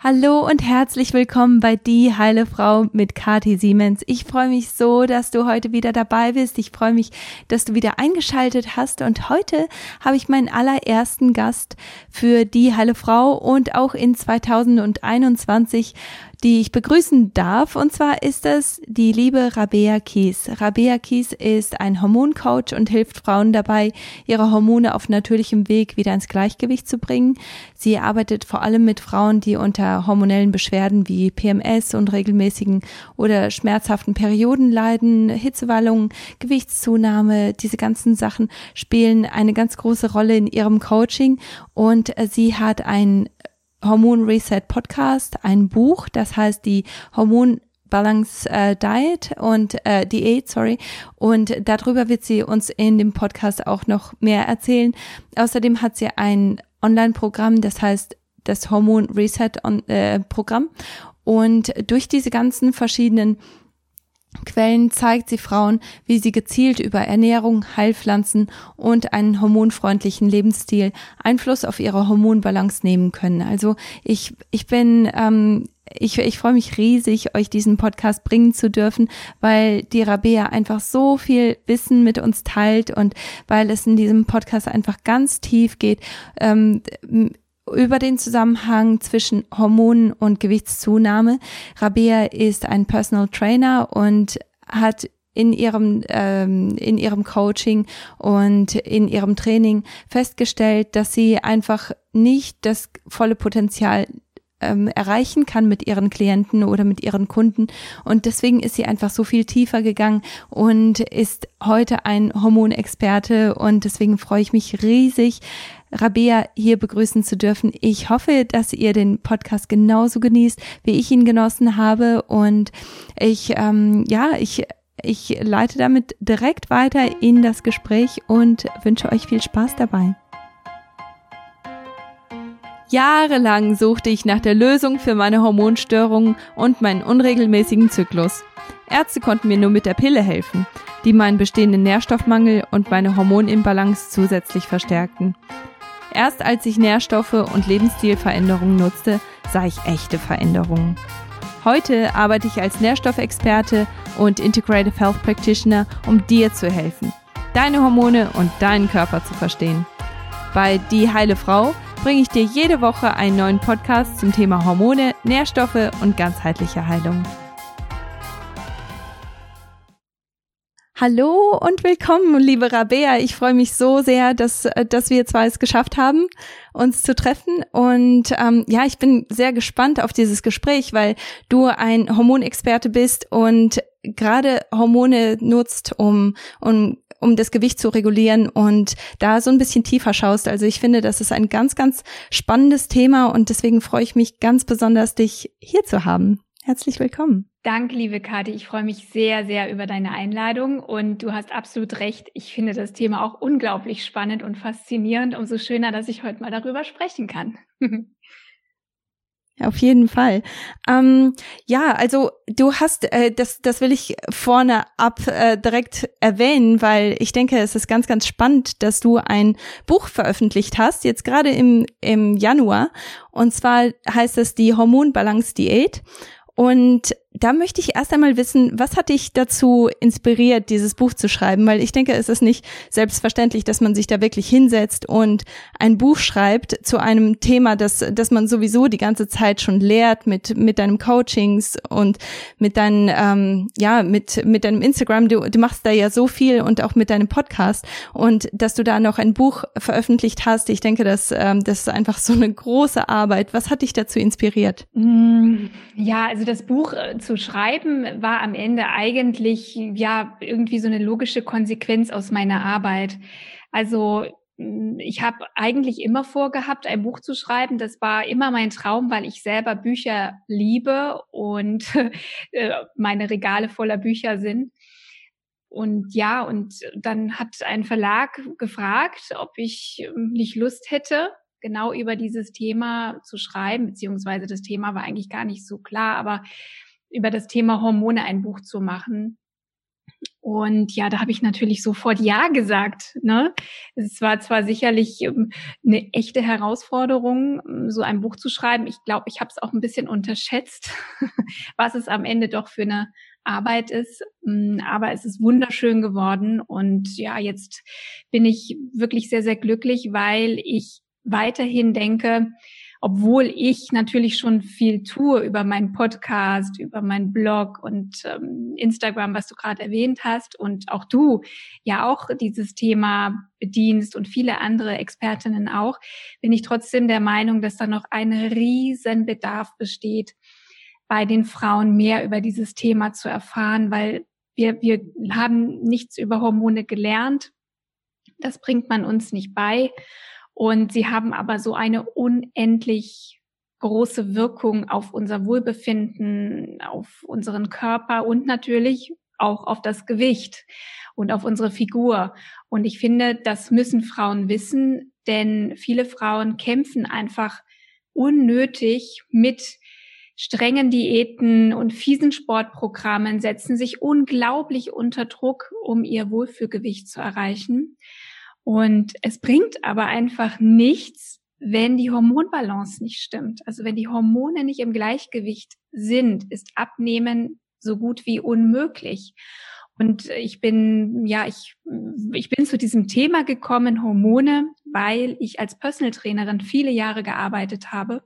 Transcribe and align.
Hallo 0.00 0.46
und 0.48 0.62
herzlich 0.62 1.12
willkommen 1.12 1.58
bei 1.58 1.74
Die 1.74 2.14
Heile 2.14 2.46
Frau 2.46 2.86
mit 2.92 3.16
Kati 3.16 3.56
Siemens. 3.56 4.04
Ich 4.06 4.22
freue 4.22 4.48
mich 4.48 4.70
so, 4.70 5.06
dass 5.06 5.32
du 5.32 5.44
heute 5.44 5.72
wieder 5.72 5.92
dabei 5.92 6.34
bist. 6.34 6.56
Ich 6.60 6.70
freue 6.70 6.92
mich, 6.92 7.10
dass 7.48 7.64
du 7.64 7.74
wieder 7.74 7.98
eingeschaltet 7.98 8.76
hast. 8.76 9.02
Und 9.02 9.28
heute 9.28 9.68
habe 9.98 10.14
ich 10.14 10.28
meinen 10.28 10.48
allerersten 10.48 11.32
Gast 11.32 11.74
für 12.08 12.44
Die 12.44 12.76
Heile 12.76 12.94
Frau 12.94 13.32
und 13.32 13.74
auch 13.74 13.94
in 13.94 14.14
2021 14.14 15.94
die 16.44 16.60
ich 16.60 16.72
begrüßen 16.72 17.34
darf. 17.34 17.74
Und 17.74 17.92
zwar 17.92 18.22
ist 18.22 18.46
es 18.46 18.80
die 18.86 19.12
liebe 19.12 19.56
Rabea 19.56 20.00
Kies. 20.00 20.48
Rabea 20.60 20.98
Kies 20.98 21.32
ist 21.32 21.80
ein 21.80 22.00
Hormoncoach 22.00 22.74
und 22.76 22.88
hilft 22.88 23.18
Frauen 23.18 23.52
dabei, 23.52 23.92
ihre 24.26 24.50
Hormone 24.50 24.94
auf 24.94 25.08
natürlichem 25.08 25.68
Weg 25.68 25.96
wieder 25.96 26.14
ins 26.14 26.28
Gleichgewicht 26.28 26.88
zu 26.88 26.98
bringen. 26.98 27.34
Sie 27.74 27.98
arbeitet 27.98 28.44
vor 28.44 28.62
allem 28.62 28.84
mit 28.84 29.00
Frauen, 29.00 29.40
die 29.40 29.56
unter 29.56 30.06
hormonellen 30.06 30.52
Beschwerden 30.52 31.08
wie 31.08 31.30
PMS 31.30 31.94
und 31.94 32.12
regelmäßigen 32.12 32.82
oder 33.16 33.50
schmerzhaften 33.50 34.14
Perioden 34.14 34.70
leiden, 34.70 35.28
Hitzewallungen, 35.28 36.10
Gewichtszunahme, 36.38 37.52
diese 37.52 37.76
ganzen 37.76 38.14
Sachen 38.14 38.48
spielen 38.74 39.26
eine 39.26 39.52
ganz 39.52 39.76
große 39.76 40.12
Rolle 40.12 40.36
in 40.36 40.46
ihrem 40.46 40.78
Coaching 40.78 41.38
und 41.74 42.14
sie 42.30 42.54
hat 42.54 42.84
ein 42.84 43.28
Hormon 43.84 44.24
Reset 44.24 44.62
Podcast, 44.66 45.44
ein 45.44 45.68
Buch, 45.68 46.08
das 46.08 46.36
heißt 46.36 46.64
die 46.64 46.84
Hormon 47.16 47.60
Balance 47.90 48.48
äh, 48.50 48.76
Diet 48.76 49.30
und 49.38 49.76
äh, 49.84 50.06
Diät, 50.06 50.48
sorry. 50.48 50.78
Und 51.16 51.56
darüber 51.64 52.08
wird 52.08 52.24
sie 52.24 52.42
uns 52.42 52.70
in 52.70 52.98
dem 52.98 53.12
Podcast 53.12 53.66
auch 53.66 53.86
noch 53.86 54.12
mehr 54.20 54.46
erzählen. 54.46 54.92
Außerdem 55.36 55.80
hat 55.80 55.96
sie 55.96 56.08
ein 56.16 56.60
Online-Programm, 56.82 57.60
das 57.60 57.80
heißt 57.80 58.16
das 58.44 58.70
Hormon 58.70 59.06
Reset 59.06 59.52
äh, 59.86 60.20
Programm. 60.20 60.70
Und 61.24 61.72
durch 61.90 62.08
diese 62.08 62.30
ganzen 62.30 62.72
verschiedenen 62.72 63.38
Quellen 64.44 64.90
zeigt 64.90 65.30
sie 65.30 65.38
Frauen, 65.38 65.80
wie 66.04 66.18
sie 66.18 66.32
gezielt 66.32 66.80
über 66.80 67.00
Ernährung, 67.00 67.64
Heilpflanzen 67.76 68.50
und 68.76 69.12
einen 69.12 69.40
hormonfreundlichen 69.40 70.28
Lebensstil 70.28 70.92
Einfluss 71.22 71.64
auf 71.64 71.80
ihre 71.80 72.08
Hormonbalance 72.08 72.80
nehmen 72.82 73.10
können. 73.10 73.42
Also 73.42 73.76
ich, 74.04 74.34
ich 74.50 74.66
bin, 74.66 75.10
ähm, 75.14 75.68
ich, 75.98 76.18
ich 76.18 76.38
freue 76.38 76.52
mich 76.52 76.76
riesig, 76.76 77.34
euch 77.34 77.48
diesen 77.48 77.78
Podcast 77.78 78.22
bringen 78.24 78.52
zu 78.52 78.70
dürfen, 78.70 79.08
weil 79.40 79.82
die 79.84 80.02
Rabea 80.02 80.46
einfach 80.46 80.80
so 80.80 81.16
viel 81.16 81.56
Wissen 81.66 82.04
mit 82.04 82.18
uns 82.18 82.44
teilt 82.44 82.90
und 82.90 83.14
weil 83.46 83.70
es 83.70 83.86
in 83.86 83.96
diesem 83.96 84.26
Podcast 84.26 84.68
einfach 84.68 84.98
ganz 85.04 85.40
tief 85.40 85.78
geht. 85.78 86.00
Ähm, 86.38 86.82
über 87.74 87.98
den 87.98 88.18
Zusammenhang 88.18 89.00
zwischen 89.00 89.44
Hormonen 89.56 90.12
und 90.12 90.40
Gewichtszunahme. 90.40 91.38
Rabea 91.76 92.26
ist 92.26 92.66
ein 92.66 92.86
Personal 92.86 93.28
Trainer 93.28 93.88
und 93.92 94.38
hat 94.66 95.08
in 95.34 95.52
ihrem 95.52 96.02
ähm, 96.08 96.76
in 96.78 96.98
ihrem 96.98 97.22
Coaching 97.22 97.86
und 98.18 98.74
in 98.74 99.06
ihrem 99.06 99.36
Training 99.36 99.84
festgestellt, 100.08 100.96
dass 100.96 101.12
sie 101.12 101.38
einfach 101.38 101.92
nicht 102.12 102.58
das 102.62 102.90
volle 103.06 103.36
Potenzial 103.36 104.06
ähm, 104.60 104.88
erreichen 104.88 105.46
kann 105.46 105.68
mit 105.68 105.86
ihren 105.86 106.10
Klienten 106.10 106.64
oder 106.64 106.84
mit 106.84 107.02
ihren 107.02 107.28
Kunden. 107.28 107.68
Und 108.04 108.24
deswegen 108.24 108.60
ist 108.60 108.74
sie 108.74 108.84
einfach 108.84 109.10
so 109.10 109.24
viel 109.24 109.44
tiefer 109.44 109.82
gegangen 109.82 110.22
und 110.50 111.00
ist 111.00 111.48
heute 111.62 112.04
ein 112.04 112.32
Hormonexperte. 112.34 113.54
Und 113.54 113.84
deswegen 113.84 114.18
freue 114.18 114.42
ich 114.42 114.52
mich 114.52 114.82
riesig, 114.82 115.40
Rabea 115.92 116.46
hier 116.56 116.78
begrüßen 116.78 117.22
zu 117.22 117.36
dürfen. 117.36 117.72
Ich 117.80 118.10
hoffe, 118.10 118.44
dass 118.44 118.72
ihr 118.72 118.92
den 118.92 119.18
Podcast 119.20 119.68
genauso 119.68 120.20
genießt, 120.20 120.60
wie 120.84 120.98
ich 120.98 121.10
ihn 121.10 121.24
genossen 121.24 121.76
habe. 121.76 122.22
Und 122.22 122.72
ich, 123.18 123.54
ähm, 123.56 124.04
ja, 124.08 124.32
ich 124.38 124.64
ich 125.02 125.38
leite 125.42 125.78
damit 125.78 126.16
direkt 126.20 126.70
weiter 126.70 127.22
in 127.22 127.42
das 127.42 127.62
Gespräch 127.62 128.20
und 128.26 128.66
wünsche 128.82 129.12
euch 129.12 129.26
viel 129.26 129.40
Spaß 129.40 129.76
dabei. 129.76 130.16
Jahrelang 132.90 133.74
suchte 133.76 134.08
ich 134.08 134.24
nach 134.24 134.40
der 134.40 134.54
Lösung 134.54 134.98
für 134.98 135.14
meine 135.14 135.42
Hormonstörungen 135.42 136.36
und 136.56 136.80
meinen 136.80 137.02
unregelmäßigen 137.02 137.90
Zyklus. 137.90 138.42
Ärzte 138.88 139.20
konnten 139.20 139.48
mir 139.48 139.58
nur 139.58 139.68
mit 139.68 139.84
der 139.84 139.92
Pille 139.92 140.22
helfen, 140.22 140.66
die 141.04 141.12
meinen 141.12 141.36
bestehenden 141.36 141.82
Nährstoffmangel 141.82 142.64
und 142.70 142.90
meine 142.90 143.16
Hormonimbalance 143.16 144.08
zusätzlich 144.10 144.64
verstärkten. 144.64 145.36
Erst 146.12 146.42
als 146.42 146.66
ich 146.66 146.78
Nährstoffe 146.78 147.32
und 147.32 147.66
Lebensstilveränderungen 147.66 148.76
nutzte, 148.76 149.20
sah 149.52 149.64
ich 149.64 149.78
echte 149.84 150.18
Veränderungen. 150.18 150.96
Heute 151.64 152.14
arbeite 152.14 152.46
ich 152.46 152.60
als 152.60 152.80
Nährstoffexperte 152.80 153.86
und 154.16 154.40
Integrative 154.40 154.98
Health 154.98 155.22
Practitioner, 155.22 155.86
um 156.06 156.26
dir 156.26 156.52
zu 156.52 156.70
helfen, 156.70 157.12
deine 157.52 157.82
Hormone 157.82 158.30
und 158.34 158.50
deinen 158.60 158.88
Körper 158.88 159.22
zu 159.24 159.34
verstehen. 159.34 159.86
Bei 160.54 160.78
Die 160.90 161.12
Heile 161.12 161.36
Frau 161.36 161.74
bringe 162.02 162.22
ich 162.22 162.28
dir 162.28 162.44
jede 162.44 162.80
Woche 162.80 163.14
einen 163.14 163.36
neuen 163.36 163.58
Podcast 163.58 164.18
zum 164.18 164.32
Thema 164.32 164.64
Hormone, 164.64 165.14
Nährstoffe 165.24 165.90
und 166.00 166.16
ganzheitliche 166.16 166.86
Heilung. 166.86 167.22
Hallo 171.00 171.56
und 171.56 171.84
willkommen, 171.84 172.40
liebe 172.40 172.72
Rabea. 172.72 173.18
Ich 173.18 173.36
freue 173.36 173.54
mich 173.54 173.74
so 173.74 174.02
sehr, 174.02 174.34
dass, 174.34 174.64
äh, 174.64 174.84
dass 174.84 175.10
wir 175.10 175.26
zwei 175.26 175.46
es 175.46 175.60
geschafft 175.60 175.96
haben, 175.96 176.26
uns 176.72 177.04
zu 177.04 177.14
treffen. 177.14 177.64
Und 177.70 178.32
ähm, 178.36 178.64
ja, 178.66 178.84
ich 178.84 178.98
bin 178.98 179.24
sehr 179.28 179.52
gespannt 179.52 180.02
auf 180.02 180.12
dieses 180.12 180.42
Gespräch, 180.42 180.92
weil 180.92 181.14
du 181.48 181.66
ein 181.66 182.16
Hormonexperte 182.16 182.90
bist 182.90 183.30
und 183.30 183.78
gerade 184.02 184.62
Hormone 184.74 185.36
nutzt, 185.40 185.94
um, 185.98 186.34
um 186.60 186.96
um 187.20 187.34
das 187.34 187.50
Gewicht 187.50 187.80
zu 187.80 187.88
regulieren 187.88 188.48
und 188.48 188.94
da 189.18 189.40
so 189.40 189.50
ein 189.50 189.58
bisschen 189.58 189.82
tiefer 189.82 190.14
schaust. 190.14 190.46
Also 190.46 190.66
ich 190.66 190.78
finde, 190.78 191.00
das 191.00 191.20
ist 191.20 191.32
ein 191.32 191.48
ganz, 191.48 191.74
ganz 191.74 192.04
spannendes 192.30 192.86
Thema 192.86 193.26
und 193.26 193.48
deswegen 193.48 193.80
freue 193.80 194.04
ich 194.04 194.14
mich 194.14 194.38
ganz 194.38 194.64
besonders, 194.64 195.16
dich 195.16 195.52
hier 195.58 195.82
zu 195.84 196.04
haben. 196.04 196.40
Herzlich 196.62 197.00
willkommen. 197.00 197.50
Danke, 197.62 197.96
liebe 197.96 198.20
Kathi. 198.20 198.52
Ich 198.52 198.66
freue 198.66 198.84
mich 198.84 199.08
sehr, 199.08 199.44
sehr 199.44 199.70
über 199.72 199.86
deine 199.86 200.12
Einladung 200.12 200.78
und 200.78 201.22
du 201.22 201.32
hast 201.32 201.52
absolut 201.52 201.98
recht. 201.98 202.28
Ich 202.34 202.54
finde 202.54 202.72
das 202.72 202.92
Thema 202.92 203.24
auch 203.24 203.40
unglaublich 203.40 204.04
spannend 204.04 204.44
und 204.44 204.56
faszinierend. 204.56 205.36
Umso 205.36 205.58
schöner, 205.58 205.90
dass 205.90 206.08
ich 206.08 206.22
heute 206.22 206.40
mal 206.40 206.52
darüber 206.52 206.84
sprechen 206.84 207.26
kann. 207.26 207.58
Auf 209.60 209.76
jeden 209.78 210.06
Fall. 210.06 210.42
Ähm, 210.88 211.34
ja, 211.66 211.92
also 211.92 212.30
du 212.46 212.74
hast, 212.74 213.12
äh, 213.12 213.32
das, 213.32 213.60
das 213.60 213.80
will 213.80 213.90
ich 213.90 214.14
vorne 214.30 214.84
ab 214.96 215.18
äh, 215.26 215.56
direkt 215.58 216.08
erwähnen, 216.20 216.80
weil 216.80 217.16
ich 217.18 217.32
denke, 217.32 217.58
es 217.58 217.74
ist 217.74 217.88
ganz, 217.88 218.06
ganz 218.06 218.26
spannend, 218.26 218.84
dass 218.84 219.00
du 219.00 219.16
ein 219.16 219.56
Buch 219.86 220.06
veröffentlicht 220.06 220.78
hast, 220.78 221.02
jetzt 221.04 221.24
gerade 221.24 221.50
im, 221.50 221.86
im 222.00 222.36
Januar. 222.36 222.90
Und 223.32 223.52
zwar 223.52 223.90
heißt 224.08 224.38
es 224.38 224.54
die 224.54 224.74
Hormonbalance-Diät. 224.74 226.02
Und 226.54 227.14
da 227.34 227.52
möchte 227.52 227.80
ich 227.80 227.94
erst 227.94 228.12
einmal 228.12 228.36
wissen, 228.36 228.72
was 228.74 228.96
hat 228.96 229.10
dich 229.10 229.32
dazu 229.32 229.90
inspiriert, 230.00 230.70
dieses 230.70 230.94
Buch 230.94 231.12
zu 231.12 231.28
schreiben? 231.28 231.66
Weil 231.66 231.82
ich 231.82 231.92
denke, 231.92 232.14
es 232.14 232.28
ist 232.28 232.40
nicht 232.40 232.64
selbstverständlich, 232.90 233.64
dass 233.64 233.80
man 233.80 233.94
sich 233.94 234.06
da 234.06 234.20
wirklich 234.20 234.48
hinsetzt 234.48 235.06
und 235.08 235.44
ein 235.78 235.98
Buch 235.98 236.16
schreibt 236.16 236.86
zu 236.86 236.98
einem 236.98 237.38
Thema, 237.38 237.76
das, 237.76 238.04
das 238.12 238.30
man 238.30 238.48
sowieso 238.48 238.88
die 238.88 238.98
ganze 238.98 239.28
Zeit 239.28 239.60
schon 239.60 239.78
lehrt 239.78 240.26
mit, 240.26 240.56
mit 240.56 240.78
deinem 240.78 240.98
Coachings 240.98 241.76
und 241.90 242.18
mit 242.58 242.76
deinem, 242.78 243.10
ähm, 243.14 243.68
ja, 243.76 244.02
mit, 244.02 244.44
mit 244.46 244.64
deinem 244.64 244.80
Instagram. 244.80 245.28
Du, 245.28 245.40
du 245.40 245.58
machst 245.58 245.84
da 245.84 245.90
ja 245.90 246.08
so 246.08 246.28
viel 246.28 246.62
und 246.62 246.82
auch 246.82 246.94
mit 246.94 247.10
deinem 247.10 247.28
Podcast 247.28 247.86
und 248.14 248.48
dass 248.52 248.74
du 248.74 248.82
da 248.82 249.00
noch 249.00 249.18
ein 249.18 249.34
Buch 249.34 249.64
veröffentlicht 249.76 250.46
hast. 250.46 250.70
Ich 250.70 250.80
denke, 250.80 251.04
dass, 251.04 251.30
ähm, 251.30 251.62
das 251.62 251.80
ist 251.80 251.88
einfach 251.90 252.18
so 252.18 252.32
eine 252.32 252.50
große 252.52 253.08
Arbeit. 253.08 253.52
Was 253.52 253.68
hat 253.68 253.82
dich 253.82 253.92
dazu 253.92 254.18
inspiriert? 254.18 254.86
Mm, 254.94 255.66
ja, 255.94 256.26
also 256.28 256.44
das 256.44 256.62
Buch 256.62 256.94
zu 257.20 257.36
schreiben 257.36 258.22
war 258.22 258.40
am 258.40 258.54
Ende 258.54 258.86
eigentlich 258.88 259.74
ja 259.76 260.36
irgendwie 260.40 260.78
so 260.78 260.86
eine 260.86 260.98
logische 260.98 261.42
Konsequenz 261.42 262.10
aus 262.10 262.30
meiner 262.30 262.64
Arbeit. 262.64 263.18
Also 263.70 264.26
mm, 264.56 264.98
ich 264.98 265.22
habe 265.22 265.46
eigentlich 265.54 266.02
immer 266.02 266.24
vorgehabt, 266.24 266.86
ein 266.86 267.02
Buch 267.02 267.20
zu 267.20 267.34
schreiben. 267.34 267.78
Das 267.78 268.00
war 268.00 268.26
immer 268.26 268.50
mein 268.50 268.70
Traum, 268.70 269.10
weil 269.10 269.24
ich 269.24 269.42
selber 269.42 269.74
Bücher 269.74 270.38
liebe 270.46 271.20
und 271.30 271.84
äh, 272.52 272.70
meine 272.96 273.30
Regale 273.30 273.68
voller 273.68 273.98
Bücher 273.98 274.38
sind. 274.38 274.72
Und 275.70 276.14
ja, 276.14 276.42
und 276.42 276.80
dann 276.96 277.38
hat 277.38 277.56
ein 277.64 277.84
Verlag 277.84 278.40
gefragt, 278.56 279.34
ob 279.38 279.52
ich 279.56 280.02
ähm, 280.02 280.32
nicht 280.32 280.56
Lust 280.56 280.90
hätte, 280.90 281.30
genau 281.60 281.92
über 281.92 282.16
dieses 282.16 282.52
Thema 282.52 283.20
zu 283.22 283.36
schreiben, 283.36 283.86
beziehungsweise 283.86 284.46
das 284.46 284.62
Thema 284.62 284.94
war 284.94 285.02
eigentlich 285.02 285.28
gar 285.28 285.44
nicht 285.44 285.66
so 285.66 285.78
klar, 285.78 286.16
aber 286.16 286.42
über 287.10 287.30
das 287.30 287.46
Thema 287.46 287.80
Hormone 287.80 288.24
ein 288.24 288.42
Buch 288.42 288.60
zu 288.60 288.80
machen. 288.80 289.38
Und 290.40 290.94
ja, 290.96 291.10
da 291.10 291.20
habe 291.20 291.30
ich 291.30 291.42
natürlich 291.42 291.82
sofort 291.82 292.20
Ja 292.20 292.48
gesagt. 292.48 293.16
Ne? 293.22 293.52
Es 293.94 294.20
war 294.20 294.40
zwar 294.40 294.64
sicherlich 294.64 295.20
ähm, 295.20 295.50
eine 295.84 296.08
echte 296.12 296.40
Herausforderung, 296.40 297.60
ähm, 297.68 297.90
so 297.90 298.02
ein 298.02 298.20
Buch 298.20 298.36
zu 298.36 298.48
schreiben. 298.48 298.86
Ich 298.86 298.96
glaube, 299.04 299.24
ich 299.28 299.40
habe 299.40 299.50
es 299.50 299.62
auch 299.62 299.72
ein 299.72 299.80
bisschen 299.80 300.08
unterschätzt, 300.08 300.90
was 301.76 301.94
es 301.94 302.08
am 302.08 302.24
Ende 302.24 302.48
doch 302.48 302.68
für 302.68 302.82
eine 302.82 303.08
Arbeit 303.44 303.90
ist. 303.90 304.22
Mm, 304.42 304.80
aber 304.80 305.12
es 305.12 305.24
ist 305.24 305.40
wunderschön 305.40 306.02
geworden. 306.02 306.60
Und 306.60 307.16
ja, 307.16 307.38
jetzt 307.38 307.82
bin 308.30 308.44
ich 308.44 308.76
wirklich 308.94 309.28
sehr, 309.28 309.42
sehr 309.42 309.56
glücklich, 309.56 310.08
weil 310.12 310.58
ich 310.64 311.00
weiterhin 311.24 311.92
denke, 311.92 312.48
obwohl 313.00 313.44
ich 313.44 313.92
natürlich 313.92 314.38
schon 314.38 314.62
viel 314.62 315.02
tue 315.02 315.40
über 315.40 315.64
meinen 315.64 315.92
Podcast, 315.92 316.80
über 316.80 317.00
meinen 317.00 317.32
Blog 317.32 317.82
und 317.82 318.22
ähm, 318.24 318.74
Instagram, 318.76 319.34
was 319.34 319.46
du 319.46 319.54
gerade 319.54 319.82
erwähnt 319.82 320.24
hast, 320.24 320.58
und 320.58 320.90
auch 320.90 321.04
du 321.04 321.42
ja 321.84 322.10
auch 322.10 322.28
dieses 322.40 322.74
Thema 322.74 323.34
bedienst 323.60 324.16
und 324.16 324.26
viele 324.26 324.60
andere 324.60 324.98
Expertinnen 324.98 325.68
auch, 325.68 325.98
bin 326.40 326.52
ich 326.52 326.62
trotzdem 326.62 327.08
der 327.08 327.20
Meinung, 327.20 327.62
dass 327.62 327.76
da 327.76 327.86
noch 327.86 328.04
ein 328.10 328.32
riesen 328.32 329.26
Bedarf 329.26 329.76
besteht, 329.78 330.34
bei 331.08 331.24
den 331.24 331.44
Frauen 331.44 331.96
mehr 331.96 332.24
über 332.24 332.40
dieses 332.40 332.74
Thema 332.74 333.12
zu 333.12 333.28
erfahren, 333.28 333.90
weil 333.90 334.26
wir, 334.54 334.82
wir 334.82 335.00
haben 335.30 335.82
nichts 335.82 336.18
über 336.18 336.40
Hormone 336.40 336.84
gelernt. 336.84 337.52
Das 338.38 338.60
bringt 338.60 338.88
man 338.88 339.04
uns 339.04 339.32
nicht 339.32 339.54
bei. 339.54 339.90
Und 340.58 340.92
sie 340.92 341.06
haben 341.06 341.32
aber 341.32 341.60
so 341.60 341.74
eine 341.74 342.02
unendlich 342.02 343.40
große 343.78 344.34
Wirkung 344.34 344.88
auf 344.88 345.14
unser 345.14 345.46
Wohlbefinden, 345.46 346.80
auf 346.82 347.22
unseren 347.22 347.70
Körper 347.70 348.26
und 348.26 348.44
natürlich 348.44 349.12
auch 349.38 349.68
auf 349.68 349.82
das 349.82 350.04
Gewicht 350.04 350.66
und 351.14 351.30
auf 351.30 351.44
unsere 351.44 351.70
Figur. 351.70 352.34
Und 352.68 352.86
ich 352.86 352.98
finde, 352.98 353.36
das 353.36 353.70
müssen 353.70 354.02
Frauen 354.02 354.48
wissen, 354.48 355.12
denn 355.28 355.76
viele 355.76 356.04
Frauen 356.04 356.56
kämpfen 356.56 357.06
einfach 357.06 357.62
unnötig 358.12 359.22
mit 359.30 359.62
strengen 360.34 360.90
Diäten 360.90 361.72
und 361.72 361.92
fiesen 361.92 362.32
Sportprogrammen, 362.32 363.40
setzen 363.40 363.76
sich 363.76 364.02
unglaublich 364.02 364.92
unter 364.92 365.26
Druck, 365.26 365.70
um 365.84 366.02
ihr 366.02 366.32
Wohlfühlgewicht 366.32 367.08
zu 367.08 367.20
erreichen. 367.20 367.96
Und 368.68 369.14
es 369.22 369.38
bringt 369.38 369.82
aber 369.82 370.04
einfach 370.04 370.60
nichts, 370.60 371.40
wenn 371.58 371.96
die 371.96 372.10
Hormonbalance 372.10 373.02
nicht 373.02 373.18
stimmt. 373.18 373.66
Also 373.66 373.82
wenn 373.82 373.96
die 373.96 374.08
Hormone 374.08 374.62
nicht 374.62 374.80
im 374.80 374.92
Gleichgewicht 374.92 375.76
sind, 375.90 376.52
ist 376.52 376.72
Abnehmen 376.74 377.60
so 377.78 377.96
gut 377.96 378.26
wie 378.26 378.40
unmöglich. 378.40 379.32
Und 379.98 380.28
ich 380.28 380.60
bin, 380.60 381.24
ja, 381.24 381.46
ich, 381.46 381.76
ich 382.34 382.50
bin 382.50 382.66
zu 382.66 382.76
diesem 382.76 383.08
Thema 383.08 383.42
gekommen, 383.42 384.02
Hormone, 384.02 384.68
weil 384.92 385.38
ich 385.40 385.60
als 385.60 385.78
Personal 385.78 386.10
Trainerin 386.10 386.60
viele 386.60 386.90
Jahre 386.90 387.22
gearbeitet 387.22 387.90
habe 387.90 388.22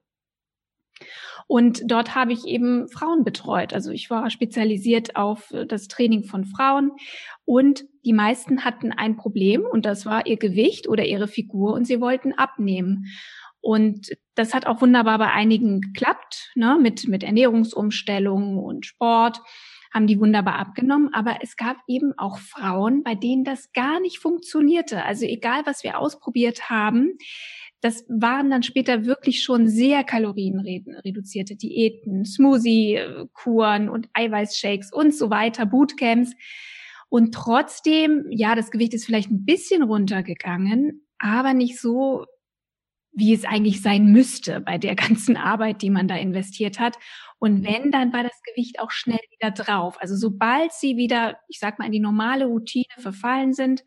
und 1.46 1.82
dort 1.90 2.14
habe 2.14 2.32
ich 2.32 2.46
eben 2.46 2.88
Frauen 2.88 3.24
betreut. 3.24 3.72
Also 3.72 3.90
ich 3.90 4.10
war 4.10 4.30
spezialisiert 4.30 5.16
auf 5.16 5.50
äh, 5.52 5.66
das 5.66 5.88
Training 5.88 6.24
von 6.24 6.44
Frauen 6.44 6.92
und 7.44 7.84
die 8.04 8.12
meisten 8.12 8.64
hatten 8.64 8.92
ein 8.92 9.16
Problem 9.16 9.62
und 9.70 9.86
das 9.86 10.06
war 10.06 10.26
ihr 10.26 10.36
Gewicht 10.36 10.88
oder 10.88 11.04
ihre 11.04 11.28
Figur 11.28 11.74
und 11.74 11.86
sie 11.86 12.00
wollten 12.00 12.32
abnehmen. 12.32 13.06
Und 13.60 14.08
das 14.34 14.54
hat 14.54 14.66
auch 14.66 14.80
wunderbar 14.80 15.18
bei 15.18 15.30
einigen 15.30 15.80
geklappt, 15.80 16.50
ne, 16.56 16.78
mit, 16.80 17.06
mit 17.06 17.22
Ernährungsumstellungen 17.22 18.58
und 18.58 18.86
Sport 18.86 19.40
haben 19.92 20.06
die 20.06 20.18
wunderbar 20.18 20.58
abgenommen. 20.58 21.12
Aber 21.12 21.38
es 21.42 21.56
gab 21.56 21.76
eben 21.86 22.12
auch 22.16 22.38
Frauen, 22.38 23.02
bei 23.02 23.14
denen 23.14 23.44
das 23.44 23.72
gar 23.72 24.00
nicht 24.00 24.18
funktionierte. 24.18 25.04
Also 25.04 25.26
egal, 25.26 25.62
was 25.66 25.84
wir 25.84 25.98
ausprobiert 25.98 26.70
haben, 26.70 27.18
das 27.82 28.04
waren 28.08 28.48
dann 28.48 28.62
später 28.62 29.04
wirklich 29.06 29.42
schon 29.42 29.68
sehr 29.68 30.04
kalorienreduzierte 30.04 31.56
Diäten, 31.56 32.24
Smoothie-Kuren 32.24 33.88
und 33.88 34.08
Eiweißshakes 34.14 34.92
und 34.92 35.12
so 35.14 35.30
weiter, 35.30 35.66
Bootcamps. 35.66 36.32
Und 37.08 37.34
trotzdem, 37.34 38.26
ja, 38.30 38.54
das 38.54 38.70
Gewicht 38.70 38.94
ist 38.94 39.04
vielleicht 39.04 39.30
ein 39.30 39.44
bisschen 39.44 39.82
runtergegangen, 39.82 41.06
aber 41.18 41.54
nicht 41.54 41.80
so, 41.80 42.24
wie 43.10 43.34
es 43.34 43.44
eigentlich 43.44 43.82
sein 43.82 44.12
müsste 44.12 44.60
bei 44.60 44.78
der 44.78 44.94
ganzen 44.96 45.36
Arbeit, 45.36 45.82
die 45.82 45.90
man 45.90 46.06
da 46.06 46.14
investiert 46.14 46.78
hat. 46.78 46.96
Und 47.40 47.64
wenn, 47.64 47.90
dann 47.90 48.12
war 48.12 48.22
das 48.22 48.40
Gewicht 48.44 48.78
auch 48.78 48.92
schnell 48.92 49.20
wieder 49.32 49.50
drauf. 49.50 49.96
Also 50.00 50.14
sobald 50.14 50.72
sie 50.72 50.96
wieder, 50.96 51.36
ich 51.48 51.58
sag 51.58 51.80
mal, 51.80 51.86
in 51.86 51.92
die 51.92 52.00
normale 52.00 52.46
Routine 52.46 52.94
verfallen 52.96 53.52
sind, 53.52 53.82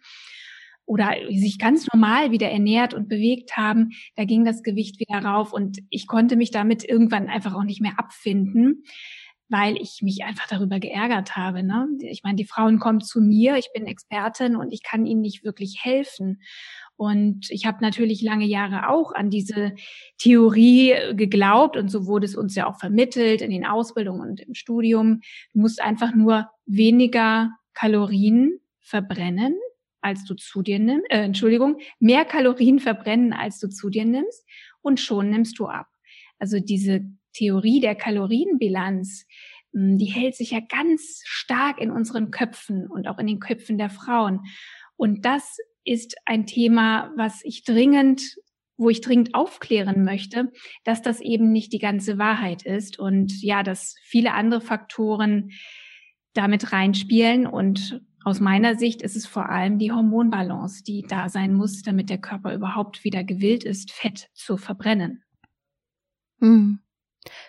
oder 0.85 1.15
sich 1.31 1.57
ganz 1.57 1.87
normal 1.91 2.31
wieder 2.31 2.49
ernährt 2.49 2.93
und 2.93 3.09
bewegt 3.09 3.57
haben, 3.57 3.91
da 4.15 4.25
ging 4.25 4.45
das 4.45 4.63
Gewicht 4.63 4.99
wieder 4.99 5.19
rauf 5.19 5.51
und 5.53 5.79
ich 5.89 6.07
konnte 6.07 6.35
mich 6.35 6.51
damit 6.51 6.83
irgendwann 6.83 7.27
einfach 7.27 7.55
auch 7.55 7.63
nicht 7.63 7.81
mehr 7.81 7.97
abfinden, 7.97 8.83
weil 9.49 9.77
ich 9.77 9.99
mich 10.01 10.23
einfach 10.23 10.47
darüber 10.47 10.79
geärgert 10.79 11.35
habe. 11.35 11.63
Ne? 11.63 11.87
Ich 12.01 12.23
meine, 12.23 12.35
die 12.35 12.45
Frauen 12.45 12.79
kommen 12.79 13.01
zu 13.01 13.21
mir, 13.21 13.57
ich 13.57 13.69
bin 13.73 13.85
Expertin 13.85 14.55
und 14.55 14.71
ich 14.71 14.83
kann 14.83 15.05
ihnen 15.05 15.21
nicht 15.21 15.43
wirklich 15.43 15.79
helfen. 15.83 16.41
Und 16.97 17.47
ich 17.49 17.65
habe 17.65 17.79
natürlich 17.81 18.21
lange 18.21 18.45
Jahre 18.45 18.89
auch 18.89 19.11
an 19.11 19.29
diese 19.29 19.73
Theorie 20.17 20.95
geglaubt 21.13 21.75
und 21.77 21.89
so 21.89 22.07
wurde 22.07 22.25
es 22.25 22.35
uns 22.35 22.55
ja 22.55 22.67
auch 22.67 22.79
vermittelt 22.79 23.41
in 23.41 23.51
den 23.51 23.65
Ausbildungen 23.65 24.21
und 24.21 24.39
im 24.39 24.53
Studium. 24.53 25.21
Du 25.53 25.59
musst 25.59 25.81
einfach 25.81 26.15
nur 26.15 26.49
weniger 26.65 27.51
Kalorien 27.73 28.59
verbrennen 28.79 29.55
als 30.05 30.23
du 30.23 30.35
zu 30.35 30.61
dir 30.61 30.77
nimmst, 30.77 31.09
äh, 31.09 31.23
Entschuldigung, 31.23 31.79
mehr 31.99 32.25
Kalorien 32.25 32.79
verbrennen, 32.79 33.33
als 33.33 33.59
du 33.59 33.67
zu 33.67 33.89
dir 33.89 34.05
nimmst 34.05 34.45
und 34.81 34.99
schon 34.99 35.31
nimmst 35.31 35.57
du 35.57 35.65
ab. 35.65 35.87
Also 36.37 36.59
diese 36.59 37.01
Theorie 37.33 37.79
der 37.79 37.95
Kalorienbilanz, 37.95 39.25
hm, 39.73 39.97
die 39.97 40.05
hält 40.05 40.35
sich 40.35 40.51
ja 40.51 40.59
ganz 40.59 41.21
stark 41.25 41.81
in 41.81 41.89
unseren 41.89 42.29
Köpfen 42.29 42.87
und 42.87 43.07
auch 43.07 43.17
in 43.17 43.25
den 43.25 43.39
Köpfen 43.39 43.79
der 43.79 43.89
Frauen. 43.89 44.41
Und 44.95 45.25
das 45.25 45.57
ist 45.83 46.15
ein 46.25 46.45
Thema, 46.45 47.11
was 47.17 47.43
ich 47.43 47.63
dringend 47.63 48.21
wo 48.77 48.89
ich 48.89 48.99
dringend 48.99 49.35
aufklären 49.35 50.03
möchte, 50.03 50.51
dass 50.83 51.01
das 51.01 51.21
eben 51.21 51.53
nicht 51.53 51.71
die 51.71 51.79
ganze 51.79 52.17
Wahrheit 52.17 52.65
ist 52.65 52.99
und 52.99 53.41
ja, 53.41 53.63
dass 53.63 53.95
viele 54.03 54.33
andere 54.33 54.59
Faktoren 54.59 55.51
damit 56.33 56.73
reinspielen 56.73 57.47
und 57.47 58.01
aus 58.25 58.39
meiner 58.39 58.75
Sicht 58.75 59.03
ist 59.03 59.15
es 59.15 59.27
vor 59.27 59.49
allem 59.49 59.77
die 59.77 59.91
Hormonbalance, 59.91 60.83
die 60.83 61.03
da 61.03 61.29
sein 61.29 61.53
muss, 61.53 61.83
damit 61.83 62.09
der 62.09 62.17
Körper 62.17 62.53
überhaupt 62.53 63.03
wieder 63.03 63.23
gewillt 63.23 63.63
ist, 63.63 63.91
Fett 63.91 64.29
zu 64.33 64.57
verbrennen. 64.57 65.23
Hm. 66.39 66.79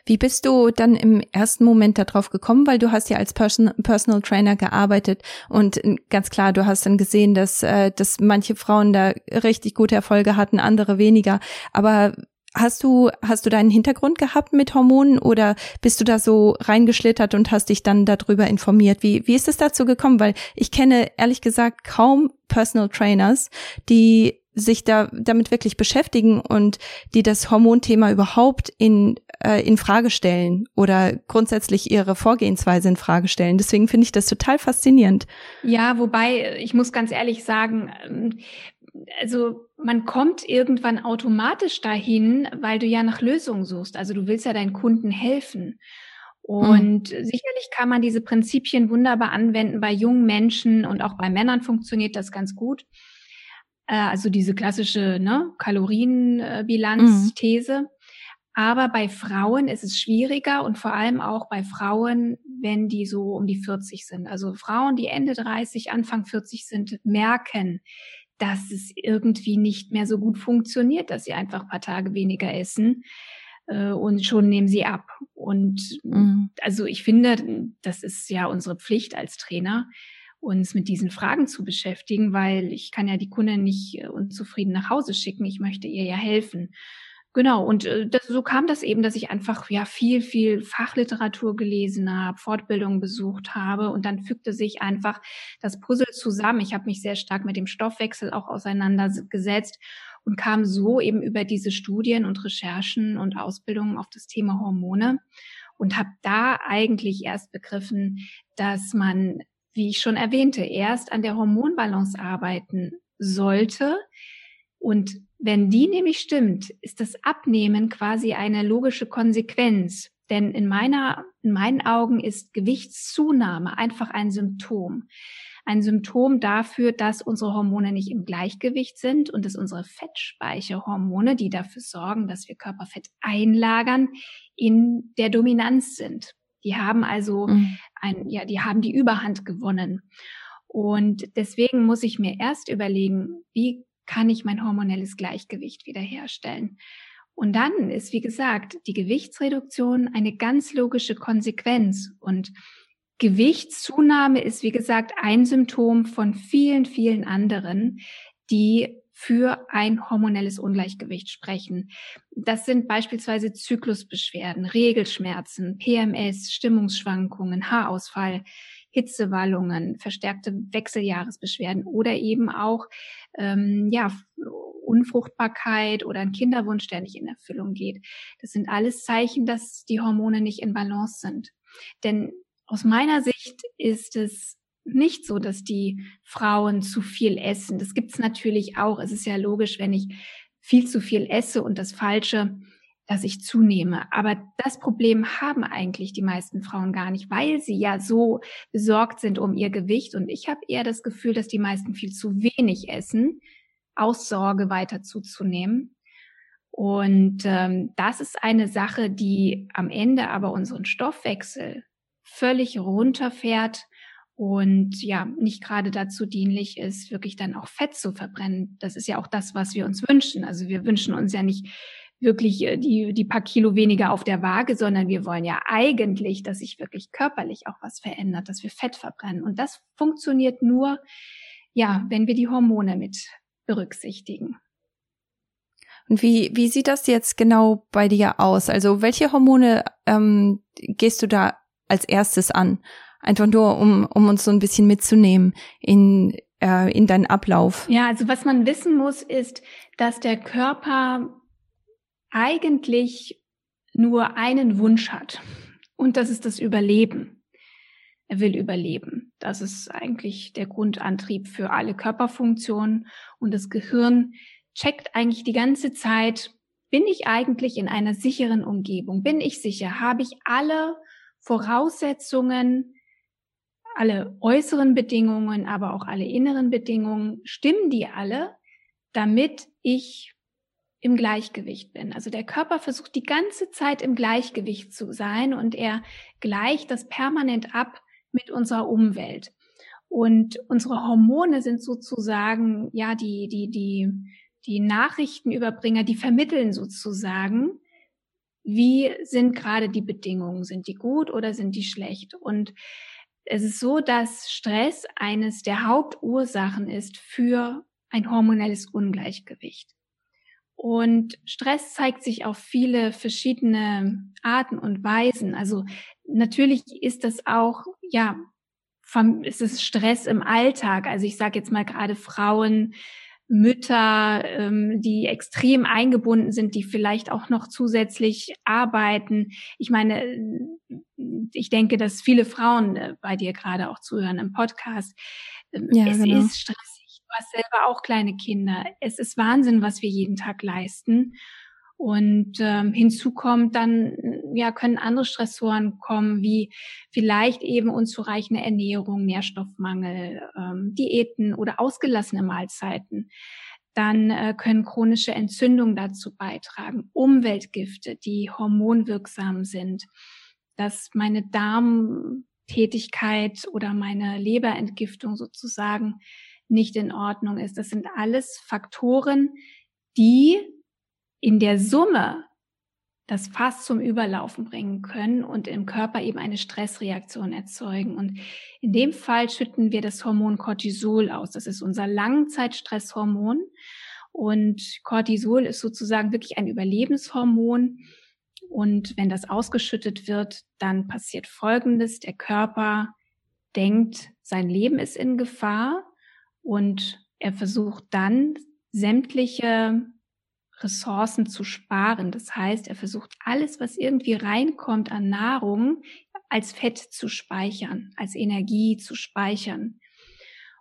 Wie 0.05 0.19
bist 0.19 0.45
du 0.47 0.71
dann 0.71 0.95
im 0.95 1.23
ersten 1.33 1.65
Moment 1.65 1.99
darauf 1.99 2.31
gekommen? 2.31 2.67
Weil 2.67 2.79
du 2.79 2.93
hast 2.93 3.09
ja 3.09 3.17
als 3.17 3.33
Person, 3.33 3.73
Personal 3.83 4.21
Trainer 4.21 4.57
gearbeitet 4.57 5.23
und 5.49 5.81
ganz 6.11 6.31
klar, 6.31 6.53
du 6.53 6.67
hast 6.67 6.85
dann 6.87 6.99
gesehen, 6.99 7.35
dass, 7.35 7.63
äh, 7.63 7.91
dass 7.91 8.21
manche 8.21 8.55
Frauen 8.55 8.93
da 8.93 9.13
richtig 9.33 9.75
gute 9.75 9.95
Erfolge 9.95 10.37
hatten, 10.37 10.61
andere 10.61 10.99
weniger. 10.99 11.41
Aber 11.73 12.15
Hast 12.57 12.83
du, 12.83 13.11
hast 13.21 13.45
du 13.45 13.51
deinen 13.51 13.69
Hintergrund 13.69 14.17
gehabt 14.17 14.55
mit 14.55 14.75
Hormonen 14.75 15.19
oder 15.19 15.57
bist 15.83 16.01
du 16.01 16.05
da 16.05 16.19
so 16.19 16.57
reingeschlittert 16.59 17.35
und 17.35 17.51
hast 17.51 17.69
dich 17.69 17.83
dann 17.83 18.07
darüber 18.07 18.47
informiert? 18.47 19.03
Wie, 19.03 19.27
wie 19.27 19.35
ist 19.35 19.47
es 19.47 19.59
dazu 19.59 19.85
gekommen? 19.85 20.21
Weil 20.21 20.33
ich 20.55 20.71
kenne 20.71 21.11
ehrlich 21.19 21.43
gesagt 21.43 21.85
kaum 21.85 22.33
Personal 22.49 22.89
Trainers, 22.89 23.51
die 23.91 24.41
sich 24.55 24.85
da 24.85 25.11
damit 25.13 25.51
wirklich 25.51 25.77
beschäftigen 25.77 26.41
und 26.41 26.79
die 27.15 27.23
das 27.23 27.51
Hormonthema 27.51 28.11
überhaupt 28.11 28.73
in 28.79 29.17
äh, 29.45 29.61
in 29.67 29.77
Frage 29.77 30.11
stellen 30.11 30.69
oder 30.75 31.15
grundsätzlich 31.29 31.91
ihre 31.91 32.17
Vorgehensweise 32.17 32.89
in 32.89 32.97
Frage 32.97 33.29
stellen. 33.29 33.59
Deswegen 33.59 33.89
finde 33.89 34.05
ich 34.05 34.13
das 34.13 34.27
total 34.27 34.59
faszinierend. 34.59 35.27
Ja, 35.63 35.99
wobei 35.99 36.57
ich 36.59 36.75
muss 36.75 36.93
ganz 36.93 37.13
ehrlich 37.13 37.45
sagen, 37.45 38.39
also 39.21 39.69
man 39.77 40.05
kommt 40.05 40.49
irgendwann 40.49 40.99
automatisch 40.99 41.81
dahin, 41.81 42.49
weil 42.61 42.79
du 42.79 42.87
ja 42.87 43.03
nach 43.03 43.21
Lösungen 43.21 43.65
suchst. 43.65 43.97
Also 43.97 44.15
du 44.15 44.27
willst 44.27 44.47
ja 44.47 44.53
deinen 44.53 44.73
Kunden 44.73 45.11
helfen. 45.11 45.79
Und 46.43 47.11
mhm. 47.11 47.25
sicherlich 47.25 47.69
kann 47.73 47.89
man 47.89 48.03
diese 48.03 48.21
Prinzipien 48.21 48.89
wunderbar 48.89 49.33
anwenden 49.33 49.81
bei 49.81 49.91
jungen 49.91 50.27
Menschen 50.27 50.85
und 50.85 51.03
auch 51.03 51.17
bei 51.17 51.29
Männern 51.29 51.63
funktioniert 51.63 52.15
das 52.15 52.31
ganz 52.31 52.55
gut. 52.55 52.85
Äh, 53.87 53.97
also 53.97 54.31
diese 54.31 54.55
klassische 54.55 55.19
ne, 55.21 55.53
Kalorienbilanz-These. 55.59 57.83
Mhm. 57.83 57.89
Aber 58.55 58.89
bei 58.89 59.11
Frauen 59.11 59.69
ist 59.69 59.85
es 59.85 59.99
schwieriger 59.99 60.65
und 60.65 60.79
vor 60.79 60.95
allem 60.95 61.21
auch 61.21 61.51
bei 61.51 61.63
Frauen, 61.63 62.39
wenn 62.63 62.89
die 62.89 63.05
so 63.05 63.35
um 63.35 63.47
die 63.47 63.63
40 63.63 64.07
sind. 64.07 64.27
Also 64.27 64.55
Frauen, 64.55 64.97
die 64.97 65.09
Ende 65.09 65.35
30, 65.35 65.91
Anfang 65.91 66.25
40 66.25 66.67
sind, 66.67 66.99
merken, 67.05 67.83
dass 68.39 68.71
es 68.71 68.93
irgendwie 68.95 69.57
nicht 69.57 69.93
mehr 69.93 70.07
so 70.07 70.19
gut 70.19 70.39
funktioniert, 70.39 71.11
dass 71.11 71.25
sie 71.25 71.33
einfach 71.33 71.63
ein 71.63 71.69
paar 71.69 71.81
Tage 71.81 72.15
weniger 72.15 72.53
essen 72.53 73.05
äh, 73.67 73.91
und 73.91 74.25
schon 74.25 74.49
nehmen 74.49 74.69
sie 74.69 74.85
ab. 74.85 75.07
Und 75.35 76.01
mhm. 76.03 76.51
also 76.61 76.85
ich 76.85 77.03
finde, 77.03 77.71
das 77.83 78.03
ist 78.03 78.29
ja 78.31 78.47
unsere 78.47 78.77
Pflicht 78.77 79.15
als 79.15 79.37
Trainer, 79.37 79.89
uns 80.41 80.75
mit 80.75 80.89
diesen 80.89 81.11
Fragen 81.11 81.47
zu 81.47 81.65
beschäftigen, 81.65 82.33
weil 82.33 82.73
ich 82.73 82.91
kann 82.91 83.09
ja 83.09 83.17
die 83.17 83.31
Kundin 83.31 83.65
nicht 83.65 83.99
äh, 83.99 84.09
unzufrieden 84.09 84.73
nach 84.73 84.91
Hause 84.91 85.15
schicken. 85.15 85.45
Ich 85.45 85.61
möchte 85.61 85.89
ihr 85.89 86.05
ja 86.05 86.17
helfen. 86.17 86.71
Genau, 87.37 87.63
und 87.67 87.85
äh, 87.85 88.09
das, 88.09 88.27
so 88.29 88.41
kam 88.41 88.67
das 88.67 88.83
eben, 88.83 89.03
dass 89.03 89.15
ich 89.15 89.29
einfach 89.31 89.69
ja 89.69 89.85
viel, 89.85 90.23
viel 90.23 90.63
Fachliteratur 90.63 91.55
gelesen 91.55 92.11
habe, 92.11 92.39
Fortbildungen 92.39 92.99
besucht 92.99 93.55
habe 93.55 93.91
und 93.91 94.07
dann 94.07 94.21
fügte 94.23 94.55
sich 94.55 94.81
einfach 94.81 95.21
das 95.61 95.79
Puzzle 95.79 96.07
zusammen. 96.15 96.61
Ich 96.63 96.73
habe 96.73 96.87
mich 96.87 97.03
sehr 97.03 97.15
stark 97.15 97.45
mit 97.45 97.55
dem 97.59 97.67
Stoffwechsel 97.67 98.31
auch 98.33 98.49
auseinandergesetzt 98.49 99.79
und 100.25 100.39
kam 100.39 100.65
so 100.65 100.99
eben 100.99 101.21
über 101.21 101.45
diese 101.45 101.73
Studien 101.73 102.25
und 102.25 102.43
Recherchen 102.43 103.19
und 103.19 103.37
Ausbildungen 103.37 103.99
auf 103.99 104.07
das 104.11 104.27
Thema 104.27 104.59
Hormone 104.59 105.19
und 105.77 105.99
habe 105.99 106.09
da 106.23 106.59
eigentlich 106.67 107.23
erst 107.27 107.53
begriffen, 107.53 108.27
dass 108.57 108.95
man, 108.95 109.41
wie 109.75 109.91
ich 109.91 109.99
schon 109.99 110.17
erwähnte, 110.17 110.63
erst 110.65 111.13
an 111.13 111.21
der 111.21 111.37
Hormonbalance 111.37 112.19
arbeiten 112.19 112.93
sollte, 113.19 113.99
und 114.79 115.11
wenn 115.39 115.71
die 115.71 115.89
nämlich 115.89 116.19
stimmt, 116.19 116.71
ist 116.81 117.01
das 117.01 117.15
Abnehmen 117.23 117.89
quasi 117.89 118.33
eine 118.35 118.63
logische 118.63 119.07
Konsequenz. 119.07 120.11
Denn 120.31 120.51
in 120.51 120.67
meiner, 120.67 121.25
in 121.43 121.53
meinen 121.53 121.87
Augen 121.87 122.21
ist 122.21 122.53
Gewichtszunahme 122.53 123.79
einfach 123.79 124.11
ein 124.11 124.31
Symptom. 124.31 125.05
Ein 125.65 125.83
Symptom 125.83 126.41
dafür, 126.41 126.93
dass 126.93 127.23
unsere 127.23 127.53
Hormone 127.53 127.93
nicht 127.93 128.11
im 128.11 128.25
Gleichgewicht 128.25 128.99
sind 128.99 129.31
und 129.31 129.45
dass 129.45 129.57
unsere 129.57 129.85
Fettspeicherhormone, 129.85 131.37
die 131.37 131.51
dafür 131.51 131.83
sorgen, 131.83 132.29
dass 132.29 132.49
wir 132.49 132.57
Körperfett 132.57 133.09
einlagern, 133.21 134.09
in 134.57 135.13
der 135.19 135.29
Dominanz 135.29 135.97
sind. 135.97 136.35
Die 136.65 136.77
haben 136.77 137.05
also 137.05 137.49
mhm. 137.49 137.79
ein, 137.95 138.29
ja, 138.29 138.45
die 138.45 138.61
haben 138.61 138.81
die 138.81 138.95
Überhand 138.95 139.45
gewonnen. 139.45 140.03
Und 140.67 141.37
deswegen 141.37 141.85
muss 141.85 142.03
ich 142.03 142.19
mir 142.19 142.37
erst 142.41 142.69
überlegen, 142.69 143.45
wie 143.53 143.85
kann 144.07 144.31
ich 144.31 144.45
mein 144.45 144.65
hormonelles 144.65 145.17
Gleichgewicht 145.17 145.87
wiederherstellen. 145.87 146.79
Und 147.35 147.53
dann 147.53 147.91
ist, 147.91 148.13
wie 148.13 148.23
gesagt, 148.23 148.79
die 148.87 148.95
Gewichtsreduktion 148.95 150.11
eine 150.15 150.37
ganz 150.37 150.73
logische 150.73 151.15
Konsequenz. 151.15 152.13
Und 152.19 152.53
Gewichtszunahme 153.19 154.41
ist, 154.43 154.63
wie 154.63 154.73
gesagt, 154.73 155.13
ein 155.21 155.45
Symptom 155.45 156.07
von 156.07 156.35
vielen, 156.35 156.87
vielen 156.87 157.25
anderen, 157.25 158.01
die 158.51 158.97
für 159.13 159.67
ein 159.71 160.11
hormonelles 160.11 160.59
Ungleichgewicht 160.59 161.31
sprechen. 161.31 161.91
Das 162.33 162.67
sind 162.67 162.87
beispielsweise 162.87 163.53
Zyklusbeschwerden, 163.53 164.67
Regelschmerzen, 164.67 165.79
PMS, 165.79 166.53
Stimmungsschwankungen, 166.53 167.71
Haarausfall, 167.71 168.45
Hitzewallungen, 168.97 169.99
verstärkte 169.99 170.55
Wechseljahresbeschwerden 170.73 171.85
oder 171.85 172.15
eben 172.15 172.49
auch 172.49 172.87
ähm, 173.37 173.91
ja 173.93 174.11
Unfruchtbarkeit 174.87 176.03
oder 176.07 176.21
ein 176.21 176.33
Kinderwunsch, 176.33 176.87
der 176.87 177.03
nicht 177.03 177.15
in 177.15 177.29
Erfüllung 177.29 177.75
geht. 177.75 178.03
Das 178.41 178.53
sind 178.53 178.71
alles 178.71 179.05
Zeichen, 179.05 179.45
dass 179.45 179.85
die 179.85 180.01
Hormone 180.01 180.41
nicht 180.41 180.63
in 180.63 180.73
Balance 180.73 181.21
sind. 181.21 181.51
Denn 182.05 182.33
aus 182.65 182.85
meiner 182.85 183.21
Sicht 183.21 183.61
ist 183.77 184.17
es 184.17 184.57
nicht 184.85 185.27
so, 185.27 185.39
dass 185.39 185.63
die 185.63 186.07
Frauen 186.23 186.81
zu 186.81 187.03
viel 187.03 187.37
essen. 187.37 187.79
Das 187.79 187.93
gibt's 187.93 188.19
natürlich 188.19 188.79
auch. 188.79 188.99
Es 188.99 189.13
ist 189.13 189.27
ja 189.27 189.37
logisch, 189.37 189.79
wenn 189.79 189.93
ich 189.93 190.09
viel 190.61 190.87
zu 190.87 191.03
viel 191.03 191.27
esse 191.29 191.63
und 191.63 191.77
das 191.77 191.93
Falsche 191.93 192.59
dass 193.07 193.25
ich 193.25 193.41
zunehme. 193.41 194.13
Aber 194.13 194.37
das 194.59 194.79
Problem 194.79 195.41
haben 195.41 195.65
eigentlich 195.65 196.13
die 196.13 196.23
meisten 196.23 196.63
Frauen 196.63 196.93
gar 196.93 197.11
nicht, 197.11 197.31
weil 197.31 197.61
sie 197.61 197.77
ja 197.77 198.01
so 198.01 198.41
besorgt 198.73 199.21
sind 199.21 199.39
um 199.39 199.55
ihr 199.55 199.71
Gewicht. 199.71 200.15
Und 200.15 200.29
ich 200.29 200.49
habe 200.49 200.61
eher 200.69 200.85
das 200.85 201.03
Gefühl, 201.03 201.33
dass 201.33 201.49
die 201.49 201.59
meisten 201.59 201.95
viel 201.95 202.13
zu 202.13 202.35
wenig 202.43 202.89
essen, 202.89 203.41
aus 203.95 204.29
Sorge 204.29 204.71
weiter 204.71 205.03
zuzunehmen. 205.03 205.97
Und 206.71 207.45
ähm, 207.47 207.93
das 207.97 208.21
ist 208.21 208.43
eine 208.43 208.69
Sache, 208.69 209.09
die 209.09 209.69
am 209.73 209.89
Ende 209.89 210.29
aber 210.29 210.53
unseren 210.53 210.85
Stoffwechsel 210.85 211.85
völlig 212.23 212.79
runterfährt 212.79 213.87
und 214.35 215.03
ja, 215.03 215.25
nicht 215.25 215.65
gerade 215.65 215.91
dazu 215.91 216.27
dienlich 216.27 216.77
ist, 216.77 217.11
wirklich 217.11 217.37
dann 217.37 217.55
auch 217.55 217.69
Fett 217.69 217.95
zu 217.95 218.13
verbrennen. 218.13 218.77
Das 218.81 218.95
ist 218.95 219.09
ja 219.09 219.17
auch 219.17 219.27
das, 219.27 219.55
was 219.55 219.75
wir 219.75 219.87
uns 219.87 220.07
wünschen. 220.07 220.45
Also 220.45 220.69
wir 220.69 220.85
wünschen 220.85 221.15
uns 221.15 221.33
ja 221.33 221.43
nicht 221.43 221.67
wirklich 222.21 222.63
äh, 222.63 222.77
die, 222.77 223.13
die 223.13 223.25
paar 223.25 223.43
Kilo 223.43 223.75
weniger 223.75 224.13
auf 224.13 224.25
der 224.25 224.43
Waage, 224.43 224.77
sondern 224.77 225.09
wir 225.09 225.25
wollen 225.25 225.45
ja 225.45 225.61
eigentlich, 225.67 226.43
dass 226.43 226.59
sich 226.59 226.79
wirklich 226.79 227.13
körperlich 227.13 227.67
auch 227.67 227.77
was 227.83 228.01
verändert, 228.01 228.49
dass 228.49 228.63
wir 228.63 228.71
Fett 228.71 228.97
verbrennen. 228.97 229.43
Und 229.43 229.59
das 229.59 229.81
funktioniert 229.97 230.63
nur, 230.63 230.99
ja, 231.73 232.05
wenn 232.09 232.27
wir 232.27 232.35
die 232.35 232.49
Hormone 232.49 232.97
mit 232.97 233.29
berücksichtigen. 233.67 234.57
Und 236.09 236.23
wie, 236.23 236.51
wie 236.55 236.69
sieht 236.69 236.89
das 236.89 237.07
jetzt 237.07 237.37
genau 237.37 237.87
bei 237.91 238.09
dir 238.09 238.39
aus? 238.39 238.71
Also 238.71 239.03
welche 239.03 239.33
Hormone 239.33 239.85
ähm, 240.07 240.63
gehst 240.77 241.23
du 241.23 241.27
da 241.27 241.59
als 241.89 242.05
erstes 242.05 242.51
an? 242.51 242.79
Einfach 243.21 243.47
nur, 243.47 243.79
um, 243.79 244.07
um 244.15 244.29
uns 244.29 244.45
so 244.45 244.53
ein 244.53 244.61
bisschen 244.61 244.87
mitzunehmen 244.87 245.53
in, 245.81 246.37
äh, 246.63 246.93
in 246.93 247.09
deinen 247.09 247.27
Ablauf. 247.27 247.89
Ja, 247.89 248.07
also 248.07 248.29
was 248.29 248.45
man 248.45 248.67
wissen 248.67 248.97
muss, 248.97 249.23
ist, 249.23 249.63
dass 249.97 250.21
der 250.21 250.37
Körper 250.37 251.29
eigentlich 252.31 253.41
nur 253.93 254.37
einen 254.37 254.79
Wunsch 254.79 255.11
hat. 255.11 255.41
Und 255.97 256.17
das 256.17 256.31
ist 256.31 256.45
das 256.45 256.59
Überleben. 256.59 257.43
Er 258.29 258.41
will 258.41 258.57
überleben. 258.57 259.33
Das 259.39 259.61
ist 259.61 259.89
eigentlich 259.89 260.53
der 260.53 260.67
Grundantrieb 260.67 261.49
für 261.49 261.71
alle 261.71 261.95
Körperfunktionen. 261.95 263.07
Und 263.39 263.55
das 263.55 263.71
Gehirn 263.71 264.35
checkt 264.75 265.15
eigentlich 265.15 265.45
die 265.45 265.53
ganze 265.53 265.93
Zeit, 265.93 266.53
bin 266.91 267.07
ich 267.07 267.27
eigentlich 267.27 267.79
in 267.79 267.89
einer 267.89 268.15
sicheren 268.15 268.65
Umgebung? 268.65 269.23
Bin 269.23 269.41
ich 269.41 269.63
sicher? 269.63 270.01
Habe 270.01 270.23
ich 270.23 270.31
alle 270.45 270.97
Voraussetzungen, 271.41 272.95
alle 273.95 274.37
äußeren 274.41 274.95
Bedingungen, 274.95 275.67
aber 275.67 275.95
auch 275.95 276.07
alle 276.07 276.25
inneren 276.25 276.71
Bedingungen, 276.71 277.41
stimmen 277.45 277.91
die 277.91 278.07
alle, 278.07 278.57
damit 279.13 279.69
ich 279.83 280.36
im 281.01 281.17
Gleichgewicht 281.17 281.93
bin. 281.93 282.13
Also 282.13 282.31
der 282.31 282.45
Körper 282.45 282.79
versucht 282.79 283.15
die 283.15 283.23
ganze 283.23 283.71
Zeit 283.71 284.03
im 284.03 284.15
Gleichgewicht 284.15 284.93
zu 284.93 285.13
sein 285.13 285.55
und 285.55 285.75
er 285.75 286.03
gleicht 286.41 286.91
das 286.91 287.09
permanent 287.09 287.75
ab 287.75 288.03
mit 288.33 288.51
unserer 288.51 288.89
Umwelt. 288.89 289.53
Und 290.09 290.59
unsere 290.69 291.07
Hormone 291.07 291.63
sind 291.63 291.83
sozusagen, 291.83 292.89
ja, 292.93 293.15
die, 293.15 293.49
die, 293.49 293.71
die, 293.71 294.13
die 294.67 294.81
Nachrichtenüberbringer, 294.81 296.05
die 296.05 296.15
vermitteln 296.15 296.73
sozusagen, 296.73 297.81
wie 298.63 299.15
sind 299.23 299.55
gerade 299.55 299.89
die 299.89 300.03
Bedingungen? 300.03 300.65
Sind 300.65 300.89
die 300.89 300.95
gut 300.95 301.31
oder 301.31 301.55
sind 301.55 301.77
die 301.77 301.85
schlecht? 301.85 302.35
Und 302.35 302.75
es 303.45 303.63
ist 303.63 303.79
so, 303.79 304.01
dass 304.01 304.51
Stress 304.51 305.05
eines 305.15 305.63
der 305.63 305.87
Hauptursachen 305.87 306.89
ist 306.89 307.17
für 307.17 307.85
ein 308.11 308.29
hormonelles 308.31 308.87
Ungleichgewicht. 308.87 309.96
Und 310.77 311.39
Stress 311.47 311.95
zeigt 311.95 312.23
sich 312.23 312.45
auf 312.45 312.59
viele 312.59 313.13
verschiedene 313.13 314.31
Arten 314.43 314.79
und 314.79 315.03
Weisen. 315.03 315.55
Also 315.55 315.85
natürlich 316.29 316.83
ist 317.01 317.25
das 317.25 317.47
auch, 317.47 317.85
ja, 318.03 318.37
ist 319.43 319.63
es 319.63 319.83
Stress 319.83 320.27
im 320.27 320.43
Alltag. 320.43 321.07
Also 321.07 321.27
ich 321.27 321.39
sage 321.39 321.59
jetzt 321.59 321.73
mal 321.73 321.85
gerade 321.85 322.15
Frauen, 322.15 322.95
Mütter, 323.49 324.45
ähm, 324.45 325.01
die 325.01 325.27
extrem 325.27 325.87
eingebunden 325.87 326.51
sind, 326.51 326.75
die 326.75 326.83
vielleicht 326.83 327.31
auch 327.31 327.49
noch 327.49 327.69
zusätzlich 327.69 328.55
arbeiten. 328.65 329.53
Ich 329.79 329.89
meine, 329.89 330.37
ich 331.53 331.71
denke, 331.71 331.97
dass 331.97 332.21
viele 332.21 332.45
Frauen 332.45 332.97
äh, 332.97 333.15
bei 333.21 333.37
dir 333.37 333.53
gerade 333.53 333.89
auch 333.89 334.01
zuhören 334.01 334.39
im 334.39 334.53
Podcast. 334.53 335.17
Ähm, 335.73 335.89
ja, 335.93 336.09
es 336.09 336.21
genau. 336.21 336.41
ist 336.41 336.59
Stress 336.59 336.96
hast 337.33 337.53
selber 337.53 337.89
auch 337.89 338.03
kleine 338.03 338.37
Kinder. 338.37 338.85
Es 339.01 339.19
ist 339.19 339.37
Wahnsinn, 339.37 339.83
was 339.83 340.03
wir 340.03 340.11
jeden 340.11 340.37
Tag 340.37 340.63
leisten. 340.63 341.35
Und 341.99 342.59
ähm, 342.61 342.93
hinzu 342.93 343.33
kommt 343.33 343.75
dann, 343.75 344.17
ja, 344.55 344.71
können 344.71 344.99
andere 344.99 345.25
Stressoren 345.25 345.99
kommen, 345.99 346.43
wie 346.43 346.71
vielleicht 347.11 347.63
eben 347.63 347.89
unzureichende 347.89 348.63
Ernährung, 348.63 349.25
Nährstoffmangel, 349.25 350.43
ähm, 350.57 350.95
Diäten 350.95 351.55
oder 351.55 351.81
ausgelassene 351.81 352.43
Mahlzeiten. 352.43 353.31
Dann 353.95 354.31
äh, 354.31 354.53
können 354.55 354.85
chronische 354.85 355.33
Entzündungen 355.33 355.97
dazu 355.97 356.37
beitragen, 356.37 357.09
Umweltgifte, 357.15 358.17
die 358.17 358.51
hormonwirksam 358.51 359.65
sind, 359.65 360.05
dass 360.77 361.09
meine 361.15 361.49
Darmtätigkeit 361.49 363.67
oder 363.73 363.95
meine 363.95 364.37
Leberentgiftung 364.37 365.37
sozusagen 365.37 366.17
nicht 366.69 366.97
in 366.97 367.13
Ordnung 367.13 367.59
ist. 367.59 367.79
Das 367.79 367.89
sind 367.89 368.07
alles 368.17 368.61
Faktoren, 368.67 369.55
die 370.17 370.59
in 371.41 371.59
der 371.59 371.79
Summe 371.79 372.45
das 373.27 373.49
Fass 373.49 373.85
zum 373.85 374.01
Überlaufen 374.01 374.65
bringen 374.65 375.03
können 375.03 375.43
und 375.43 375.67
im 375.67 375.85
Körper 375.85 376.23
eben 376.23 376.39
eine 376.39 376.59
Stressreaktion 376.59 377.53
erzeugen. 377.53 378.17
Und 378.17 378.39
in 378.81 378.93
dem 378.93 379.13
Fall 379.13 379.51
schütten 379.51 379.91
wir 379.91 380.01
das 380.01 380.25
Hormon 380.25 380.59
Cortisol 380.59 381.31
aus. 381.31 381.51
Das 381.51 381.67
ist 381.67 381.83
unser 381.83 382.07
Langzeitstresshormon. 382.07 383.61
Und 384.31 385.01
Cortisol 385.03 385.67
ist 385.67 385.81
sozusagen 385.81 386.31
wirklich 386.31 386.57
ein 386.57 386.69
Überlebenshormon. 386.69 387.99
Und 388.69 389.17
wenn 389.17 389.29
das 389.29 389.49
ausgeschüttet 389.49 390.29
wird, 390.29 390.63
dann 390.79 391.09
passiert 391.09 391.49
Folgendes. 391.49 392.21
Der 392.21 392.33
Körper 392.33 393.13
denkt, 393.75 394.31
sein 394.43 394.69
Leben 394.69 395.01
ist 395.01 395.17
in 395.17 395.37
Gefahr 395.37 396.05
und 396.67 397.25
er 397.39 397.53
versucht 397.53 398.05
dann 398.11 398.55
sämtliche 398.91 400.03
Ressourcen 400.81 401.47
zu 401.47 401.63
sparen. 401.63 402.33
Das 402.33 402.57
heißt, 402.57 402.89
er 402.89 402.97
versucht 402.97 403.37
alles, 403.45 403.79
was 403.79 403.97
irgendwie 403.97 404.35
reinkommt 404.35 405.13
an 405.13 405.29
Nahrung, 405.29 406.03
als 406.49 406.73
Fett 406.73 406.99
zu 406.99 407.29
speichern, 407.29 408.11
als 408.17 408.35
Energie 408.35 408.97
zu 408.97 409.15
speichern. 409.15 410.01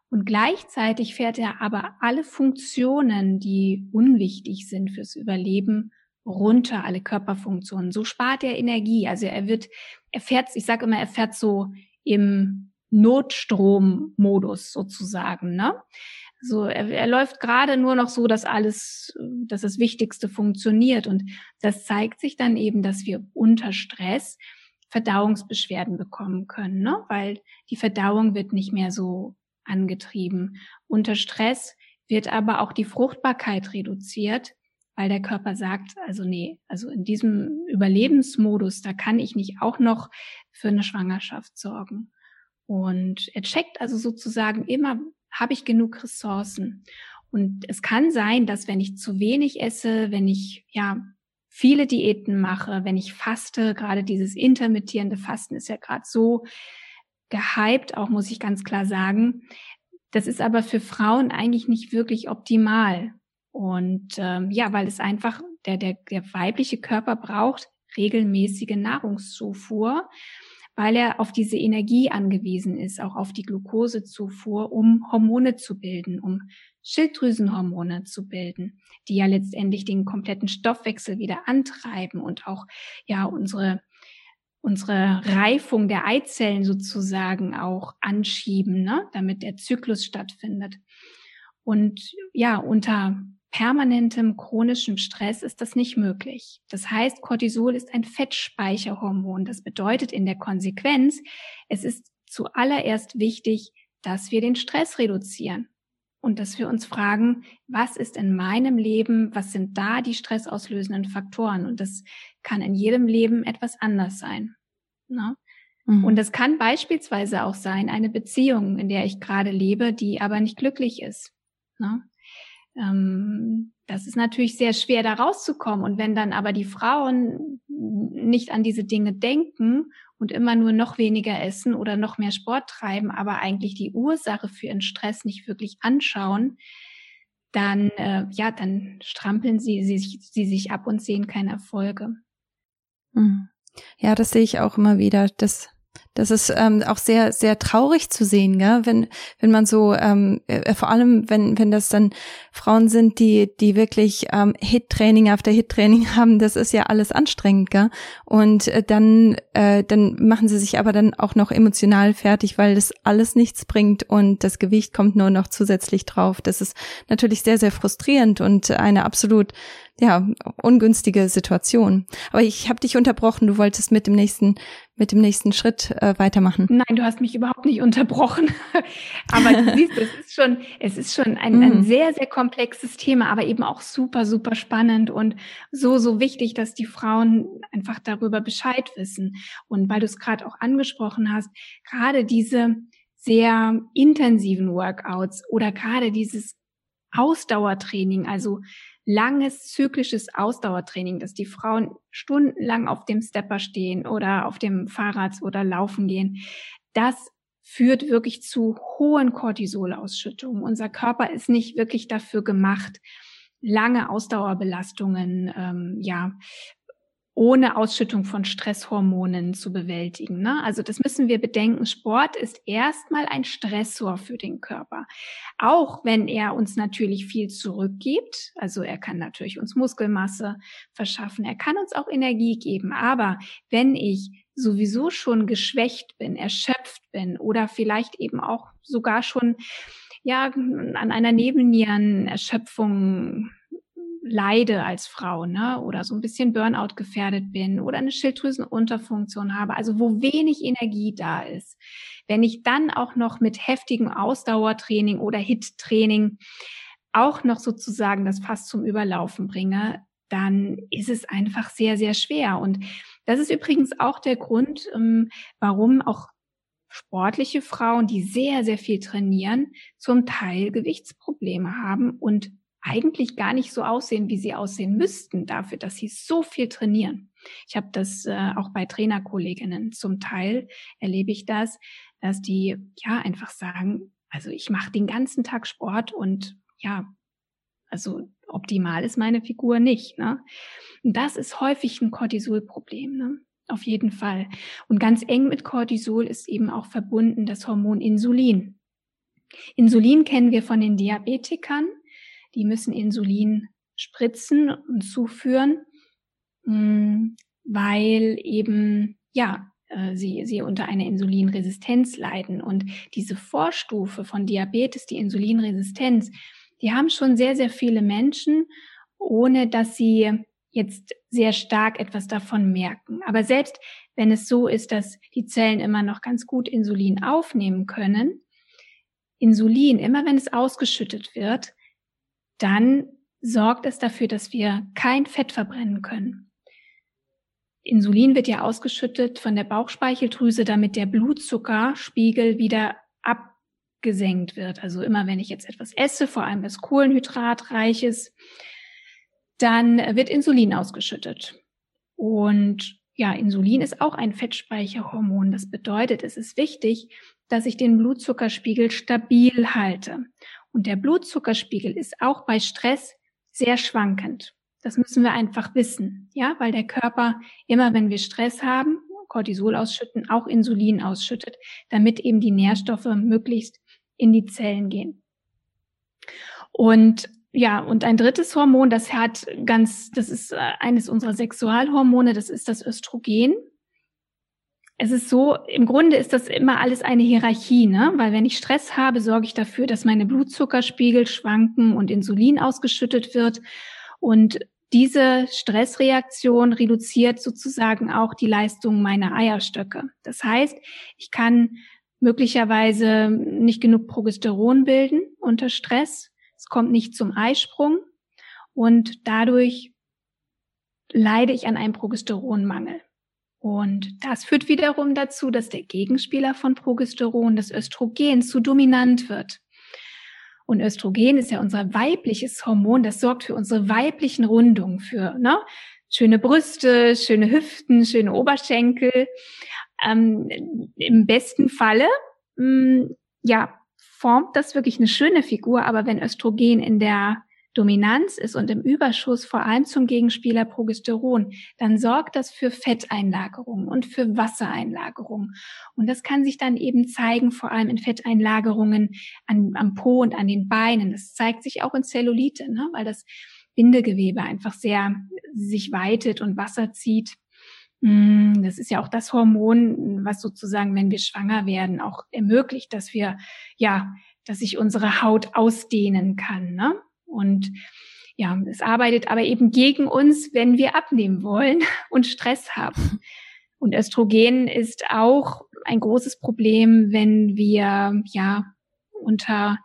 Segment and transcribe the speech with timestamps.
[0.09, 5.91] Und gleichzeitig fährt er aber alle Funktionen, die unwichtig sind fürs Überleben,
[6.25, 7.91] runter, alle Körperfunktionen.
[7.91, 9.07] So spart er Energie.
[9.07, 9.67] Also er wird,
[10.11, 11.71] er fährt, ich sage immer, er fährt so
[12.03, 15.55] im Notstrommodus sozusagen.
[15.55, 15.75] Ne?
[16.41, 19.13] So, er, er läuft gerade nur noch so, dass alles,
[19.45, 21.07] dass das Wichtigste funktioniert.
[21.07, 21.23] Und
[21.61, 24.37] das zeigt sich dann eben, dass wir unter Stress
[24.89, 27.03] Verdauungsbeschwerden bekommen können, ne?
[27.09, 29.35] weil die Verdauung wird nicht mehr so
[29.65, 30.57] angetrieben.
[30.87, 31.75] Unter Stress
[32.07, 34.53] wird aber auch die Fruchtbarkeit reduziert,
[34.95, 39.79] weil der Körper sagt, also nee, also in diesem Überlebensmodus, da kann ich nicht auch
[39.79, 40.09] noch
[40.51, 42.11] für eine Schwangerschaft sorgen.
[42.67, 44.99] Und er checkt also sozusagen immer,
[45.31, 46.83] habe ich genug Ressourcen?
[47.31, 51.01] Und es kann sein, dass wenn ich zu wenig esse, wenn ich ja
[51.49, 56.45] viele Diäten mache, wenn ich faste, gerade dieses intermittierende Fasten ist ja gerade so
[57.29, 59.43] gehypt, auch muss ich ganz klar sagen.
[60.11, 63.13] Das ist aber für Frauen eigentlich nicht wirklich optimal.
[63.51, 70.09] Und ähm, ja, weil es einfach der, der, der weibliche Körper braucht regelmäßige Nahrungszufuhr
[70.75, 76.19] weil er auf diese Energie angewiesen ist, auch auf die Glukosezufuhr, um Hormone zu bilden,
[76.19, 76.41] um
[76.83, 82.65] Schilddrüsenhormone zu bilden, die ja letztendlich den kompletten Stoffwechsel wieder antreiben und auch
[83.07, 83.81] ja unsere
[84.65, 90.77] unsere Reifung der Eizellen sozusagen auch anschieben, ne, damit der Zyklus stattfindet.
[91.63, 93.15] Und ja, unter
[93.55, 96.59] permanentem chronischem Stress ist das nicht möglich.
[96.69, 99.45] Das heißt, Cortisol ist ein Fettspeicherhormon.
[99.45, 101.21] Das bedeutet in der Konsequenz,
[101.69, 105.69] es ist zuallererst wichtig, dass wir den Stress reduzieren
[106.19, 111.05] und dass wir uns fragen, was ist in meinem Leben, was sind da die stressauslösenden
[111.05, 111.65] Faktoren?
[111.65, 112.03] Und das
[112.43, 114.53] kann in jedem Leben etwas anders sein.
[115.07, 115.37] Ne?
[115.85, 116.03] Mhm.
[116.03, 120.41] Und das kann beispielsweise auch sein, eine Beziehung, in der ich gerade lebe, die aber
[120.41, 121.31] nicht glücklich ist.
[121.79, 122.03] Ne?
[122.75, 125.85] Ähm, das ist natürlich sehr schwer, da rauszukommen.
[125.85, 130.97] Und wenn dann aber die Frauen nicht an diese Dinge denken und immer nur noch
[130.97, 135.47] weniger essen oder noch mehr Sport treiben, aber eigentlich die Ursache für ihren Stress nicht
[135.47, 136.57] wirklich anschauen,
[137.51, 142.09] dann, äh, ja, dann strampeln sie, sie, sie sich ab und sehen keine Erfolge.
[143.13, 143.49] Mhm.
[143.97, 145.27] Ja, das sehe ich auch immer wieder.
[145.37, 145.69] Das
[146.15, 148.81] das ist ähm, auch sehr, sehr traurig zu sehen, gell?
[148.85, 149.07] wenn,
[149.39, 152.11] wenn man so, ähm, äh, vor allem, wenn, wenn das dann
[152.53, 157.69] Frauen sind, die, die wirklich ähm, Hit-Training after Hit-Training haben, das ist ja alles anstrengend,
[157.69, 157.89] gell?
[158.23, 162.75] Und äh, dann, äh, dann machen sie sich aber dann auch noch emotional fertig, weil
[162.75, 166.39] das alles nichts bringt und das Gewicht kommt nur noch zusätzlich drauf.
[166.39, 166.77] Das ist
[167.09, 169.51] natürlich sehr, sehr frustrierend und eine absolut
[169.99, 170.27] ja,
[170.61, 172.05] ungünstige Situation.
[172.31, 174.55] Aber ich habe dich unterbrochen, du wolltest mit dem nächsten,
[174.95, 176.67] mit dem nächsten Schritt äh, weitermachen.
[176.69, 178.49] Nein, du hast mich überhaupt nicht unterbrochen.
[179.31, 181.83] aber du siehst, es ist schon, es ist schon ein, ein mhm.
[181.83, 185.35] sehr, sehr komplexes Thema, aber eben auch super, super spannend und
[185.71, 189.35] so, so wichtig, dass die Frauen einfach darüber Bescheid wissen.
[189.67, 191.49] Und weil du es gerade auch angesprochen hast,
[191.89, 192.75] gerade diese
[193.15, 196.55] sehr intensiven Workouts oder gerade dieses
[197.11, 198.59] Ausdauertraining, also
[199.05, 205.41] langes zyklisches Ausdauertraining, dass die Frauen stundenlang auf dem Stepper stehen oder auf dem Fahrrad
[205.41, 206.41] oder laufen gehen,
[206.93, 207.15] das
[207.61, 210.63] führt wirklich zu hohen Cortisolausschüttungen.
[210.63, 212.99] Unser Körper ist nicht wirklich dafür gemacht,
[213.61, 216.31] lange Ausdauerbelastungen ähm, ja
[217.35, 220.39] ohne Ausschüttung von Stresshormonen zu bewältigen.
[220.39, 220.63] Ne?
[220.63, 221.85] Also das müssen wir bedenken.
[221.85, 225.05] Sport ist erstmal ein Stressor für den Körper.
[225.57, 228.53] Auch wenn er uns natürlich viel zurückgibt.
[228.55, 230.55] Also er kann natürlich uns Muskelmasse
[230.93, 231.43] verschaffen.
[231.43, 232.93] Er kann uns auch Energie geben.
[232.93, 233.37] Aber
[233.69, 239.57] wenn ich sowieso schon geschwächt bin, erschöpft bin oder vielleicht eben auch sogar schon
[240.23, 243.51] ja an einer Nebennierenerschöpfung
[244.27, 249.75] leide als Frau, ne, oder so ein bisschen Burnout gefährdet bin oder eine Schilddrüsenunterfunktion habe,
[249.75, 251.77] also wo wenig Energie da ist.
[252.27, 256.39] Wenn ich dann auch noch mit heftigem Ausdauertraining oder HIT-Training
[257.13, 262.59] auch noch sozusagen das Fass zum Überlaufen bringe, dann ist es einfach sehr, sehr schwer.
[262.59, 262.79] Und
[263.25, 266.29] das ist übrigens auch der Grund, ähm, warum auch
[266.89, 272.51] sportliche Frauen, die sehr, sehr viel trainieren, zum Teil Gewichtsprobleme haben und
[272.85, 277.31] eigentlich gar nicht so aussehen, wie sie aussehen müssten, dafür, dass sie so viel trainieren.
[277.67, 280.67] Ich habe das äh, auch bei Trainerkolleginnen zum Teil
[280.99, 281.79] erlebe ich das,
[282.21, 287.05] dass die ja einfach sagen, also ich mache den ganzen Tag Sport und ja,
[287.89, 290.19] also optimal ist meine Figur nicht.
[290.19, 290.39] Ne?
[291.03, 293.17] Und das ist häufig ein Cortisolproblem.
[293.17, 293.39] Ne?
[293.67, 294.47] Auf jeden Fall.
[294.87, 298.79] Und ganz eng mit Cortisol ist eben auch verbunden das Hormon Insulin.
[299.75, 301.87] Insulin kennen wir von den Diabetikern.
[302.55, 305.85] Die müssen Insulin spritzen und zuführen,
[306.65, 312.61] hm, weil eben, ja, äh, sie, sie unter einer Insulinresistenz leiden.
[312.61, 316.31] Und diese Vorstufe von Diabetes, die Insulinresistenz,
[316.81, 318.65] die haben schon sehr, sehr viele Menschen,
[319.17, 323.21] ohne dass sie jetzt sehr stark etwas davon merken.
[323.25, 323.79] Aber selbst
[324.15, 328.41] wenn es so ist, dass die Zellen immer noch ganz gut Insulin aufnehmen können,
[329.39, 331.73] Insulin, immer wenn es ausgeschüttet wird,
[332.57, 333.07] dann
[333.41, 336.51] sorgt es dafür, dass wir kein Fett verbrennen können.
[337.83, 344.81] Insulin wird ja ausgeschüttet von der Bauchspeicheldrüse, damit der Blutzuckerspiegel wieder abgesenkt wird.
[344.81, 348.33] Also immer wenn ich jetzt etwas esse, vor allem was Kohlenhydratreiches,
[349.59, 351.61] dann wird Insulin ausgeschüttet.
[352.15, 355.51] Und ja, Insulin ist auch ein Fettspeicherhormon.
[355.51, 357.09] Das bedeutet, es ist wichtig,
[357.47, 360.25] dass ich den Blutzuckerspiegel stabil halte.
[360.75, 363.15] Und der Blutzuckerspiegel ist auch bei Stress
[363.49, 364.53] sehr schwankend.
[364.81, 369.77] Das müssen wir einfach wissen, ja, weil der Körper immer, wenn wir Stress haben, Cortisol
[369.77, 371.55] ausschütten, auch Insulin ausschüttet,
[371.89, 373.79] damit eben die Nährstoffe möglichst
[374.17, 375.23] in die Zellen gehen.
[376.73, 382.33] Und ja, und ein drittes Hormon, das hat ganz, das ist äh, eines unserer Sexualhormone,
[382.33, 383.55] das ist das Östrogen.
[384.97, 388.13] Es ist so, im Grunde ist das immer alles eine Hierarchie, ne?
[388.15, 393.35] Weil wenn ich Stress habe, sorge ich dafür, dass meine Blutzuckerspiegel schwanken und Insulin ausgeschüttet
[393.35, 393.61] wird.
[394.19, 394.59] Und
[394.93, 400.03] diese Stressreaktion reduziert sozusagen auch die Leistung meiner Eierstöcke.
[400.23, 400.77] Das heißt,
[401.17, 401.77] ich kann
[402.21, 407.99] möglicherweise nicht genug Progesteron bilden unter Stress es kommt nicht zum Eisprung
[408.73, 409.93] und dadurch
[411.11, 413.01] leide ich an einem Progesteronmangel.
[413.65, 419.59] Und das führt wiederum dazu, dass der Gegenspieler von Progesteron, das Östrogen, zu dominant wird.
[420.67, 425.57] Und Östrogen ist ja unser weibliches Hormon, das sorgt für unsere weiblichen Rundungen, für ne,
[426.11, 429.27] schöne Brüste, schöne Hüften, schöne Oberschenkel.
[430.05, 430.47] Ähm,
[430.97, 432.07] Im besten Falle,
[432.57, 437.43] mh, mm, ja, formt das wirklich eine schöne Figur, aber wenn Östrogen in der
[437.75, 443.87] Dominanz ist und im Überschuss vor allem zum Gegenspieler Progesteron, dann sorgt das für Fetteinlagerung
[443.87, 445.51] und für Wassereinlagerung.
[445.95, 449.11] Und das kann sich dann eben zeigen, vor allem in Fetteinlagerungen
[449.45, 451.11] an, am Po und an den Beinen.
[451.11, 452.89] Das zeigt sich auch in Zellulite, ne?
[452.93, 453.25] weil das
[453.75, 455.13] Bindegewebe einfach sehr
[455.53, 457.35] sich weitet und Wasser zieht.
[457.99, 462.93] Mm, das ist ja auch das Hormon, was sozusagen, wenn wir schwanger werden, auch ermöglicht,
[462.93, 463.37] dass wir,
[463.77, 464.13] ja,
[464.45, 466.75] dass sich unsere Haut ausdehnen kann.
[466.75, 466.93] Ne?
[467.35, 467.71] Und
[468.37, 473.19] ja, es arbeitet aber eben gegen uns, wenn wir abnehmen wollen und Stress haben.
[473.77, 478.65] Und Östrogen ist auch ein großes Problem, wenn wir, ja,
[479.11, 479.77] unter,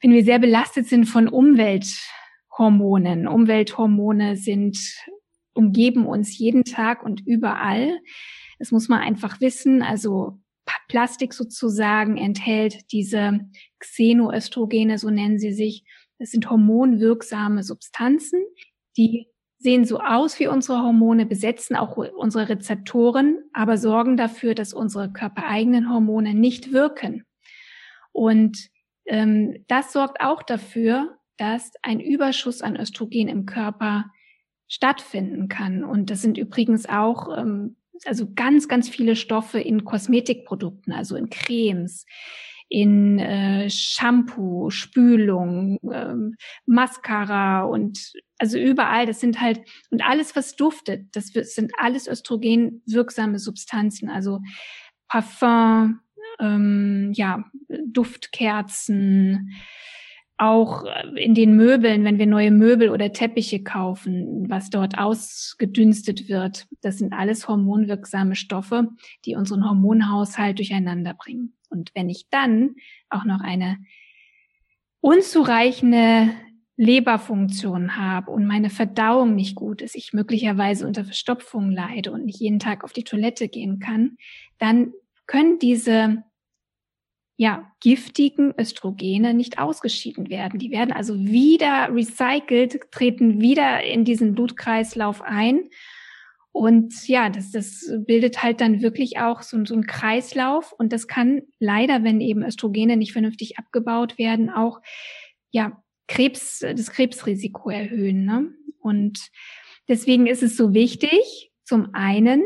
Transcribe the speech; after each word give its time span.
wenn 0.00 0.12
wir 0.12 0.24
sehr 0.24 0.38
belastet 0.38 0.86
sind 0.86 1.06
von 1.06 1.28
Umwelthormonen. 1.28 3.26
Umwelthormone 3.26 4.36
sind 4.36 4.78
umgeben 5.54 6.06
uns 6.06 6.38
jeden 6.38 6.64
Tag 6.64 7.02
und 7.02 7.26
überall. 7.26 7.98
Das 8.58 8.70
muss 8.70 8.88
man 8.88 9.00
einfach 9.00 9.40
wissen. 9.40 9.82
Also 9.82 10.38
Plastik 10.88 11.34
sozusagen 11.34 12.16
enthält 12.16 12.92
diese 12.92 13.40
Xenoöstrogene, 13.78 14.98
so 14.98 15.10
nennen 15.10 15.38
sie 15.38 15.52
sich. 15.52 15.84
Das 16.18 16.30
sind 16.30 16.50
hormonwirksame 16.50 17.62
Substanzen, 17.62 18.42
die 18.96 19.28
sehen 19.58 19.84
so 19.84 20.00
aus 20.00 20.38
wie 20.38 20.46
unsere 20.46 20.82
Hormone, 20.82 21.26
besetzen 21.26 21.76
auch 21.76 21.96
unsere 21.96 22.48
Rezeptoren, 22.48 23.38
aber 23.52 23.76
sorgen 23.76 24.16
dafür, 24.16 24.54
dass 24.54 24.72
unsere 24.72 25.12
körpereigenen 25.12 25.92
Hormone 25.92 26.34
nicht 26.34 26.72
wirken. 26.72 27.24
Und 28.12 28.68
ähm, 29.06 29.64
das 29.68 29.92
sorgt 29.92 30.20
auch 30.20 30.42
dafür, 30.42 31.18
dass 31.36 31.72
ein 31.82 32.00
Überschuss 32.00 32.62
an 32.62 32.76
Östrogen 32.76 33.28
im 33.28 33.46
Körper 33.46 34.06
stattfinden 34.68 35.48
kann. 35.48 35.82
Und 35.82 36.10
das 36.10 36.22
sind 36.22 36.38
übrigens 36.38 36.88
auch 36.88 37.36
ähm, 37.36 37.76
also 38.04 38.32
ganz, 38.32 38.68
ganz 38.68 38.88
viele 38.88 39.16
Stoffe 39.16 39.58
in 39.60 39.84
Kosmetikprodukten, 39.84 40.92
also 40.92 41.16
in 41.16 41.30
Cremes, 41.30 42.06
in 42.68 43.18
äh, 43.18 43.70
Shampoo, 43.70 44.70
Spülung, 44.70 45.78
ähm, 45.92 46.36
Mascara 46.66 47.62
und 47.64 48.12
also 48.38 48.58
überall, 48.58 49.06
das 49.06 49.20
sind 49.20 49.40
halt, 49.40 49.60
und 49.90 50.04
alles, 50.04 50.36
was 50.36 50.54
duftet, 50.54 51.06
das 51.16 51.28
sind 51.32 51.72
alles 51.78 52.06
östrogenwirksame 52.06 53.38
Substanzen, 53.38 54.08
also 54.08 54.40
Parfum, 55.08 56.00
ähm, 56.38 57.12
ja, 57.14 57.44
Duftkerzen, 57.86 59.54
auch 60.36 60.84
in 61.16 61.34
den 61.34 61.56
Möbeln, 61.56 62.04
wenn 62.04 62.18
wir 62.18 62.26
neue 62.26 62.52
Möbel 62.52 62.90
oder 62.90 63.12
Teppiche 63.12 63.64
kaufen, 63.64 64.48
was 64.48 64.70
dort 64.70 64.96
ausgedünstet 64.96 66.28
wird, 66.28 66.66
das 66.80 66.98
sind 66.98 67.12
alles 67.12 67.48
hormonwirksame 67.48 68.36
Stoffe, 68.36 68.88
die 69.24 69.34
unseren 69.34 69.68
Hormonhaushalt 69.68 70.58
durcheinander 70.58 71.14
bringen. 71.14 71.57
Und 71.70 71.90
wenn 71.94 72.08
ich 72.08 72.28
dann 72.30 72.76
auch 73.08 73.24
noch 73.24 73.40
eine 73.40 73.78
unzureichende 75.00 76.30
Leberfunktion 76.76 77.96
habe 77.96 78.30
und 78.30 78.46
meine 78.46 78.70
Verdauung 78.70 79.34
nicht 79.34 79.56
gut 79.56 79.82
ist, 79.82 79.96
ich 79.96 80.12
möglicherweise 80.12 80.86
unter 80.86 81.04
Verstopfung 81.04 81.70
leide 81.72 82.12
und 82.12 82.24
nicht 82.24 82.40
jeden 82.40 82.60
Tag 82.60 82.84
auf 82.84 82.92
die 82.92 83.04
Toilette 83.04 83.48
gehen 83.48 83.80
kann, 83.80 84.16
dann 84.58 84.92
können 85.26 85.58
diese 85.58 86.24
ja, 87.36 87.70
giftigen 87.80 88.52
Östrogene 88.58 89.32
nicht 89.32 89.60
ausgeschieden 89.60 90.28
werden. 90.28 90.58
Die 90.58 90.72
werden 90.72 90.92
also 90.92 91.16
wieder 91.18 91.88
recycelt, 91.94 92.90
treten 92.90 93.40
wieder 93.40 93.84
in 93.84 94.04
diesen 94.04 94.34
Blutkreislauf 94.34 95.22
ein. 95.22 95.68
Und 96.52 97.06
ja, 97.06 97.28
das, 97.30 97.52
das 97.52 97.90
bildet 98.06 98.42
halt 98.42 98.60
dann 98.60 98.82
wirklich 98.82 99.18
auch 99.18 99.42
so, 99.42 99.64
so 99.64 99.74
einen 99.74 99.86
Kreislauf. 99.86 100.72
Und 100.72 100.92
das 100.92 101.06
kann 101.06 101.42
leider, 101.60 102.02
wenn 102.02 102.20
eben 102.20 102.42
Östrogene 102.42 102.96
nicht 102.96 103.12
vernünftig 103.12 103.58
abgebaut 103.58 104.18
werden, 104.18 104.50
auch 104.50 104.80
ja, 105.50 105.82
Krebs, 106.08 106.60
das 106.60 106.90
Krebsrisiko 106.90 107.70
erhöhen. 107.70 108.24
Ne? 108.24 108.50
Und 108.80 109.28
deswegen 109.88 110.26
ist 110.26 110.42
es 110.42 110.56
so 110.56 110.74
wichtig, 110.74 111.52
zum 111.64 111.94
einen 111.94 112.42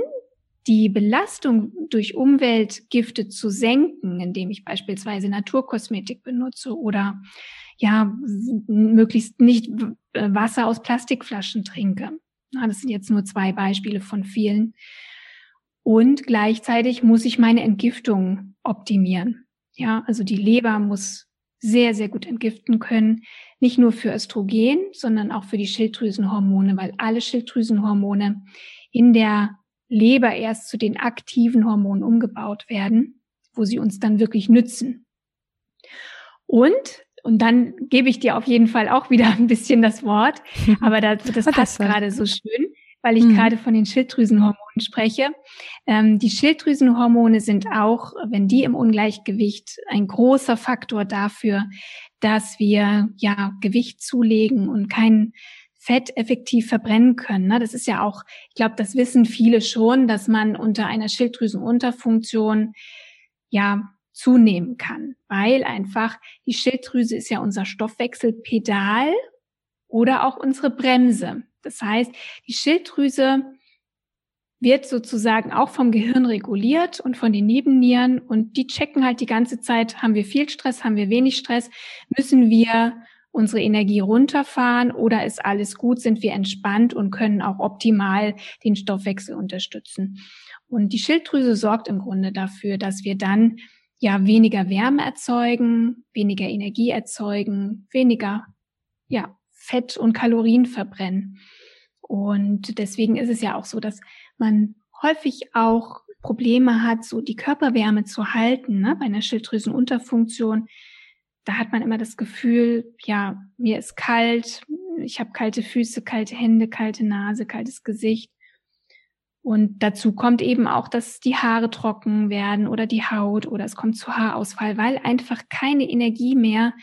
die 0.67 0.89
Belastung 0.89 1.73
durch 1.91 2.15
Umweltgifte 2.15 3.29
zu 3.29 3.51
senken, 3.51 4.21
indem 4.21 4.51
ich 4.51 4.65
beispielsweise 4.65 5.29
Naturkosmetik 5.29 6.23
benutze 6.23 6.77
oder 6.77 7.21
ja, 7.79 8.17
möglichst 8.69 9.41
nicht 9.41 9.71
Wasser 10.13 10.67
aus 10.67 10.83
Plastikflaschen 10.83 11.65
trinke. 11.65 12.11
Das 12.53 12.81
sind 12.81 12.91
jetzt 12.91 13.11
nur 13.11 13.25
zwei 13.25 13.53
Beispiele 13.53 14.01
von 14.01 14.25
vielen. 14.25 14.75
Und 15.83 16.25
gleichzeitig 16.25 17.03
muss 17.03 17.25
ich 17.25 17.39
meine 17.39 17.63
Entgiftung 17.63 18.55
optimieren. 18.63 19.47
Ja, 19.75 20.05
also 20.07 20.23
die 20.23 20.37
Leber 20.37 20.79
muss 20.79 21.29
sehr, 21.59 21.95
sehr 21.95 22.09
gut 22.09 22.27
entgiften 22.27 22.79
können. 22.79 23.23
Nicht 23.61 23.79
nur 23.79 23.93
für 23.93 24.13
Östrogen, 24.13 24.79
sondern 24.93 25.33
auch 25.33 25.45
für 25.45 25.57
die 25.57 25.67
Schilddrüsenhormone, 25.67 26.77
weil 26.77 26.93
alle 26.99 27.21
Schilddrüsenhormone 27.21 28.43
in 28.91 29.13
der 29.13 29.59
Leber 29.89 30.35
erst 30.35 30.69
zu 30.69 30.77
den 30.77 30.97
aktiven 30.97 31.67
Hormonen 31.67 32.03
umgebaut 32.03 32.65
werden, 32.69 33.21
wo 33.53 33.65
sie 33.65 33.79
uns 33.79 33.99
dann 34.01 34.19
wirklich 34.19 34.49
nützen. 34.49 35.07
Und, 36.47 37.05
und 37.23 37.39
dann 37.39 37.75
gebe 37.89 38.09
ich 38.09 38.19
dir 38.19 38.37
auf 38.37 38.47
jeden 38.47 38.67
Fall 38.67 38.89
auch 38.89 39.11
wieder 39.11 39.27
ein 39.39 39.47
bisschen 39.47 39.83
das 39.83 40.03
Wort, 40.03 40.43
aber 40.81 41.01
das, 41.01 41.23
das 41.25 41.47
passt 41.47 41.79
gerade 41.79 42.11
so 42.11 42.27
schön, 42.27 42.73
weil 43.03 43.17
ich 43.17 43.25
mhm. 43.25 43.35
gerade 43.35 43.57
von 43.57 43.75
den 43.75 43.87
Schilddrüsenhormonen 43.87 44.81
spreche. 44.81 45.31
Ähm, 45.87 46.19
die 46.19 46.31
Schilddrüsenhormone 46.31 47.41
sind 47.41 47.67
auch, 47.67 48.13
wenn 48.29 48.49
die 48.49 48.65
im 48.65 48.75
Ungleichgewicht, 48.75 49.79
ein 49.89 50.07
großer 50.07 50.57
Faktor 50.57 51.05
dafür, 51.05 51.65
dass 52.21 52.59
wir 52.59 53.09
ja 53.17 53.53
Gewicht 53.61 54.01
zulegen 54.01 54.69
und 54.69 54.89
kein 54.89 55.33
Fett 55.79 56.17
effektiv 56.17 56.69
verbrennen 56.69 57.17
können. 57.17 57.49
Ne? 57.49 57.59
Das 57.59 57.75
ist 57.75 57.89
ja 57.89 58.05
auch, 58.05 58.23
ich 58.51 58.55
glaube, 58.55 58.77
das 58.77 58.95
wissen 58.95 59.25
viele 59.25 59.61
schon, 59.61 60.07
dass 60.07 60.29
man 60.29 60.55
unter 60.55 60.87
einer 60.87 61.09
Schilddrüsenunterfunktion 61.09 62.75
ja 63.51 63.93
zunehmen 64.13 64.77
kann, 64.77 65.17
weil 65.29 65.65
einfach 65.65 66.19
die 66.47 66.55
Schilddrüse 66.55 67.17
ist 67.17 67.31
ja 67.31 67.41
unser 67.41 67.65
Stoffwechselpedal 67.65 69.13
oder 69.89 70.27
auch 70.27 70.37
unsere 70.37 70.71
Bremse. 70.71 71.43
Das 71.63 71.81
heißt, 71.81 72.13
die 72.47 72.53
Schilddrüse 72.53 73.45
wird 74.61 74.87
sozusagen 74.87 75.53
auch 75.53 75.71
vom 75.71 75.91
Gehirn 75.91 76.25
reguliert 76.25 77.01
und 77.01 77.17
von 77.17 77.33
den 77.33 77.47
Nebennieren 77.47 78.21
und 78.21 78.57
die 78.57 78.69
checken 78.69 79.05
halt 79.05 79.21
die 79.21 79.27
ganze 79.27 79.61
Zeit, 79.61 80.03
haben 80.03 80.15
wir 80.15 80.25
viel 80.25 80.49
Stress, 80.49 80.85
haben 80.85 80.95
wir 80.95 81.09
wenig 81.11 81.37
Stress, 81.37 81.69
müssen 82.17 82.49
wir 82.49 82.95
unsere 83.33 83.61
Energie 83.61 84.01
runterfahren 84.01 84.93
oder 84.93 85.25
ist 85.25 85.45
alles 85.45 85.75
gut, 85.75 86.01
sind 86.01 86.23
wir 86.23 86.33
entspannt 86.33 86.95
und 86.95 87.11
können 87.11 87.43
auch 87.43 87.59
optimal 87.59 88.37
den 88.63 88.77
Stoffwechsel 88.77 89.35
unterstützen. 89.35 90.19
Und 90.69 90.93
die 90.93 90.99
Schilddrüse 90.99 91.57
sorgt 91.57 91.89
im 91.89 91.99
Grunde 91.99 92.31
dafür, 92.31 92.79
dass 92.79 93.03
wir 93.03 93.17
dann 93.17 93.57
ja 94.03 94.27
weniger 94.27 94.69
Wärme 94.69 95.05
erzeugen, 95.05 96.05
weniger 96.13 96.49
Energie 96.49 96.91
erzeugen, 96.91 97.87
weniger 97.93 98.47
ja, 99.07 99.39
Fett 99.51 99.97
und 99.97 100.13
Kalorien 100.13 100.67
verbrennen. 100.67 101.39
Und 102.01 102.79
deswegen 102.79 103.17
ist 103.17 103.31
es 103.31 103.41
ja 103.41 103.55
auch 103.55 103.65
so, 103.65 103.79
dass 103.81 104.01
man 104.39 104.75
häufig 105.03 105.55
auch 105.55 106.01
Probleme 106.21 106.83
hat, 106.83 107.05
so 107.05 107.21
die 107.21 107.37
Körperwärme 107.37 108.05
zu 108.05 108.35
halten, 108.35 108.81
ne, 108.81 108.97
bei 108.99 109.07
einer 109.07 109.23
Schilddrüsenunterfunktion 109.23 110.69
da 111.45 111.55
hat 111.55 111.73
man 111.73 111.83
immer 111.83 111.99
das 111.99 112.17
Gefühl, 112.17 112.95
ja, 113.05 113.43
mir 113.57 113.79
ist 113.79 113.97
kalt, 113.97 114.63
ich 114.99 115.19
habe 115.19 115.33
kalte 115.33 115.63
Füße, 115.63 116.03
kalte 116.03 116.37
Hände, 116.37 116.69
kalte 116.69 117.05
Nase, 117.05 117.47
kaltes 117.47 117.83
Gesicht. 117.83 118.31
Und 119.43 119.83
dazu 119.83 120.13
kommt 120.13 120.41
eben 120.41 120.69
auch, 120.69 120.87
dass 120.87 121.19
die 121.19 121.35
Haare 121.35 121.69
trocken 121.69 122.31
werden 122.31 122.69
oder 122.69 122.87
die 122.87 123.03
Haut 123.03 123.47
oder 123.47 123.65
es 123.65 123.75
kommt 123.75 123.97
zu 123.97 124.17
Haarausfall, 124.17 124.77
weil 124.79 124.99
einfach 124.99 125.43
keine 125.51 125.85
Energie 125.85 126.37
mehr 126.37 126.75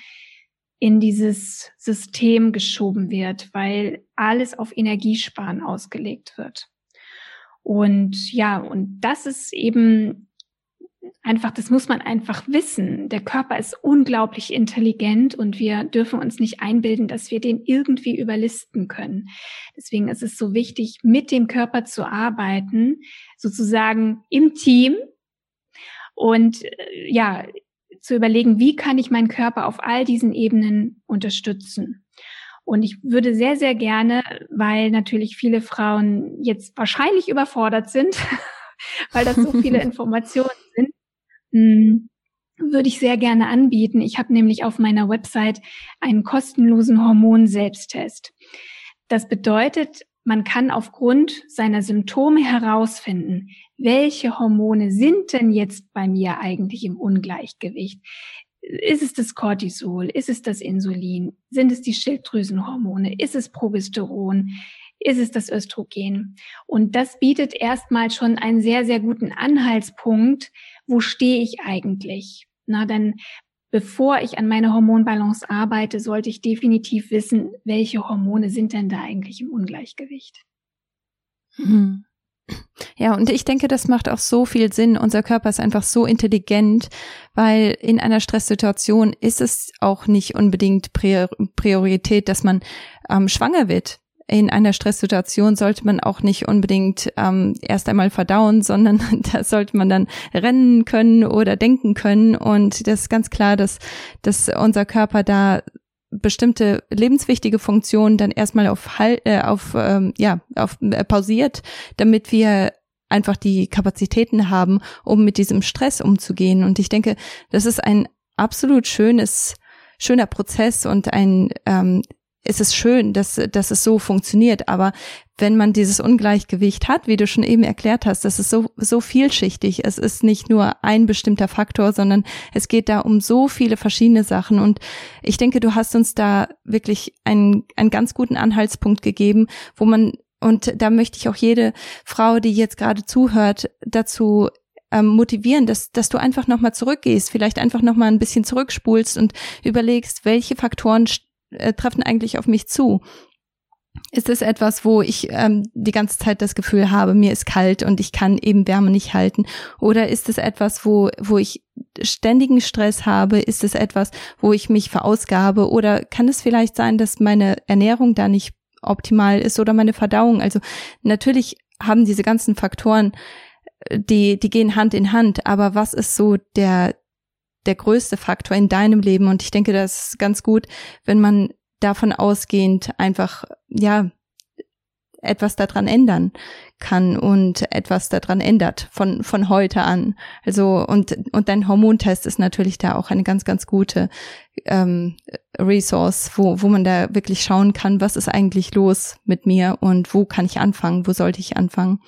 in 0.78 1.00
dieses 1.00 1.72
System 1.78 2.52
geschoben 2.52 3.10
wird, 3.10 3.50
weil 3.54 4.06
alles 4.15 4.58
auf 4.58 4.76
Energiesparen 4.76 5.62
ausgelegt 5.62 6.38
wird. 6.38 6.67
Und 7.63 8.32
ja, 8.32 8.58
und 8.58 9.00
das 9.02 9.26
ist 9.26 9.54
eben 9.54 10.29
einfach, 11.30 11.52
das 11.52 11.70
muss 11.70 11.88
man 11.88 12.02
einfach 12.02 12.48
wissen. 12.48 13.08
Der 13.08 13.22
Körper 13.22 13.60
ist 13.60 13.78
unglaublich 13.84 14.52
intelligent 14.52 15.36
und 15.36 15.60
wir 15.60 15.84
dürfen 15.84 16.20
uns 16.20 16.39
nicht 16.39 16.60
einbilden, 16.60 17.08
dass 17.08 17.30
wir 17.30 17.39
den 17.39 17.62
irgendwie 17.63 18.20
überlisten 18.20 18.88
können. 18.88 19.30
Deswegen 19.78 20.08
ist 20.08 20.24
es 20.24 20.39
so 20.39 20.56
wichtig, 20.56 20.98
mit 21.04 21.30
dem 21.30 21.46
Körper 21.46 21.86
zu 21.86 22.04
arbeiten, 22.04 23.02
sozusagen 23.38 24.24
im 24.32 24.56
Team 24.56 24.96
und 26.15 26.63
äh, 26.63 27.12
ja, 27.12 27.46
zu 28.02 28.15
überlegen, 28.15 28.58
wie 28.58 28.76
kann 28.76 28.98
ich 28.98 29.12
meinen 29.12 29.28
Körper 29.28 29.68
auf 29.68 29.84
all 29.84 30.06
diesen 30.06 30.34
Ebenen 30.34 31.04
unterstützen. 31.06 32.06
Und 32.63 32.82
ich 32.82 32.98
würde 33.04 33.36
sehr, 33.36 33.56
sehr 33.56 33.76
gerne, 33.76 34.24
weil 34.50 34.89
natürlich 34.89 35.38
viele 35.38 35.62
Frauen 35.62 36.42
jetzt 36.42 36.76
wahrscheinlich 36.76 37.30
überfordert 37.30 37.92
sind, 37.92 38.15
weil 39.12 39.26
das 39.26 39.36
so 39.36 39.52
viele 39.52 39.80
Informationen 39.84 40.50
sind, 40.76 40.89
würde 41.51 42.88
ich 42.88 42.99
sehr 42.99 43.17
gerne 43.17 43.47
anbieten. 43.47 44.01
Ich 44.01 44.17
habe 44.17 44.33
nämlich 44.33 44.63
auf 44.63 44.79
meiner 44.79 45.09
Website 45.09 45.62
einen 45.99 46.23
kostenlosen 46.23 47.03
Hormon-Selbsttest. 47.05 48.33
Das 49.07 49.27
bedeutet, 49.27 50.05
man 50.23 50.43
kann 50.43 50.69
aufgrund 50.69 51.43
seiner 51.47 51.81
Symptome 51.81 52.43
herausfinden, 52.43 53.49
welche 53.77 54.38
Hormone 54.38 54.91
sind 54.91 55.33
denn 55.33 55.51
jetzt 55.51 55.91
bei 55.93 56.07
mir 56.07 56.39
eigentlich 56.39 56.83
im 56.83 56.97
Ungleichgewicht? 56.97 58.01
Ist 58.62 59.01
es 59.01 59.13
das 59.13 59.33
Cortisol? 59.35 60.05
Ist 60.05 60.29
es 60.29 60.41
das 60.41 60.62
Insulin? 60.62 61.38
Sind 61.49 61.71
es 61.71 61.81
die 61.81 61.93
Schilddrüsenhormone? 61.93 63.15
Ist 63.17 63.35
es 63.35 63.49
Progesteron? 63.49 64.49
Ist 64.99 65.17
es 65.17 65.31
das 65.31 65.49
Östrogen? 65.49 66.35
Und 66.67 66.95
das 66.95 67.17
bietet 67.19 67.55
erstmal 67.55 68.12
schon 68.12 68.38
einen 68.38 68.62
sehr, 68.62 68.83
sehr 68.83 68.99
guten 68.99 69.31
Anhaltspunkt, 69.31 70.51
wo 70.89 70.99
stehe 70.99 71.41
ich 71.41 71.62
eigentlich? 71.62 72.47
Na, 72.65 72.86
denn 72.86 73.15
bevor 73.71 74.19
ich 74.19 74.38
an 74.38 74.47
meiner 74.47 74.73
Hormonbalance 74.73 75.49
arbeite, 75.49 75.99
sollte 75.99 76.30
ich 76.30 76.41
definitiv 76.41 77.12
wissen, 77.12 77.52
welche 77.63 78.08
Hormone 78.08 78.49
sind 78.49 78.73
denn 78.73 78.89
da 78.89 79.02
eigentlich 79.02 79.41
im 79.41 79.52
Ungleichgewicht. 79.52 80.43
Hm. 81.56 82.06
Ja, 82.97 83.15
und 83.15 83.30
ich 83.30 83.45
denke, 83.45 83.67
das 83.67 83.88
macht 83.88 84.10
auch 84.10 84.17
so 84.17 84.45
viel 84.45 84.73
Sinn. 84.73 84.97
Unser 84.97 85.21
Körper 85.21 85.49
ist 85.49 85.60
einfach 85.60 85.84
so 85.84 86.08
intelligent, 86.08 86.89
weil 87.36 87.78
in 87.80 87.99
einer 87.99 88.19
Stresssituation 88.19 89.13
ist 89.13 89.39
es 89.39 89.71
auch 89.80 90.08
nicht 90.08 90.34
unbedingt 90.34 90.91
Priorität, 90.93 92.28
dass 92.28 92.43
man 92.43 92.62
ähm, 93.08 93.28
schwanger 93.28 93.67
wird 93.67 93.99
in 94.30 94.50
einer 94.50 94.74
Stresssituation 94.74 95.56
sollte 95.56 95.86
man 95.86 96.00
auch 96.00 96.22
nicht 96.22 96.48
unbedingt 96.48 97.12
ähm, 97.18 97.56
erst 97.62 97.89
einmal 97.89 98.10
verdauen, 98.10 98.62
sondern 98.63 99.02
da 99.34 99.44
sollte 99.44 99.76
man 99.76 99.89
dann 99.89 100.08
rennen 100.34 100.86
können 100.86 101.26
oder 101.26 101.56
denken 101.56 101.94
können. 101.94 102.36
Und 102.36 102.88
das 102.88 103.02
ist 103.02 103.10
ganz 103.10 103.30
klar, 103.30 103.58
dass, 103.58 103.80
dass 104.22 104.50
unser 104.50 104.86
Körper 104.86 105.24
da 105.24 105.62
bestimmte 106.12 106.84
lebenswichtige 106.89 107.60
Funktionen 107.60 108.18
dann 108.18 108.32
erstmal 108.32 108.68
auf, 108.68 108.89
äh, 109.00 109.42
auf 109.42 109.74
ähm, 109.76 110.13
ja 110.18 110.39
auf 110.56 110.78
äh, 110.82 111.04
pausiert, 111.04 111.62
damit 111.98 112.32
wir 112.32 112.74
einfach 113.10 113.38
die 113.38 113.68
Kapazitäten 113.68 114.50
haben, 114.50 114.80
um 115.04 115.24
mit 115.24 115.38
diesem 115.38 115.62
Stress 115.62 116.02
umzugehen. 116.02 116.63
Und 116.63 116.80
ich 116.80 116.89
denke, 116.89 117.15
das 117.52 117.65
ist 117.65 117.84
ein 117.84 118.08
absolut 118.38 118.88
schönes 118.88 119.56
schöner 120.00 120.28
Prozess 120.28 120.86
und 120.86 121.13
ein 121.13 121.50
ähm, 121.65 122.02
es 122.43 122.60
ist 122.60 122.75
schön, 122.75 123.13
dass, 123.13 123.39
dass 123.52 123.71
es 123.71 123.84
so 123.84 123.99
funktioniert, 123.99 124.69
aber 124.69 124.93
wenn 125.38 125.58
man 125.58 125.73
dieses 125.73 125.99
Ungleichgewicht 125.99 126.88
hat, 126.88 127.08
wie 127.08 127.17
du 127.17 127.28
schon 127.28 127.43
eben 127.43 127.63
erklärt 127.63 128.06
hast, 128.06 128.25
das 128.25 128.39
ist 128.39 128.49
so, 128.49 128.71
so 128.75 129.02
vielschichtig. 129.02 129.86
Es 129.86 129.97
ist 129.97 130.23
nicht 130.23 130.49
nur 130.49 130.84
ein 130.84 131.06
bestimmter 131.06 131.47
Faktor, 131.47 131.93
sondern 131.93 132.23
es 132.54 132.67
geht 132.67 132.89
da 132.89 132.99
um 132.99 133.21
so 133.21 133.47
viele 133.47 133.78
verschiedene 133.78 134.23
Sachen. 134.23 134.60
Und 134.60 134.80
ich 135.21 135.38
denke, 135.38 135.60
du 135.60 135.75
hast 135.75 135.95
uns 135.95 136.15
da 136.15 136.47
wirklich 136.63 137.13
einen, 137.23 137.65
einen 137.75 137.89
ganz 137.89 138.13
guten 138.13 138.38
Anhaltspunkt 138.38 139.02
gegeben, 139.02 139.47
wo 139.75 139.86
man, 139.86 140.13
und 140.41 140.73
da 140.75 140.89
möchte 140.89 141.17
ich 141.17 141.30
auch 141.30 141.36
jede 141.36 141.73
Frau, 142.06 142.39
die 142.39 142.54
jetzt 142.54 142.78
gerade 142.78 143.06
zuhört, 143.06 143.69
dazu 143.86 144.49
ähm, 144.91 145.08
motivieren, 145.08 145.67
dass, 145.67 145.91
dass 145.91 146.10
du 146.10 146.17
einfach 146.17 146.47
nochmal 146.47 146.73
zurückgehst, 146.73 147.30
vielleicht 147.30 147.60
einfach 147.60 147.82
nochmal 147.82 148.10
ein 148.10 148.19
bisschen 148.19 148.43
zurückspulst 148.43 149.17
und 149.17 149.34
überlegst, 149.63 150.25
welche 150.25 150.56
Faktoren 150.56 151.08
äh, 151.51 151.73
treffen 151.73 152.03
eigentlich 152.03 152.38
auf 152.38 152.47
mich 152.47 152.67
zu. 152.67 153.01
Ist 154.12 154.29
es 154.29 154.41
etwas, 154.41 154.85
wo 154.85 155.01
ich 155.01 155.27
ähm, 155.31 155.69
die 155.73 155.91
ganze 155.91 156.17
Zeit 156.17 156.41
das 156.41 156.55
Gefühl 156.55 156.89
habe, 156.91 157.13
mir 157.13 157.31
ist 157.31 157.45
kalt 157.45 157.83
und 157.83 157.99
ich 157.99 158.12
kann 158.12 158.38
eben 158.38 158.67
Wärme 158.67 158.91
nicht 158.91 159.13
halten? 159.13 159.45
Oder 159.79 160.07
ist 160.09 160.29
es 160.29 160.38
etwas, 160.38 160.85
wo, 160.85 161.09
wo 161.19 161.38
ich 161.38 161.63
ständigen 162.01 162.62
Stress 162.62 163.05
habe? 163.05 163.39
Ist 163.39 163.63
es 163.63 163.75
etwas, 163.75 164.12
wo 164.39 164.53
ich 164.53 164.69
mich 164.69 164.89
verausgabe? 164.89 165.69
Oder 165.69 166.05
kann 166.05 166.27
es 166.27 166.41
vielleicht 166.41 166.75
sein, 166.75 166.97
dass 166.97 167.19
meine 167.19 167.57
Ernährung 167.67 168.15
da 168.15 168.27
nicht 168.27 168.53
optimal 168.81 169.39
ist 169.39 169.59
oder 169.59 169.73
meine 169.73 169.93
Verdauung? 169.93 170.41
Also 170.41 170.59
natürlich 171.01 171.57
haben 171.81 172.05
diese 172.05 172.23
ganzen 172.23 172.55
Faktoren, 172.55 173.13
äh, 173.81 173.99
die, 173.99 174.39
die 174.39 174.49
gehen 174.49 174.75
Hand 174.75 174.93
in 174.93 175.12
Hand. 175.12 175.45
Aber 175.45 175.75
was 175.75 175.93
ist 175.93 176.15
so 176.15 176.38
der, 176.55 176.95
der 177.65 177.76
größte 177.76 178.17
Faktor 178.17 178.56
in 178.56 178.69
deinem 178.69 179.02
Leben? 179.02 179.28
Und 179.28 179.43
ich 179.43 179.52
denke, 179.52 179.74
das 179.74 180.10
ist 180.10 180.19
ganz 180.19 180.43
gut, 180.43 180.67
wenn 181.06 181.19
man 181.19 181.50
davon 181.80 182.13
ausgehend 182.13 182.91
einfach, 182.98 183.45
ja, 183.67 184.12
etwas 185.22 185.56
daran 185.56 185.88
ändern 185.88 186.32
kann 186.80 187.17
und 187.17 187.69
etwas 187.74 188.10
daran 188.10 188.39
ändert 188.39 188.88
von, 188.91 189.24
von 189.24 189.50
heute 189.50 189.82
an. 189.82 190.15
Also, 190.45 190.86
und, 190.88 191.17
und 191.34 191.50
dein 191.50 191.67
Hormontest 191.67 192.26
ist 192.26 192.39
natürlich 192.39 192.78
da 192.78 192.95
auch 192.95 193.12
eine 193.12 193.24
ganz, 193.24 193.43
ganz 193.43 193.65
gute 193.65 194.10
ähm, 194.65 195.17
Resource, 195.58 196.32
wo, 196.36 196.62
wo 196.62 196.69
man 196.69 196.84
da 196.84 197.13
wirklich 197.13 197.43
schauen 197.43 197.74
kann, 197.74 198.00
was 198.00 198.15
ist 198.15 198.30
eigentlich 198.30 198.74
los 198.76 199.17
mit 199.26 199.45
mir 199.45 199.78
und 199.82 200.13
wo 200.13 200.26
kann 200.26 200.45
ich 200.45 200.60
anfangen, 200.60 201.06
wo 201.06 201.12
sollte 201.12 201.41
ich 201.41 201.58
anfangen. 201.58 202.00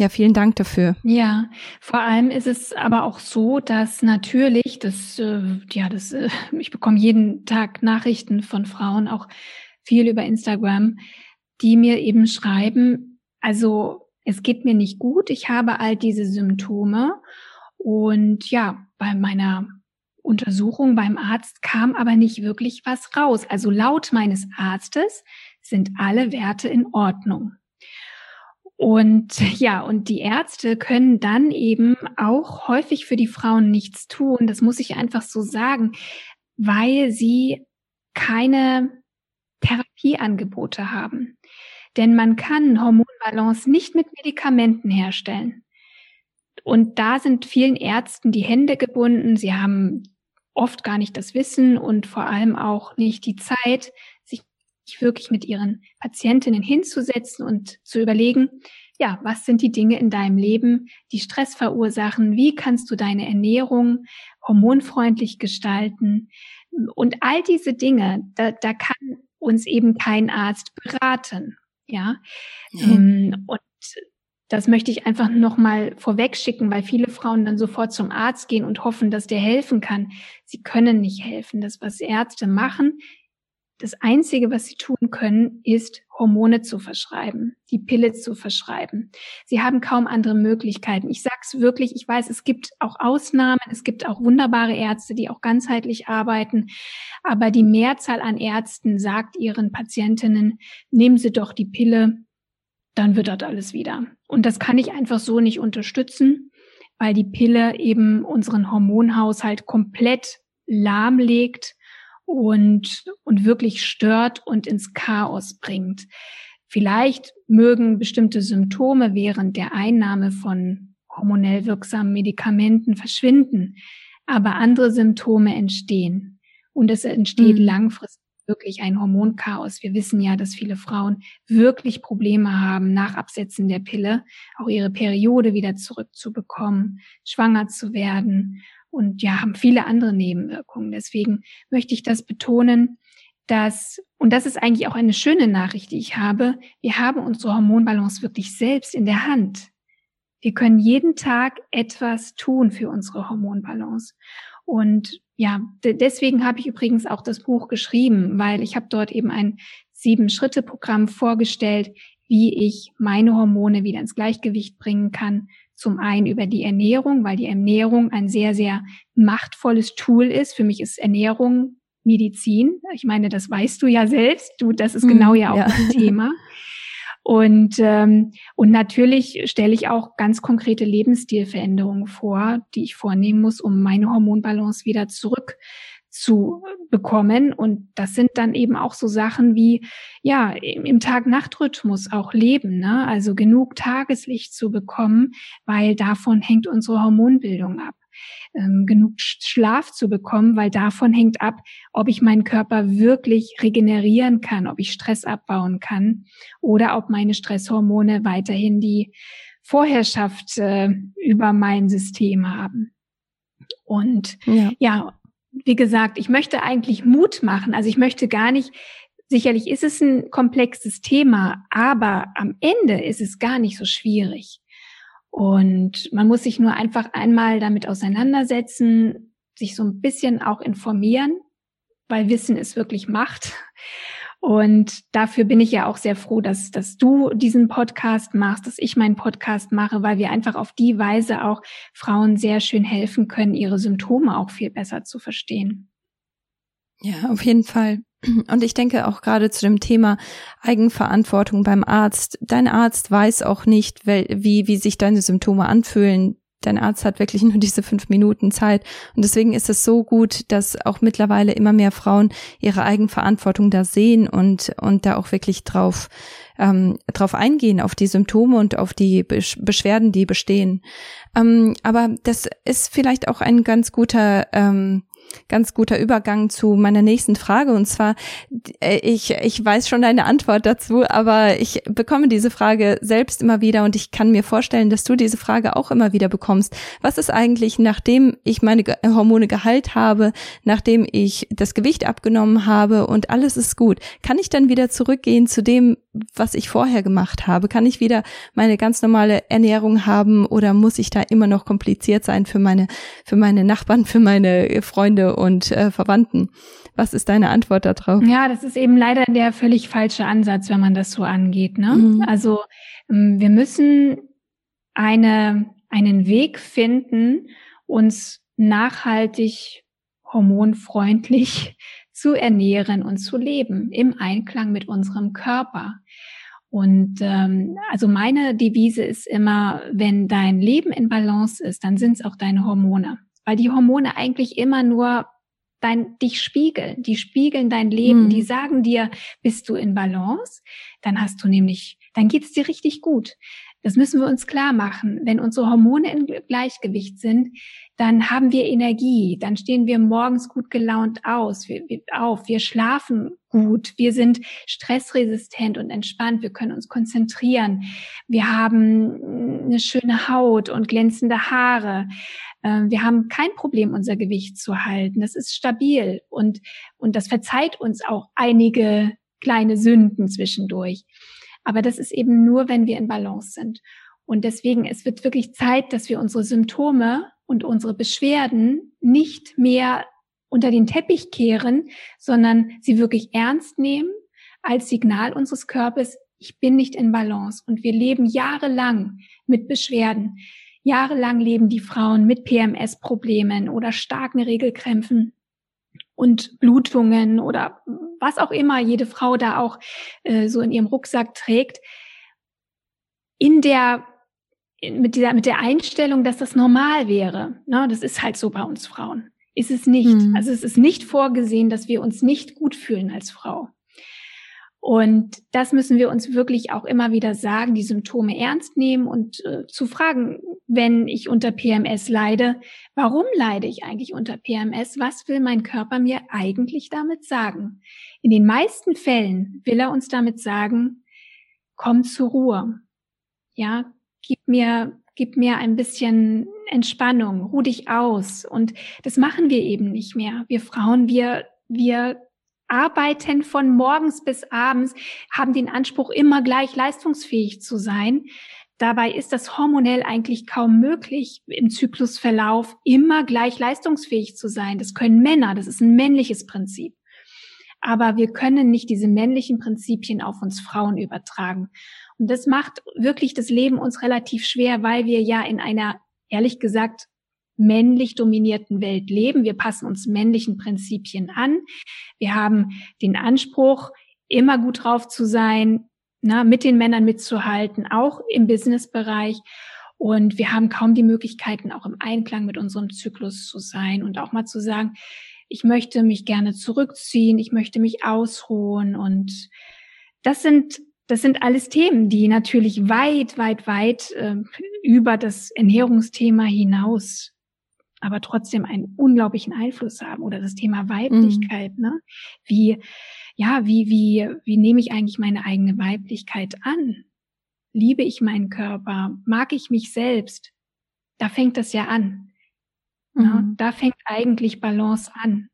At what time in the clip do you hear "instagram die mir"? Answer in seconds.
10.24-12.00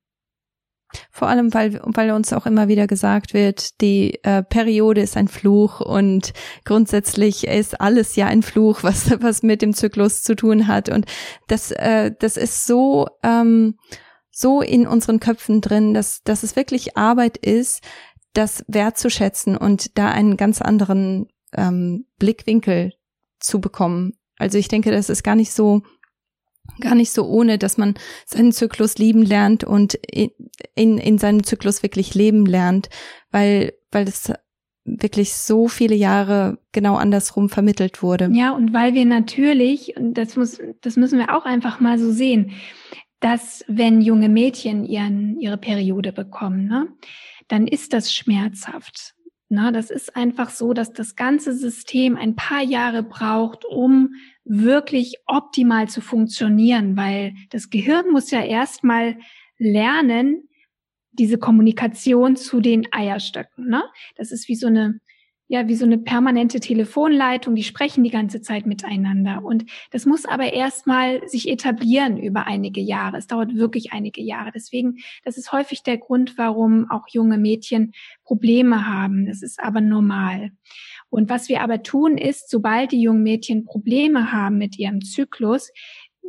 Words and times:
Vor 1.11 1.28
allem, 1.28 1.53
weil, 1.53 1.80
weil 1.84 2.11
uns 2.12 2.32
auch 2.32 2.47
immer 2.47 2.68
wieder 2.68 2.87
gesagt 2.87 3.34
wird, 3.34 3.80
die 3.80 4.22
äh, 4.22 4.43
Periode 4.43 5.01
ist 5.01 5.16
ein 5.16 5.28
Fluch 5.28 5.80
und 5.80 6.32
grundsätzlich 6.64 7.47
ist 7.47 7.80
alles 7.80 8.16
ja 8.16 8.26
ein 8.26 8.43
Fluch, 8.43 8.78
was, 8.82 9.11
was 9.20 9.43
mit 9.43 9.62
dem 9.62 9.74
Zyklus 9.74 10.22
zu 10.22 10.37
tun 10.37 10.66
hat. 10.66 10.89
Und 10.89 11.07
das, 11.49 11.70
äh, 11.72 12.12
das 12.18 12.37
ist 12.37 12.66
so, 12.66 13.09
ähm, 13.22 13.76
so 14.30 14.61
in 14.61 14.87
unseren 14.87 15.20
Köpfen 15.20 15.61
drin, 15.61 15.95
dass, 15.95 16.22
dass 16.22 16.43
es 16.43 16.57
wirklich 16.57 16.97
Arbeit 16.97 17.37
ist, 17.39 17.82
das 18.34 18.64
wertzuschätzen 18.68 19.57
und 19.57 19.97
da 19.99 20.11
einen 20.11 20.37
ganz 20.37 20.61
anderen 20.61 21.28
ähm, 21.55 22.07
Blickwinkel 22.18 22.93
zu 23.41 23.61
bekommen. 23.61 24.12
Also 24.39 24.59
ich 24.59 24.68
denke, 24.68 24.91
das 24.91 25.09
ist 25.09 25.22
gar 25.22 25.34
nicht 25.34 25.53
so 25.53 25.82
gar 26.80 26.94
nicht 26.94 27.10
so 27.10 27.26
ohne, 27.26 27.58
dass 27.58 27.78
man 27.78 27.94
seinen 28.24 28.52
Zyklus 28.52 28.98
lieben 28.98 29.22
lernt 29.22 29.64
und 29.64 29.94
in, 29.94 30.30
in, 30.74 30.98
in 30.98 31.18
seinem 31.18 31.44
Zyklus 31.44 31.82
wirklich 31.82 32.14
leben 32.14 32.46
lernt, 32.46 32.88
weil, 33.30 33.72
weil 33.90 34.06
es 34.08 34.32
wirklich 34.84 35.34
so 35.34 35.68
viele 35.68 35.94
Jahre 35.94 36.58
genau 36.72 36.96
andersrum 36.96 37.48
vermittelt 37.48 38.02
wurde. 38.02 38.30
Ja, 38.32 38.52
und 38.52 38.72
weil 38.72 38.94
wir 38.94 39.04
natürlich, 39.04 39.96
und 39.96 40.14
das 40.14 40.36
muss, 40.36 40.60
das 40.80 40.96
müssen 40.96 41.18
wir 41.18 41.36
auch 41.36 41.44
einfach 41.44 41.80
mal 41.80 41.98
so 41.98 42.12
sehen, 42.12 42.52
dass 43.20 43.64
wenn 43.66 44.00
junge 44.00 44.28
Mädchen 44.28 44.84
ihren, 44.84 45.40
ihre 45.40 45.56
Periode 45.56 46.12
bekommen, 46.12 46.66
ne, 46.66 46.88
dann 47.48 47.66
ist 47.66 47.92
das 47.92 48.12
schmerzhaft. 48.12 49.15
Na, 49.49 49.70
das 49.70 49.90
ist 49.90 50.16
einfach 50.16 50.51
so, 50.51 50.72
dass 50.72 50.92
das 50.92 51.14
ganze 51.14 51.53
System 51.53 52.16
ein 52.16 52.34
paar 52.34 52.62
Jahre 52.62 53.05
braucht, 53.05 53.64
um 53.64 54.14
wirklich 54.44 55.16
optimal 55.26 55.88
zu 55.88 56.01
funktionieren, 56.01 56.97
weil 56.97 57.34
das 57.51 57.70
Gehirn 57.70 58.11
muss 58.11 58.30
ja 58.32 58.42
erstmal 58.42 59.18
lernen, 59.59 60.49
diese 61.12 61.38
Kommunikation 61.38 62.36
zu 62.36 62.61
den 62.61 62.86
Eierstöcken. 62.92 63.68
Ne? 63.68 63.84
Das 64.16 64.32
ist 64.32 64.49
wie 64.49 64.57
so 64.57 64.66
eine 64.66 65.01
ja, 65.49 65.68
wie 65.68 65.76
so 65.76 65.84
eine 65.84 65.99
permanente 65.99 66.59
Telefonleitung, 66.59 67.55
die 67.55 67.62
sprechen 67.62 68.03
die 68.03 68.11
ganze 68.11 68.40
Zeit 68.40 68.66
miteinander. 68.66 69.44
Und 69.44 69.64
das 69.92 70.05
muss 70.05 70.24
aber 70.24 70.53
erstmal 70.53 71.26
sich 71.28 71.49
etablieren 71.49 72.18
über 72.18 72.47
einige 72.47 72.80
Jahre. 72.80 73.18
Es 73.18 73.28
dauert 73.28 73.55
wirklich 73.55 73.92
einige 73.92 74.22
Jahre. 74.22 74.51
Deswegen, 74.53 74.97
das 75.24 75.38
ist 75.38 75.53
häufig 75.53 75.84
der 75.84 75.99
Grund, 75.99 76.36
warum 76.36 76.90
auch 76.90 77.07
junge 77.09 77.38
Mädchen 77.38 77.92
Probleme 78.24 78.86
haben. 78.86 79.26
Das 79.26 79.42
ist 79.42 79.62
aber 79.62 79.80
normal. 79.80 80.51
Und 81.11 81.30
was 81.30 81.49
wir 81.49 81.61
aber 81.61 81.82
tun 81.82 82.18
ist, 82.18 82.51
sobald 82.51 82.90
die 82.90 83.01
jungen 83.01 83.22
Mädchen 83.22 83.64
Probleme 83.64 84.32
haben 84.32 84.59
mit 84.59 84.78
ihrem 84.78 85.03
Zyklus, 85.03 85.70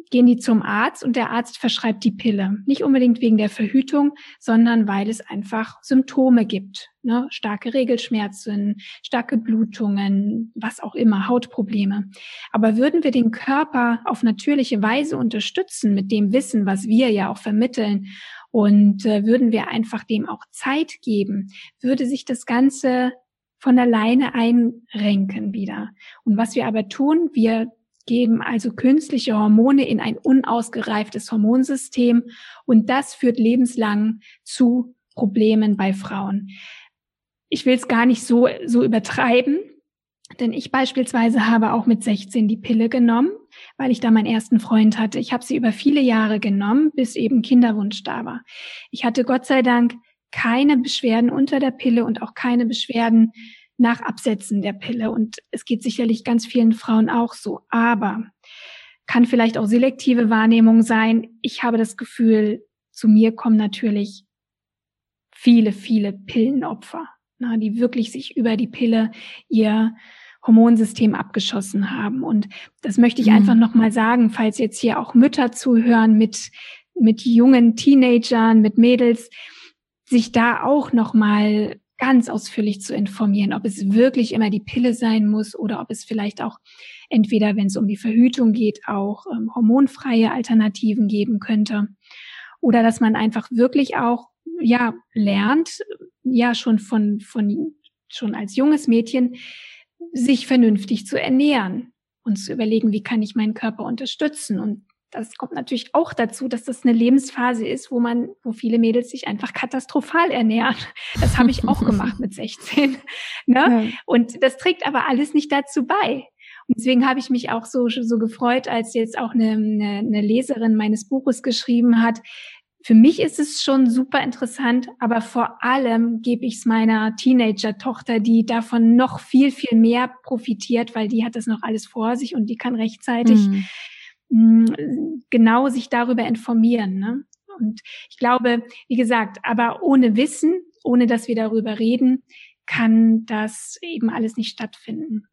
gehen 0.10 0.26
die 0.26 0.38
zum 0.38 0.62
Arzt 0.62 1.04
und 1.04 1.16
der 1.16 1.32
Arzt 1.32 1.58
verschreibt 1.58 2.04
die 2.04 2.12
Pille. 2.12 2.58
Nicht 2.66 2.84
unbedingt 2.84 3.22
wegen 3.22 3.38
der 3.38 3.50
Verhütung, 3.50 4.14
sondern 4.40 4.88
weil 4.88 5.10
es 5.10 5.22
einfach 5.22 5.78
Symptome 5.82 6.46
gibt. 6.46 6.90
Ne? 7.04 7.28
Starke 7.30 7.74
Regelschmerzen, 7.74 8.78
starke 9.04 9.38
Blutungen, 9.38 10.52
was 10.56 10.80
auch 10.80 10.96
immer, 10.96 11.28
Hautprobleme. 11.28 12.10
Aber 12.52 12.78
würden 12.78 13.04
wir 13.04 13.12
den 13.12 13.32
Körper 13.32 14.02
auf 14.06 14.24
natürliche 14.24 14.82
Weise 14.82 15.18
unterstützen 15.18 15.94
mit 15.94 16.12
dem 16.12 16.32
Wissen, 16.32 16.66
was 16.66 16.86
wir 16.88 17.10
ja 17.12 17.30
auch 17.30 17.38
vermitteln 17.38 18.08
und 18.52 19.06
äh, 19.06 19.26
würden 19.26 19.52
wir 19.52 19.68
einfach 19.68 20.04
dem 20.04 20.28
auch 20.28 20.44
Zeit 20.52 20.96
geben, 21.02 21.50
würde 21.82 22.06
sich 22.06 22.26
das 22.26 22.46
Ganze 22.46 23.12
von 23.60 23.80
alleine 23.80 24.34
einrenken 24.36 25.54
wieder. 25.54 25.90
Und 26.24 26.38
was 26.38 26.56
wir 26.56 26.68
aber 26.68 26.88
tun, 26.90 27.30
wir 27.34 27.72
geben 28.08 28.42
also 28.42 28.74
künstliche 28.74 29.38
Hormone 29.38 29.88
in 29.88 30.00
ein 30.00 30.18
unausgereiftes 30.18 31.32
Hormonsystem 31.32 32.24
und 32.66 32.90
das 32.90 33.14
führt 33.14 33.38
lebenslang 33.38 34.22
zu 34.44 34.96
Problemen 35.14 35.78
bei 35.78 35.94
Frauen. 35.94 36.50
Ich 37.50 37.66
will 37.66 37.76
es 37.76 37.88
gar 37.88 38.06
nicht 38.06 38.24
so, 38.24 38.48
so 38.66 38.84
übertreiben, 38.84 39.60
denn 40.40 40.54
ich 40.54 40.72
beispielsweise 40.72 41.48
habe 41.48 41.74
auch 41.74 41.86
mit 41.86 42.04
16 42.04 42.48
die 42.48 42.58
Pille 42.58 42.90
genommen, 42.90 43.32
weil 43.78 43.92
ich 43.92 44.00
da 44.00 44.12
meinen 44.12 44.26
ersten 44.26 44.60
Freund 44.60 45.00
hatte. 45.00 45.20
Ich 45.20 45.32
habe 45.32 45.44
sie 45.44 45.56
über 45.56 45.72
viele 45.72 46.02
Jahre 46.02 46.40
genommen, 46.40 46.92
bis 46.96 47.16
eben 47.16 47.42
Kinderwunsch 47.42 48.04
da 48.04 48.26
war. 48.26 48.42
Ich 48.92 49.06
hatte 49.06 49.24
Gott 49.24 49.46
sei 49.46 49.62
Dank 49.62 49.96
keine 50.32 50.78
Beschwerden 50.78 51.30
unter 51.30 51.60
der 51.60 51.72
Pille 51.72 52.04
und 52.04 52.22
auch 52.22 52.34
keine 52.34 52.66
Beschwerden 52.66 53.32
nach 53.78 54.02
Absetzen 54.02 54.62
der 54.62 54.74
Pille. 54.74 55.12
Und 55.12 55.38
es 55.52 55.66
geht 55.66 55.84
sicherlich 55.84 56.24
ganz 56.24 56.46
vielen 56.46 56.74
Frauen 56.74 57.10
auch 57.10 57.34
so. 57.34 57.62
Aber 57.70 58.24
kann 59.06 59.26
vielleicht 59.26 59.58
auch 59.58 59.66
selektive 59.66 60.30
Wahrnehmung 60.30 60.82
sein. 60.82 61.38
Ich 61.42 61.64
habe 61.64 61.78
das 61.78 61.96
Gefühl, 61.98 62.66
zu 62.92 63.08
mir 63.08 63.34
kommen 63.34 63.56
natürlich 63.56 64.26
viele, 65.34 65.72
viele 65.72 66.14
Pillenopfer, 66.14 67.08
na, 67.38 67.58
die 67.58 67.80
wirklich 67.80 68.12
sich 68.12 68.36
über 68.36 68.58
die 68.58 68.68
Pille 68.68 69.12
ihr 69.48 69.96
Hormonsystem 70.46 71.16
abgeschossen 71.16 71.92
haben. 71.92 72.24
Und 72.24 72.48
das 72.82 72.98
möchte 72.98 73.22
ich 73.22 73.28
mhm. 73.28 73.36
einfach 73.36 73.56
nochmal 73.56 73.92
sagen, 73.92 74.30
falls 74.30 74.58
jetzt 74.58 74.80
hier 74.80 75.00
auch 75.00 75.14
Mütter 75.14 75.52
zuhören 75.52 76.18
mit, 76.18 76.52
mit 76.96 77.22
jungen 77.22 77.76
Teenagern, 77.76 78.62
mit 78.62 78.78
Mädels, 78.78 79.30
sich 80.06 80.32
da 80.32 80.64
auch 80.64 80.94
nochmal 80.94 81.80
ganz 81.98 82.30
ausführlich 82.30 82.82
zu 82.82 82.96
informieren, 82.96 83.54
ob 83.54 83.66
es 83.66 83.92
wirklich 83.92 84.34
immer 84.34 84.50
die 84.50 84.60
Pille 84.60 84.94
sein 84.94 85.28
muss 85.28 85.56
oder 85.56 85.82
ob 85.82 85.90
es 85.90 86.04
vielleicht 86.04 86.42
auch 86.42 86.60
entweder, 87.10 87.56
wenn 87.56 87.68
es 87.68 87.78
um 87.78 87.88
die 87.88 87.98
Verhütung 87.98 88.54
geht, 88.54 88.82
auch 88.88 89.26
ähm, 89.32 89.54
hormonfreie 89.56 90.32
Alternativen 90.32 91.08
geben 91.08 91.40
könnte. 91.40 91.88
Oder 92.62 92.84
dass 92.84 93.00
man 93.00 93.16
einfach 93.16 93.50
wirklich 93.52 93.98
auch, 93.98 94.30
ja, 94.60 94.94
lernt, 95.14 95.80
ja, 96.24 96.56
schon 96.56 96.80
von, 96.80 97.20
von, 97.20 97.76
schon 98.08 98.36
als 98.36 98.56
junges 98.56 98.88
Mädchen, 98.88 99.36
sich 100.14 100.48
vernünftig 100.48 101.06
zu 101.06 101.20
ernähren 101.20 101.94
und 102.24 102.38
zu 102.38 102.54
überlegen, 102.54 102.92
wie 102.92 103.04
kann 103.04 103.22
ich 103.22 103.36
meinen 103.36 103.54
Körper 103.54 103.84
unterstützen 103.84 104.60
und 104.60 104.87
das 105.12 105.36
kommt 105.36 105.54
natürlich 105.54 105.94
auch 105.94 106.14
dazu, 106.14 106.48
dass 106.48 106.64
das 106.64 106.84
eine 106.84 106.94
Lebensphase 106.94 107.66
ist, 107.66 107.92
wo 107.92 108.00
man, 108.00 108.30
wo 108.44 108.52
viele 108.52 108.78
Mädels 108.78 109.10
sich 109.10 109.28
einfach 109.28 109.54
katastrophal 109.54 110.32
ernähren. 110.32 110.76
Das 111.22 111.38
habe 111.38 111.50
ich 111.50 111.68
auch 111.68 111.80
gemacht 111.86 112.20
mit 112.20 112.34
16. 112.34 112.98
Ne? 113.46 113.56
Ja. 113.56 113.84
Und 114.06 114.44
das 114.44 114.58
trägt 114.58 114.86
aber 114.86 115.08
alles 115.08 115.34
nicht 115.34 115.52
dazu 115.52 115.86
bei. 115.86 116.28
Und 116.68 116.78
deswegen 116.78 117.08
habe 117.08 117.20
ich 117.20 117.30
mich 117.30 117.50
auch 117.50 117.66
so, 117.66 117.88
so 117.88 118.18
gefreut, 118.18 118.68
als 118.68 118.94
jetzt 118.94 119.18
auch 119.18 119.32
eine, 119.32 119.52
eine, 119.52 120.00
eine 120.00 120.22
Leserin 120.22 120.76
meines 120.76 121.08
Buches 121.08 121.42
geschrieben 121.42 122.02
hat. 122.04 122.20
Für 122.84 122.94
mich 122.94 123.22
ist 123.22 123.40
es 123.40 123.62
schon 123.62 123.90
super 123.90 124.22
interessant, 124.22 124.88
aber 125.00 125.22
vor 125.22 125.64
allem 125.64 126.22
gebe 126.22 126.46
ich 126.46 126.58
es 126.58 126.66
meiner 126.66 127.16
Teenager-Tochter, 127.16 128.20
die 128.20 128.46
davon 128.46 128.96
noch 128.96 129.20
viel, 129.20 129.52
viel 129.52 129.78
mehr 129.78 130.12
profitiert, 130.24 130.96
weil 130.96 131.08
die 131.08 131.26
hat 131.26 131.36
das 131.36 131.48
noch 131.48 131.64
alles 131.64 131.86
vor 131.86 132.18
sich 132.18 132.36
und 132.36 132.48
die 132.48 132.58
kann 132.58 132.76
rechtzeitig 132.76 133.48
mhm 133.48 133.66
genau 134.30 135.70
sich 135.70 135.90
darüber 135.90 136.28
informieren. 136.28 137.00
Ne? 137.00 137.24
Und 137.60 137.82
ich 138.10 138.18
glaube, 138.18 138.64
wie 138.88 138.96
gesagt, 138.98 139.38
aber 139.44 139.82
ohne 139.82 140.16
Wissen, 140.16 140.62
ohne 140.84 141.08
dass 141.08 141.28
wir 141.28 141.36
darüber 141.36 141.80
reden, 141.80 142.24
kann 142.66 143.26
das 143.26 143.78
eben 143.82 144.10
alles 144.10 144.36
nicht 144.36 144.52
stattfinden. 144.52 145.24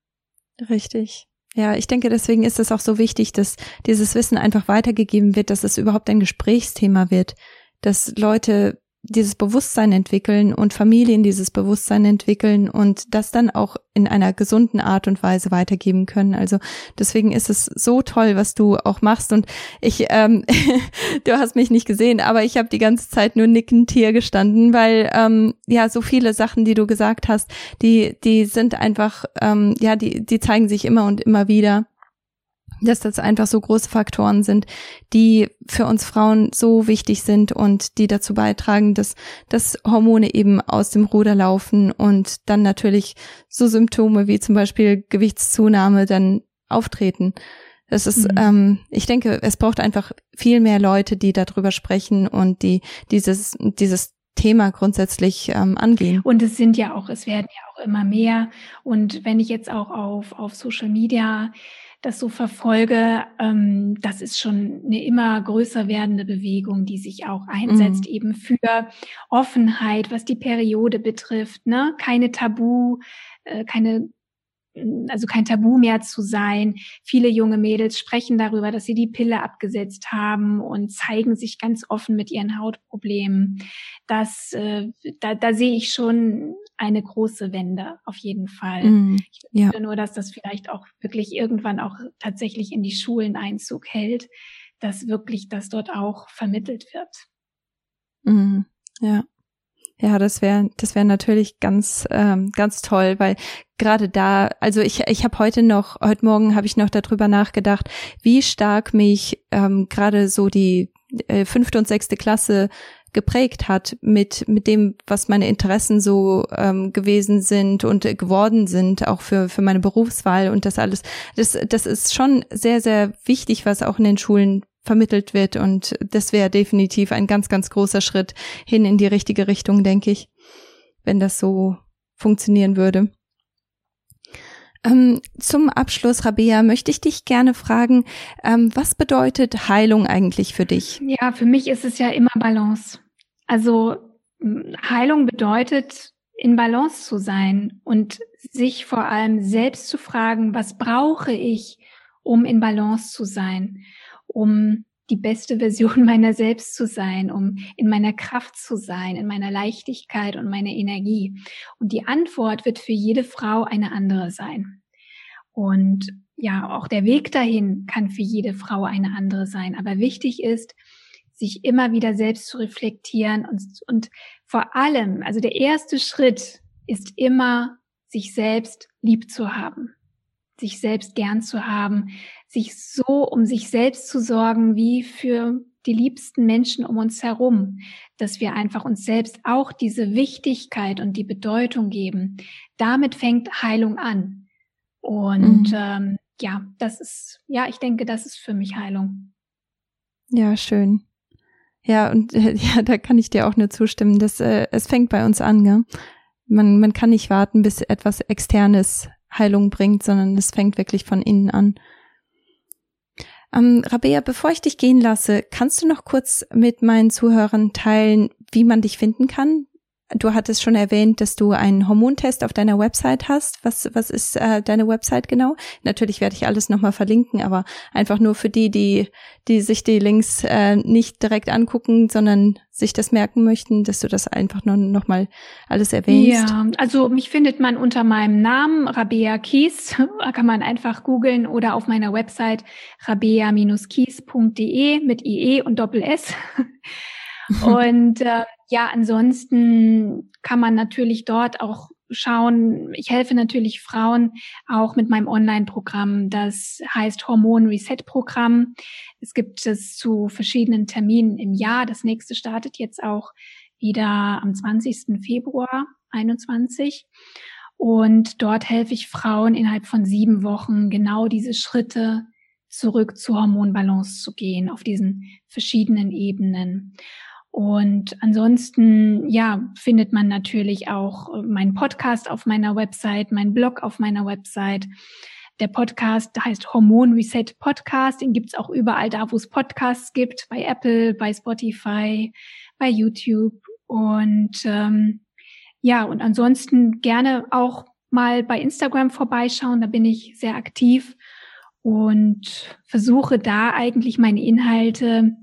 Richtig. 0.71 1.27
Ja, 1.55 1.77
ich 1.77 1.87
denke, 1.87 2.09
deswegen 2.09 2.43
ist 2.43 2.59
es 2.59 2.73
auch 2.73 2.81
so 2.81 2.99
wichtig, 2.99 3.33
dass 3.33 3.57
dieses 3.87 4.15
Wissen 4.15 4.37
einfach 4.37 4.67
weitergegeben 4.67 5.37
wird, 5.37 5.51
dass 5.51 5.63
es 5.63 5.79
überhaupt 5.79 6.11
ein 6.11 6.21
Gesprächsthema 6.21 7.11
wird, 7.11 7.35
dass 7.81 8.15
Leute 8.17 8.81
dieses 9.07 9.35
Bewusstsein 9.35 9.93
entwickeln 9.93 10.55
und 10.55 10.73
Familien 10.73 11.23
dieses 11.23 11.51
Bewusstsein 11.51 12.05
entwickeln 12.05 12.71
und 12.71 13.15
das 13.15 13.31
dann 13.31 13.51
auch 13.51 13.77
in 13.93 14.09
einer 14.09 14.33
gesunden 14.33 14.81
Art 14.81 15.07
und 15.07 15.23
Weise 15.23 15.51
weitergeben 15.51 16.07
können. 16.07 16.35
Also 16.35 16.59
deswegen 16.99 17.31
ist 17.31 17.51
es 17.51 17.67
so 17.67 18.03
toll, 18.03 18.35
was 18.35 18.55
du 18.55 18.77
auch 18.77 19.03
machst. 19.03 19.33
Und 19.33 19.47
ich, 19.81 20.07
ähm, 20.09 20.45
du 21.25 21.33
hast 21.33 21.55
mich 21.55 21.71
nicht 21.71 21.87
gesehen, 21.87 22.21
aber 22.21 22.43
ich 22.45 22.57
habe 22.57 22.69
die 22.69 22.79
ganze 22.79 23.09
Zeit 23.11 23.37
nur 23.37 23.47
nickend 23.47 23.91
hier 23.91 24.13
gestanden, 24.13 24.73
weil 24.73 25.11
ähm, 25.15 25.55
ja 25.67 25.89
so 25.89 26.01
viele 26.01 26.33
Sachen, 26.35 26.65
die 26.65 26.75
du 26.75 26.87
gesagt 26.87 27.29
hast, 27.29 27.51
die 27.83 28.17
die 28.25 28.47
sind 28.47 28.75
einfach 28.75 29.27
ähm, 29.41 29.75
ja 29.79 29.97
die 29.97 30.25
die 30.25 30.41
zeigen 30.41 30.69
sich 30.69 30.85
immer 30.85 31.07
und 31.07 31.21
immer 31.21 31.47
wieder 31.47 31.87
dass 32.85 33.01
das 33.01 33.19
einfach 33.19 33.47
so 33.47 33.61
große 33.61 33.89
Faktoren 33.89 34.43
sind, 34.43 34.67
die 35.13 35.49
für 35.69 35.87
uns 35.87 36.05
Frauen 36.05 36.51
so 36.55 36.87
wichtig 36.87 37.23
sind 37.23 37.53
und 37.53 37.99
die 37.99 38.07
dazu 38.07 38.35
beitragen, 38.35 38.95
dass, 38.95 39.15
dass 39.49 39.79
Hormone 39.87 40.35
eben 40.35 40.61
aus 40.61 40.91
dem 40.91 41.05
Ruder 41.05 41.35
laufen 41.35 41.93
und 41.93 42.49
dann 42.49 42.63
natürlich 42.63 43.15
so 43.49 43.67
Symptome 43.67 44.27
wie 44.27 44.41
zum 44.41 44.55
Beispiel 44.55 45.05
Gewichtszunahme 45.09 46.07
dann 46.07 46.43
auftreten. 46.69 47.35
Das 47.89 48.07
ist, 48.07 48.31
mhm. 48.31 48.39
ähm, 48.39 48.79
ich 48.91 49.07
denke, 49.07 49.41
es 49.43 49.57
braucht 49.57 49.79
einfach 49.79 50.13
viel 50.37 50.61
mehr 50.61 50.79
Leute, 50.79 51.17
die 51.17 51.33
darüber 51.33 51.71
sprechen 51.71 52.27
und 52.27 52.63
die 52.63 52.81
dieses, 53.11 53.57
dieses 53.61 54.15
Thema 54.35 54.71
grundsätzlich 54.71 55.51
ähm, 55.55 55.79
angehen. 55.79 56.21
Und 56.23 56.43
es 56.43 56.57
sind 56.57 56.77
ja 56.77 56.95
auch, 56.95 57.09
es 57.09 57.27
werden 57.27 57.47
ja 57.49 57.63
auch 57.73 57.85
immer 57.85 58.05
mehr. 58.05 58.51
Und 58.83 59.25
wenn 59.25 59.39
ich 59.39 59.49
jetzt 59.49 59.71
auch 59.71 59.91
auf, 59.91 60.33
auf 60.33 60.55
Social 60.55 60.89
Media 60.89 61.53
das 62.05 62.19
so 62.19 62.29
verfolge, 62.29 63.25
ähm, 63.39 64.01
das 64.01 64.21
ist 64.21 64.39
schon 64.39 64.83
eine 64.85 65.05
immer 65.05 65.41
größer 65.41 65.89
werdende 65.89 66.25
Bewegung, 66.25 66.85
die 66.85 66.99
sich 66.99 67.27
auch 67.27 67.47
einsetzt, 67.49 68.05
mhm. 68.07 68.15
eben 68.15 68.35
für 68.35 68.57
Offenheit, 69.31 70.11
was 70.11 70.25
die 70.25 70.37
Periode 70.37 70.99
betrifft, 70.99 71.67
ne? 71.67 71.95
Keine 71.99 72.31
Tabu, 72.31 72.99
äh, 73.45 73.65
keine 73.65 74.09
also 75.09 75.27
kein 75.27 75.45
Tabu 75.45 75.79
mehr 75.79 76.01
zu 76.01 76.21
sein. 76.21 76.75
Viele 77.05 77.29
junge 77.29 77.59
Mädels 77.59 77.99
sprechen 77.99 78.39
darüber, 78.39 78.71
dass 78.73 78.85
sie 78.85 78.95
die 78.95 79.07
Pille 79.07 79.43
abgesetzt 79.43 80.11
haben 80.11 80.61
und 80.61 80.93
zeigen 80.93 81.37
sich 81.37 81.59
ganz 81.59 81.85
offen 81.89 82.17
mit 82.17 82.31
ihren 82.31 82.59
Hautproblemen. 82.59 83.63
Das, 84.07 84.53
äh, 84.53 84.89
da, 85.21 85.35
da 85.35 85.55
sehe 85.55 85.77
ich 85.77 85.93
schon 85.93 86.57
eine 86.77 87.03
große 87.03 87.53
Wende 87.53 87.99
auf 88.05 88.17
jeden 88.17 88.49
Fall. 88.49 88.85
Mm, 88.85 89.17
ich 89.17 89.41
wünsche 89.53 89.77
ja. 89.77 89.81
nur, 89.81 89.97
dass 89.97 90.13
das 90.13 90.33
vielleicht 90.33 90.71
auch 90.71 90.87
wirklich 91.01 91.33
irgendwann 91.33 91.81
auch 91.81 91.95
tatsächlich 92.19 92.73
in 92.73 92.83
die 92.83 92.95
Schulen 92.95 93.37
Einzug 93.37 93.87
hält, 93.89 94.29
dass 94.81 95.07
wirklich 95.07 95.49
das 95.49 95.69
dort 95.69 95.91
auch 95.91 96.29
vermittelt 96.31 96.87
wird. 96.93 97.27
Mm, 98.25 98.63
ja. 99.01 99.25
Ja, 100.01 100.19
das 100.19 100.43
wäre 100.43 100.71
das 100.77 100.97
wäre 100.97 101.05
natürlich 101.05 101.61
ganz 101.61 102.05
ähm, 102.11 102.51
ganz 102.51 102.83
toll, 102.83 103.15
weil 103.19 103.37
gerade 103.79 104.09
da, 104.09 104.51
also 104.59 104.81
ich 104.81 105.07
ich 105.07 105.23
habe 105.23 105.39
heute 105.39 105.63
noch 105.63 106.01
heute 106.03 106.25
Morgen 106.25 106.57
habe 106.57 106.67
ich 106.67 106.77
noch 106.77 106.91
darüber 106.91 107.29
nachgedacht, 107.29 107.89
wie 108.21 108.43
stark 108.43 108.93
mich 108.93 109.45
ähm, 109.53 109.87
gerade 109.89 110.29
so 110.29 110.49
die 110.49 110.93
äh, 111.29 111.45
fünfte 111.45 111.79
und 111.79 111.87
sechste 111.87 112.17
Klasse 112.17 112.71
geprägt 113.15 113.69
hat 113.69 113.97
mit 114.03 114.47
mit 114.47 114.67
dem, 114.67 114.97
was 115.07 115.29
meine 115.29 115.49
Interessen 115.49 116.01
so 116.01 116.45
ähm, 116.57 116.93
gewesen 116.93 117.41
sind 117.41 117.85
und 117.85 118.05
äh, 118.05 118.15
geworden 118.15 118.67
sind, 118.67 119.09
auch 119.09 119.23
für 119.23 119.49
für 119.49 119.63
meine 119.63 119.81
Berufswahl 119.81 120.51
und 120.51 120.67
das 120.67 120.79
alles. 120.79 121.03
Das 121.37 121.59
das 121.69 121.87
ist 121.87 122.15
schon 122.15 122.45
sehr 122.51 122.81
sehr 122.81 123.13
wichtig, 123.25 123.65
was 123.65 123.83
auch 123.83 123.99
in 123.99 124.05
den 124.05 124.19
Schulen 124.19 124.65
vermittelt 124.85 125.35
wird. 125.35 125.57
Und 125.57 125.95
das 126.01 126.33
wäre 126.33 126.51
definitiv 126.51 127.11
ein 127.13 127.27
ganz, 127.27 127.49
ganz 127.49 127.71
großer 127.71 128.01
Schritt 128.01 128.35
hin 128.67 128.85
in 128.85 128.99
die 128.99 129.07
richtige 129.07 129.49
Richtung, 129.49 129.83
denke 129.83 130.11
ich, 130.11 130.29
wenn 131.05 131.21
das 131.21 131.39
so 131.39 131.77
funktionieren 132.17 132.77
würde. 132.77 133.11
Ähm, 134.85 135.23
zum 135.39 135.71
Abschluss, 135.71 136.27
Rabea, 136.27 136.63
möchte 136.63 136.91
ich 136.91 137.01
dich 137.01 137.25
gerne 137.25 137.55
fragen, 137.55 138.05
ähm, 138.43 138.71
was 138.75 138.95
bedeutet 138.95 139.69
Heilung 139.69 140.07
eigentlich 140.07 140.53
für 140.53 140.67
dich? 140.67 141.01
Ja, 141.03 141.33
für 141.33 141.47
mich 141.47 141.69
ist 141.69 141.87
es 141.87 141.99
ja 141.99 142.11
immer 142.11 142.31
Balance. 142.35 142.99
Also 143.47 143.97
Heilung 144.43 145.27
bedeutet, 145.27 146.11
in 146.37 146.57
Balance 146.57 147.05
zu 147.05 147.19
sein 147.19 147.81
und 147.85 148.19
sich 148.39 148.87
vor 148.87 149.05
allem 149.05 149.41
selbst 149.41 149.89
zu 149.89 149.99
fragen, 149.99 150.53
was 150.53 150.77
brauche 150.77 151.33
ich, 151.33 151.79
um 152.23 152.45
in 152.45 152.59
Balance 152.59 153.13
zu 153.13 153.25
sein? 153.25 153.85
um 154.27 154.85
die 155.11 155.17
beste 155.17 155.59
Version 155.59 156.05
meiner 156.05 156.33
selbst 156.33 156.75
zu 156.75 156.87
sein, 156.87 157.31
um 157.31 157.57
in 157.77 157.89
meiner 157.89 158.13
Kraft 158.13 158.57
zu 158.57 158.77
sein, 158.77 159.17
in 159.17 159.27
meiner 159.27 159.51
Leichtigkeit 159.51 160.37
und 160.37 160.49
meiner 160.49 160.71
Energie. 160.71 161.39
Und 161.79 161.93
die 161.93 162.07
Antwort 162.07 162.65
wird 162.65 162.79
für 162.79 162.93
jede 162.93 163.25
Frau 163.25 163.65
eine 163.65 163.93
andere 163.93 164.31
sein. 164.31 164.83
Und 165.53 166.11
ja, 166.37 166.77
auch 166.77 166.89
der 166.89 167.05
Weg 167.05 167.31
dahin 167.31 167.87
kann 167.87 168.11
für 168.11 168.23
jede 168.23 168.55
Frau 168.55 168.85
eine 168.85 169.15
andere 169.17 169.47
sein. 169.47 169.77
Aber 169.77 169.99
wichtig 169.99 170.43
ist, 170.43 170.75
sich 171.35 171.65
immer 171.65 171.93
wieder 171.93 172.15
selbst 172.15 172.47
zu 172.47 172.59
reflektieren 172.59 173.47
und, 173.47 173.63
und 173.87 174.11
vor 174.47 174.75
allem, 174.75 175.23
also 175.23 175.41
der 175.41 175.55
erste 175.55 175.99
Schritt 175.99 176.61
ist 176.87 177.13
immer, 177.17 177.79
sich 178.09 178.35
selbst 178.35 178.89
lieb 179.03 179.31
zu 179.31 179.55
haben 179.57 179.95
sich 180.61 180.81
selbst 180.81 181.15
gern 181.15 181.43
zu 181.43 181.67
haben, 181.67 182.11
sich 182.47 182.77
so 182.77 183.29
um 183.29 183.45
sich 183.45 183.71
selbst 183.71 184.09
zu 184.09 184.21
sorgen 184.21 184.77
wie 184.77 185.03
für 185.03 185.61
die 185.87 185.93
liebsten 185.93 186.47
Menschen 186.47 186.87
um 186.87 186.97
uns 186.97 187.23
herum, 187.23 187.81
dass 188.17 188.41
wir 188.41 188.55
einfach 188.55 188.85
uns 188.85 189.05
selbst 189.05 189.41
auch 189.45 189.73
diese 189.73 190.15
Wichtigkeit 190.15 191.01
und 191.01 191.17
die 191.17 191.25
Bedeutung 191.25 191.91
geben. 191.91 192.39
Damit 192.79 193.15
fängt 193.15 193.63
Heilung 193.63 193.99
an. 193.99 194.49
Und 195.01 195.71
mhm. 195.71 195.75
ähm, 195.75 196.17
ja, 196.41 196.65
das 196.79 197.01
ist, 197.01 197.43
ja, 197.47 197.69
ich 197.69 197.79
denke, 197.79 198.07
das 198.07 198.25
ist 198.25 198.37
für 198.37 198.55
mich 198.55 198.77
Heilung. 198.77 199.35
Ja, 200.31 200.57
schön. 200.57 201.05
Ja, 201.85 202.11
und 202.11 202.35
äh, 202.35 202.53
ja, 202.55 202.83
da 202.83 202.99
kann 202.99 203.19
ich 203.19 203.31
dir 203.31 203.47
auch 203.47 203.57
nur 203.57 203.71
zustimmen. 203.71 204.19
dass 204.19 204.41
äh, 204.41 204.67
es 204.73 204.87
fängt 204.87 205.11
bei 205.11 205.25
uns 205.25 205.41
an, 205.41 205.65
gell? 205.65 205.83
Man, 206.47 206.79
man 206.79 206.93
kann 206.93 207.11
nicht 207.11 207.31
warten, 207.31 207.63
bis 207.63 207.81
etwas 207.81 208.21
Externes 208.21 209.09
Heilung 209.33 209.71
bringt, 209.71 210.03
sondern 210.03 210.37
es 210.37 210.51
fängt 210.51 210.77
wirklich 210.77 211.05
von 211.05 211.23
innen 211.23 211.51
an. 211.51 211.75
Ähm, 213.53 213.83
Rabea, 213.87 214.21
bevor 214.21 214.51
ich 214.51 214.61
dich 214.61 214.77
gehen 214.77 215.01
lasse, 215.01 215.43
kannst 215.43 215.83
du 215.83 215.89
noch 215.89 216.05
kurz 216.05 216.45
mit 216.53 216.83
meinen 216.83 217.11
Zuhörern 217.11 217.73
teilen, 217.73 218.31
wie 218.53 218.65
man 218.65 218.83
dich 218.83 218.99
finden 218.99 219.27
kann? 219.27 219.67
Du 220.15 220.33
hattest 220.33 220.63
schon 220.63 220.77
erwähnt, 220.77 221.21
dass 221.21 221.37
du 221.37 221.53
einen 221.53 221.89
Hormontest 221.89 222.45
auf 222.45 222.53
deiner 222.53 222.79
Website 222.79 223.29
hast. 223.29 223.65
Was, 223.65 223.91
was 223.95 224.11
ist 224.11 224.37
äh, 224.37 224.63
deine 224.63 224.87
Website 224.87 225.27
genau? 225.29 225.57
Natürlich 225.83 226.21
werde 226.21 226.37
ich 226.37 226.47
alles 226.47 226.69
nochmal 226.69 226.93
verlinken, 226.93 227.43
aber 227.43 227.65
einfach 227.93 228.21
nur 228.21 228.35
für 228.35 228.49
die, 228.51 228.71
die, 228.71 229.09
die 229.49 229.61
sich 229.61 229.83
die 229.83 229.99
Links 229.99 230.45
äh, 230.45 230.77
nicht 230.77 231.23
direkt 231.23 231.49
angucken, 231.51 232.09
sondern 232.09 232.59
sich 232.71 232.93
das 232.93 233.13
merken 233.13 233.45
möchten, 233.45 233.85
dass 233.85 234.01
du 234.01 234.09
das 234.09 234.27
einfach 234.27 234.65
nur 234.65 234.77
nochmal 234.77 235.29
alles 235.69 235.93
erwähnst. 235.93 236.51
Ja, 236.51 236.67
also 236.77 237.09
mich 237.09 237.31
findet 237.31 237.61
man 237.61 237.77
unter 237.77 238.03
meinem 238.03 238.43
Namen 238.43 238.89
Rabea 238.89 239.39
Kies. 239.39 239.95
Da 240.21 240.33
kann 240.33 240.47
man 240.47 240.63
einfach 240.63 241.05
googeln 241.05 241.47
oder 241.47 241.75
auf 241.75 241.87
meiner 241.87 242.13
Website 242.13 242.65
rabea-kies.de 243.07 245.01
mit 245.05 245.25
IE 245.25 245.63
und 245.63 245.79
Doppel 245.79 246.03
S. 246.03 246.35
und 247.65 248.21
äh, 248.21 248.45
ja, 248.71 248.91
ansonsten 248.93 250.33
kann 250.43 250.61
man 250.61 250.75
natürlich 250.75 251.25
dort 251.25 251.61
auch 251.61 251.91
schauen. 252.11 252.93
Ich 252.95 253.11
helfe 253.11 253.35
natürlich 253.35 253.81
Frauen 253.81 254.33
auch 254.67 254.97
mit 254.97 255.09
meinem 255.09 255.29
Online-Programm. 255.29 256.31
Das 256.31 256.81
heißt 256.95 257.27
Hormon 257.29 257.67
Reset 257.67 257.99
Programm. 258.07 258.75
Es 259.21 259.35
gibt 259.35 259.67
es 259.67 259.97
zu 259.97 260.29
verschiedenen 260.29 260.87
Terminen 260.87 261.39
im 261.39 261.53
Jahr. 261.53 261.87
Das 261.87 262.05
nächste 262.05 262.35
startet 262.35 262.79
jetzt 262.79 263.03
auch 263.03 263.33
wieder 263.79 264.07
am 264.07 264.55
20. 264.55 265.25
Februar 265.25 265.87
21. 266.11 267.07
Und 267.77 268.41
dort 268.41 268.69
helfe 268.71 268.95
ich 268.95 269.09
Frauen 269.09 269.55
innerhalb 269.55 269.87
von 269.87 270.05
sieben 270.05 270.43
Wochen 270.43 270.91
genau 270.91 271.27
diese 271.27 271.55
Schritte 271.55 272.27
zurück 272.69 273.17
zur 273.17 273.37
Hormonbalance 273.37 274.23
zu 274.23 274.33
gehen 274.35 274.69
auf 274.69 274.83
diesen 274.83 275.31
verschiedenen 275.49 276.11
Ebenen. 276.11 276.95
Und 277.55 278.17
ansonsten, 278.21 279.29
ja, 279.29 279.73
findet 279.79 280.13
man 280.13 280.27
natürlich 280.27 280.89
auch 280.89 281.33
äh, 281.33 281.43
meinen 281.43 281.73
Podcast 281.73 282.29
auf 282.29 282.47
meiner 282.47 282.75
Website, 282.75 283.31
meinen 283.31 283.55
Blog 283.55 283.81
auf 283.85 284.01
meiner 284.01 284.27
Website. 284.27 284.89
Der 285.61 285.69
Podcast 285.69 286.37
heißt 286.45 286.75
Hormon 286.75 287.13
Reset 287.13 287.45
Podcast. 287.61 288.23
Den 288.23 288.33
gibt's 288.33 288.57
auch 288.57 288.71
überall 288.71 289.09
da, 289.09 289.31
wo 289.31 289.37
es 289.37 289.49
Podcasts 289.49 290.13
gibt, 290.13 290.49
bei 290.51 290.65
Apple, 290.65 291.15
bei 291.15 291.33
Spotify, 291.33 292.33
bei 292.79 292.89
YouTube. 292.89 293.63
Und 293.87 294.65
ähm, 294.65 295.21
ja, 295.81 296.03
und 296.03 296.23
ansonsten 296.23 297.03
gerne 297.03 297.45
auch 297.53 297.85
mal 298.11 298.43
bei 298.43 298.61
Instagram 298.61 299.11
vorbeischauen. 299.11 299.81
Da 299.81 299.87
bin 299.87 300.05
ich 300.05 300.35
sehr 300.41 300.57
aktiv 300.57 301.17
und 301.83 302.77
versuche 302.85 303.39
da 303.39 303.71
eigentlich 303.71 304.19
meine 304.19 304.43
Inhalte 304.43 305.37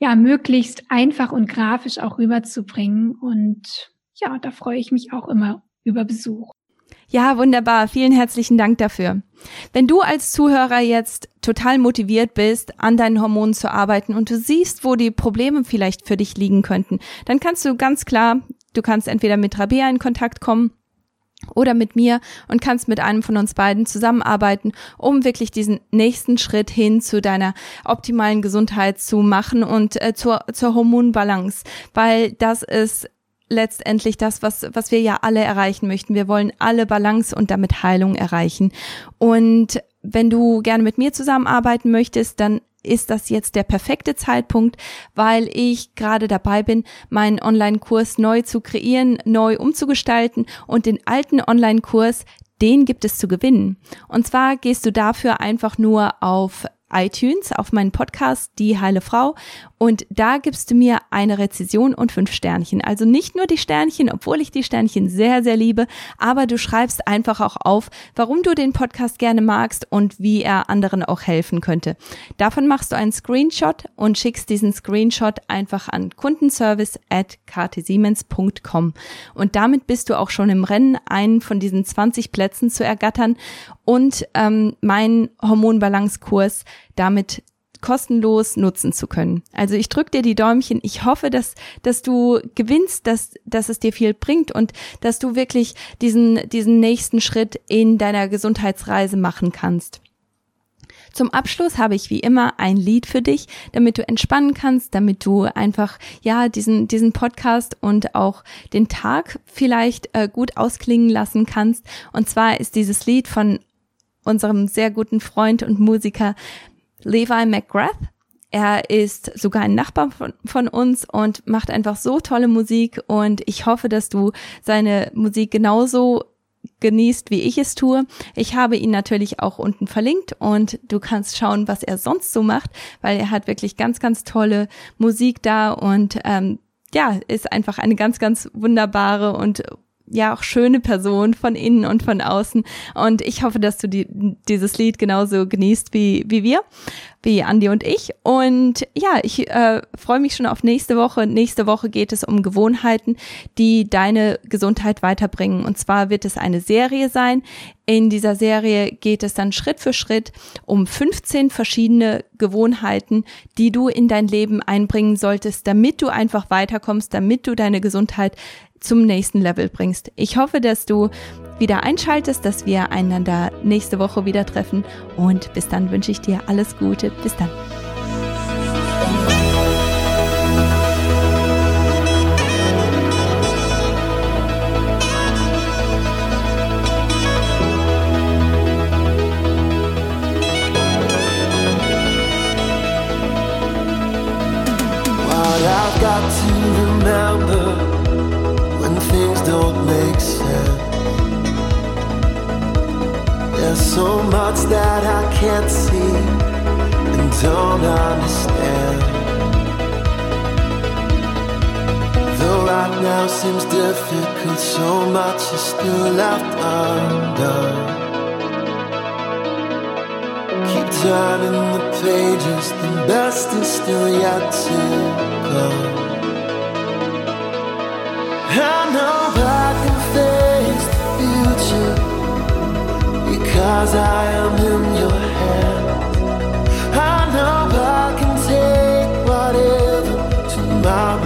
ja, 0.00 0.16
möglichst 0.16 0.84
einfach 0.88 1.30
und 1.30 1.48
grafisch 1.48 1.98
auch 1.98 2.18
rüberzubringen. 2.18 3.14
Und 3.20 3.92
ja, 4.14 4.38
da 4.38 4.50
freue 4.50 4.78
ich 4.78 4.90
mich 4.90 5.12
auch 5.12 5.28
immer 5.28 5.62
über 5.84 6.04
Besuch. 6.04 6.52
Ja, 7.08 7.36
wunderbar. 7.36 7.86
Vielen 7.86 8.12
herzlichen 8.12 8.56
Dank 8.56 8.78
dafür. 8.78 9.22
Wenn 9.72 9.86
du 9.86 10.00
als 10.00 10.32
Zuhörer 10.32 10.80
jetzt 10.80 11.28
total 11.42 11.78
motiviert 11.78 12.34
bist, 12.34 12.80
an 12.80 12.96
deinen 12.96 13.20
Hormonen 13.20 13.54
zu 13.54 13.70
arbeiten 13.70 14.14
und 14.14 14.30
du 14.30 14.36
siehst, 14.36 14.84
wo 14.84 14.96
die 14.96 15.10
Probleme 15.10 15.64
vielleicht 15.64 16.06
für 16.06 16.16
dich 16.16 16.36
liegen 16.36 16.62
könnten, 16.62 16.98
dann 17.26 17.38
kannst 17.38 17.64
du 17.64 17.76
ganz 17.76 18.04
klar, 18.04 18.40
du 18.74 18.82
kannst 18.82 19.06
entweder 19.06 19.36
mit 19.36 19.58
Rabea 19.58 19.88
in 19.88 19.98
Kontakt 19.98 20.40
kommen 20.40 20.72
oder 21.54 21.74
mit 21.74 21.96
mir 21.96 22.20
und 22.48 22.60
kannst 22.60 22.88
mit 22.88 23.00
einem 23.00 23.22
von 23.22 23.36
uns 23.36 23.54
beiden 23.54 23.86
zusammenarbeiten, 23.86 24.72
um 24.98 25.24
wirklich 25.24 25.50
diesen 25.50 25.80
nächsten 25.90 26.38
Schritt 26.38 26.70
hin 26.70 27.00
zu 27.00 27.20
deiner 27.20 27.54
optimalen 27.84 28.42
Gesundheit 28.42 29.00
zu 29.00 29.18
machen 29.18 29.62
und 29.62 30.00
äh, 30.00 30.14
zur, 30.14 30.44
zur 30.52 30.74
Hormonbalance, 30.74 31.64
weil 31.94 32.32
das 32.32 32.62
ist 32.62 33.08
letztendlich 33.48 34.16
das, 34.16 34.42
was, 34.42 34.66
was 34.72 34.92
wir 34.92 35.00
ja 35.00 35.18
alle 35.22 35.40
erreichen 35.40 35.88
möchten. 35.88 36.14
Wir 36.14 36.28
wollen 36.28 36.52
alle 36.58 36.86
Balance 36.86 37.34
und 37.34 37.50
damit 37.50 37.82
Heilung 37.82 38.14
erreichen. 38.14 38.72
Und 39.18 39.82
wenn 40.02 40.30
du 40.30 40.62
gerne 40.62 40.82
mit 40.82 40.98
mir 40.98 41.12
zusammenarbeiten 41.12 41.90
möchtest, 41.90 42.40
dann 42.40 42.60
ist 42.82 43.10
das 43.10 43.28
jetzt 43.28 43.54
der 43.54 43.62
perfekte 43.62 44.14
Zeitpunkt, 44.14 44.76
weil 45.14 45.48
ich 45.52 45.94
gerade 45.94 46.28
dabei 46.28 46.62
bin, 46.62 46.84
meinen 47.08 47.40
Online-Kurs 47.40 48.18
neu 48.18 48.42
zu 48.42 48.60
kreieren, 48.60 49.18
neu 49.24 49.56
umzugestalten 49.56 50.46
und 50.66 50.86
den 50.86 50.98
alten 51.06 51.40
Online-Kurs 51.40 52.24
den 52.60 52.84
gibt 52.84 53.04
es 53.04 53.18
zu 53.18 53.26
gewinnen. 53.26 53.78
Und 54.08 54.26
zwar 54.26 54.56
gehst 54.56 54.84
du 54.84 54.92
dafür 54.92 55.40
einfach 55.40 55.78
nur 55.78 56.22
auf 56.22 56.66
iTunes 56.92 57.52
auf 57.52 57.72
meinen 57.72 57.92
Podcast 57.92 58.52
Die 58.58 58.78
Heile 58.78 59.00
Frau 59.00 59.34
und 59.82 60.06
da 60.10 60.36
gibst 60.36 60.70
du 60.70 60.74
mir 60.74 60.98
eine 61.08 61.38
Rezession 61.38 61.94
und 61.94 62.12
fünf 62.12 62.32
Sternchen. 62.32 62.82
Also 62.82 63.06
nicht 63.06 63.34
nur 63.34 63.46
die 63.46 63.56
Sternchen, 63.56 64.12
obwohl 64.12 64.42
ich 64.42 64.50
die 64.50 64.62
Sternchen 64.62 65.08
sehr, 65.08 65.42
sehr 65.42 65.56
liebe, 65.56 65.86
aber 66.18 66.46
du 66.46 66.58
schreibst 66.58 67.08
einfach 67.08 67.40
auch 67.40 67.56
auf, 67.56 67.88
warum 68.14 68.42
du 68.42 68.54
den 68.54 68.74
Podcast 68.74 69.18
gerne 69.18 69.40
magst 69.40 69.86
und 69.88 70.20
wie 70.20 70.42
er 70.42 70.68
anderen 70.68 71.02
auch 71.02 71.22
helfen 71.22 71.62
könnte. 71.62 71.96
Davon 72.36 72.66
machst 72.66 72.92
du 72.92 72.96
einen 72.96 73.10
Screenshot 73.10 73.84
und 73.96 74.18
schickst 74.18 74.50
diesen 74.50 74.74
Screenshot 74.74 75.38
einfach 75.48 75.88
an 75.88 76.10
kundenservice 76.14 77.00
at 77.08 77.38
ktsiemens.com. 77.46 78.92
Und 79.32 79.56
damit 79.56 79.86
bist 79.86 80.10
du 80.10 80.18
auch 80.18 80.28
schon 80.28 80.50
im 80.50 80.64
Rennen, 80.64 80.98
einen 81.06 81.40
von 81.40 81.58
diesen 81.58 81.86
20 81.86 82.32
Plätzen 82.32 82.68
zu 82.68 82.84
ergattern 82.84 83.38
und 83.86 84.28
ähm, 84.34 84.76
meinen 84.82 85.30
Hormonbalanzkurs 85.40 86.66
damit 86.96 87.42
kostenlos 87.80 88.56
nutzen 88.56 88.92
zu 88.92 89.06
können. 89.06 89.42
Also 89.52 89.74
ich 89.74 89.88
drücke 89.88 90.10
dir 90.10 90.22
die 90.22 90.34
Däumchen. 90.34 90.80
Ich 90.82 91.04
hoffe, 91.04 91.30
dass, 91.30 91.54
dass 91.82 92.02
du 92.02 92.40
gewinnst, 92.54 93.06
dass, 93.06 93.34
dass 93.44 93.68
es 93.68 93.78
dir 93.78 93.92
viel 93.92 94.14
bringt 94.14 94.52
und 94.52 94.72
dass 95.00 95.18
du 95.18 95.34
wirklich 95.34 95.74
diesen, 96.00 96.48
diesen 96.48 96.80
nächsten 96.80 97.20
Schritt 97.20 97.60
in 97.68 97.98
deiner 97.98 98.28
Gesundheitsreise 98.28 99.16
machen 99.16 99.52
kannst. 99.52 100.00
Zum 101.12 101.30
Abschluss 101.30 101.78
habe 101.78 101.94
ich 101.94 102.10
wie 102.10 102.20
immer 102.20 102.54
ein 102.58 102.76
Lied 102.76 103.06
für 103.06 103.22
dich, 103.22 103.46
damit 103.72 103.98
du 103.98 104.06
entspannen 104.06 104.54
kannst, 104.54 104.94
damit 104.94 105.24
du 105.26 105.42
einfach 105.42 105.98
ja 106.22 106.48
diesen 106.48 106.88
diesen 106.88 107.12
Podcast 107.12 107.76
und 107.80 108.14
auch 108.14 108.44
den 108.72 108.88
Tag 108.88 109.40
vielleicht 109.44 110.10
äh, 110.12 110.28
gut 110.28 110.56
ausklingen 110.56 111.10
lassen 111.10 111.46
kannst. 111.46 111.84
Und 112.12 112.28
zwar 112.28 112.60
ist 112.60 112.76
dieses 112.76 113.06
Lied 113.06 113.28
von 113.28 113.58
unserem 114.24 114.68
sehr 114.68 114.90
guten 114.90 115.20
Freund 115.20 115.62
und 115.62 115.80
Musiker 115.80 116.34
Levi 117.02 117.46
McGrath. 117.46 117.98
Er 118.52 118.90
ist 118.90 119.38
sogar 119.38 119.62
ein 119.62 119.76
Nachbar 119.76 120.10
von, 120.10 120.32
von, 120.44 120.66
uns 120.66 121.04
und 121.08 121.46
macht 121.46 121.70
einfach 121.70 121.96
so 121.96 122.18
tolle 122.18 122.48
Musik 122.48 123.00
und 123.06 123.42
ich 123.46 123.64
hoffe, 123.66 123.88
dass 123.88 124.08
du 124.08 124.32
seine 124.60 125.12
Musik 125.14 125.52
genauso 125.52 126.24
genießt, 126.80 127.30
wie 127.30 127.42
ich 127.42 127.58
es 127.58 127.74
tue. 127.74 128.06
Ich 128.34 128.56
habe 128.56 128.76
ihn 128.76 128.90
natürlich 128.90 129.40
auch 129.40 129.58
unten 129.58 129.86
verlinkt 129.86 130.34
und 130.40 130.80
du 130.82 130.98
kannst 130.98 131.36
schauen, 131.36 131.68
was 131.68 131.82
er 131.82 131.96
sonst 131.96 132.32
so 132.32 132.42
macht, 132.42 132.70
weil 133.02 133.18
er 133.18 133.30
hat 133.30 133.46
wirklich 133.46 133.76
ganz, 133.76 134.00
ganz 134.00 134.24
tolle 134.24 134.68
Musik 134.98 135.42
da 135.42 135.72
und 135.72 136.18
ähm, 136.24 136.58
ja, 136.92 137.20
ist 137.28 137.52
einfach 137.52 137.78
eine 137.78 137.94
ganz, 137.94 138.18
ganz 138.18 138.50
wunderbare 138.52 139.36
und 139.36 139.62
ja 140.10 140.34
auch 140.34 140.42
schöne 140.42 140.80
Person 140.80 141.34
von 141.34 141.54
innen 141.54 141.84
und 141.84 142.02
von 142.02 142.20
außen. 142.20 142.64
Und 142.94 143.22
ich 143.22 143.42
hoffe, 143.42 143.60
dass 143.60 143.78
du 143.78 143.88
die, 143.88 144.06
dieses 144.48 144.76
Lied 144.76 144.98
genauso 144.98 145.46
genießt 145.46 145.94
wie, 145.94 146.24
wie 146.26 146.42
wir, 146.42 146.60
wie 147.22 147.42
Andi 147.42 147.68
und 147.68 147.84
ich. 147.84 148.10
Und 148.22 148.86
ja, 148.94 149.20
ich 149.22 149.48
äh, 149.48 149.82
freue 149.96 150.20
mich 150.20 150.34
schon 150.34 150.46
auf 150.46 150.62
nächste 150.62 150.96
Woche. 150.96 151.26
Nächste 151.26 151.66
Woche 151.66 151.88
geht 151.88 152.12
es 152.12 152.24
um 152.24 152.42
Gewohnheiten, 152.42 153.16
die 153.56 153.88
deine 153.88 154.40
Gesundheit 154.44 155.02
weiterbringen. 155.02 155.64
Und 155.64 155.78
zwar 155.78 156.10
wird 156.10 156.24
es 156.24 156.36
eine 156.36 156.60
Serie 156.60 157.08
sein. 157.08 157.42
In 157.86 158.08
dieser 158.08 158.36
Serie 158.36 158.92
geht 158.92 159.22
es 159.22 159.34
dann 159.34 159.52
Schritt 159.52 159.80
für 159.80 159.92
Schritt 159.92 160.32
um 160.64 160.86
15 160.86 161.50
verschiedene 161.50 162.24
Gewohnheiten, 162.38 163.24
die 163.58 163.72
du 163.72 163.88
in 163.88 164.06
dein 164.06 164.28
Leben 164.28 164.62
einbringen 164.62 165.16
solltest, 165.16 165.66
damit 165.66 166.00
du 166.00 166.08
einfach 166.08 166.50
weiterkommst, 166.50 167.12
damit 167.12 167.46
du 167.46 167.54
deine 167.54 167.80
Gesundheit 167.80 168.36
zum 168.80 169.06
nächsten 169.06 169.40
Level 169.40 169.68
bringst. 169.68 170.10
Ich 170.16 170.36
hoffe, 170.36 170.60
dass 170.60 170.86
du 170.86 171.10
wieder 171.58 171.84
einschaltest, 171.84 172.44
dass 172.44 172.66
wir 172.66 172.90
einander 172.90 173.52
nächste 173.62 173.98
Woche 173.98 174.24
wieder 174.24 174.46
treffen 174.46 174.84
und 175.16 175.52
bis 175.52 175.68
dann 175.68 175.90
wünsche 175.90 176.10
ich 176.10 176.20
dir 176.20 176.40
alles 176.46 176.76
Gute. 176.78 177.10
Bis 177.22 177.36
dann. 177.36 177.50
So 204.00 204.22
much 204.22 204.60
that 204.74 205.02
I 205.20 205.22
can't 205.40 205.70
see 205.70 206.14
and 207.18 207.30
don't 207.44 207.84
understand. 208.08 208.98
Though 212.38 212.62
right 212.72 212.94
now 213.08 213.26
seems 213.26 213.64
difficult, 213.80 214.58
so 214.58 214.90
much 215.18 215.42
is 215.56 215.64
still 215.72 216.06
left 216.22 216.52
undone. 216.78 217.80
Keep 220.70 220.88
turning 221.04 221.58
the 221.74 221.82
pages, 222.00 222.66
the 222.82 222.92
best 223.12 223.48
is 223.60 223.68
still 223.80 224.08
yet 224.24 224.44
to 224.64 224.78
come. 225.50 225.88
I 228.72 228.78
know 228.94 229.20
I 229.64 229.89
because 233.60 233.94
I 233.94 234.24
am 234.42 234.54
in 234.72 234.82
your 235.00 235.18
hands. 235.38 236.16
I 236.96 237.16
know 237.34 237.58
I 237.76 238.06
can 238.18 238.34
take 238.48 239.12
whatever 239.28 240.16
tomorrow 240.54 241.19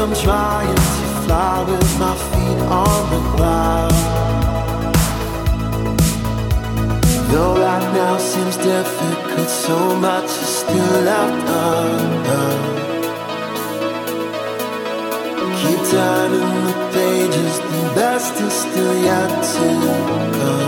I'm 0.00 0.14
trying 0.14 0.76
to 0.76 1.06
fly 1.24 1.64
with 1.68 1.98
my 1.98 2.14
feet 2.30 2.60
on 2.70 3.10
the 3.10 3.20
ground. 3.34 3.94
Though 7.32 7.54
right 7.60 7.86
now 7.94 8.16
seems 8.18 8.56
difficult, 8.58 9.48
so 9.48 9.96
much 9.96 10.26
is 10.26 10.52
still 10.62 11.00
left 11.02 11.48
undone. 11.66 12.64
Keep 15.60 15.80
turning 15.90 16.54
the 16.68 16.74
pages, 16.94 17.58
the 17.58 17.92
best 17.96 18.40
is 18.40 18.52
still 18.52 18.94
yet 19.02 19.30
to 19.52 19.66
come. 20.38 20.67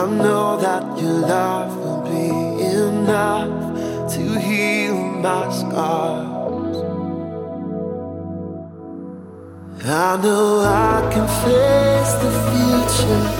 I 0.00 0.06
know 0.06 0.56
that 0.56 0.98
your 0.98 1.12
love 1.12 1.76
will 1.76 2.02
be 2.08 2.64
enough 2.64 4.12
to 4.14 4.40
heal 4.40 4.94
my 4.96 5.50
scars. 5.52 6.76
I 9.84 10.16
know 10.22 10.60
I 10.64 11.06
can 11.12 11.28
face 11.44 12.12
the 12.22 12.32
future 12.48 13.39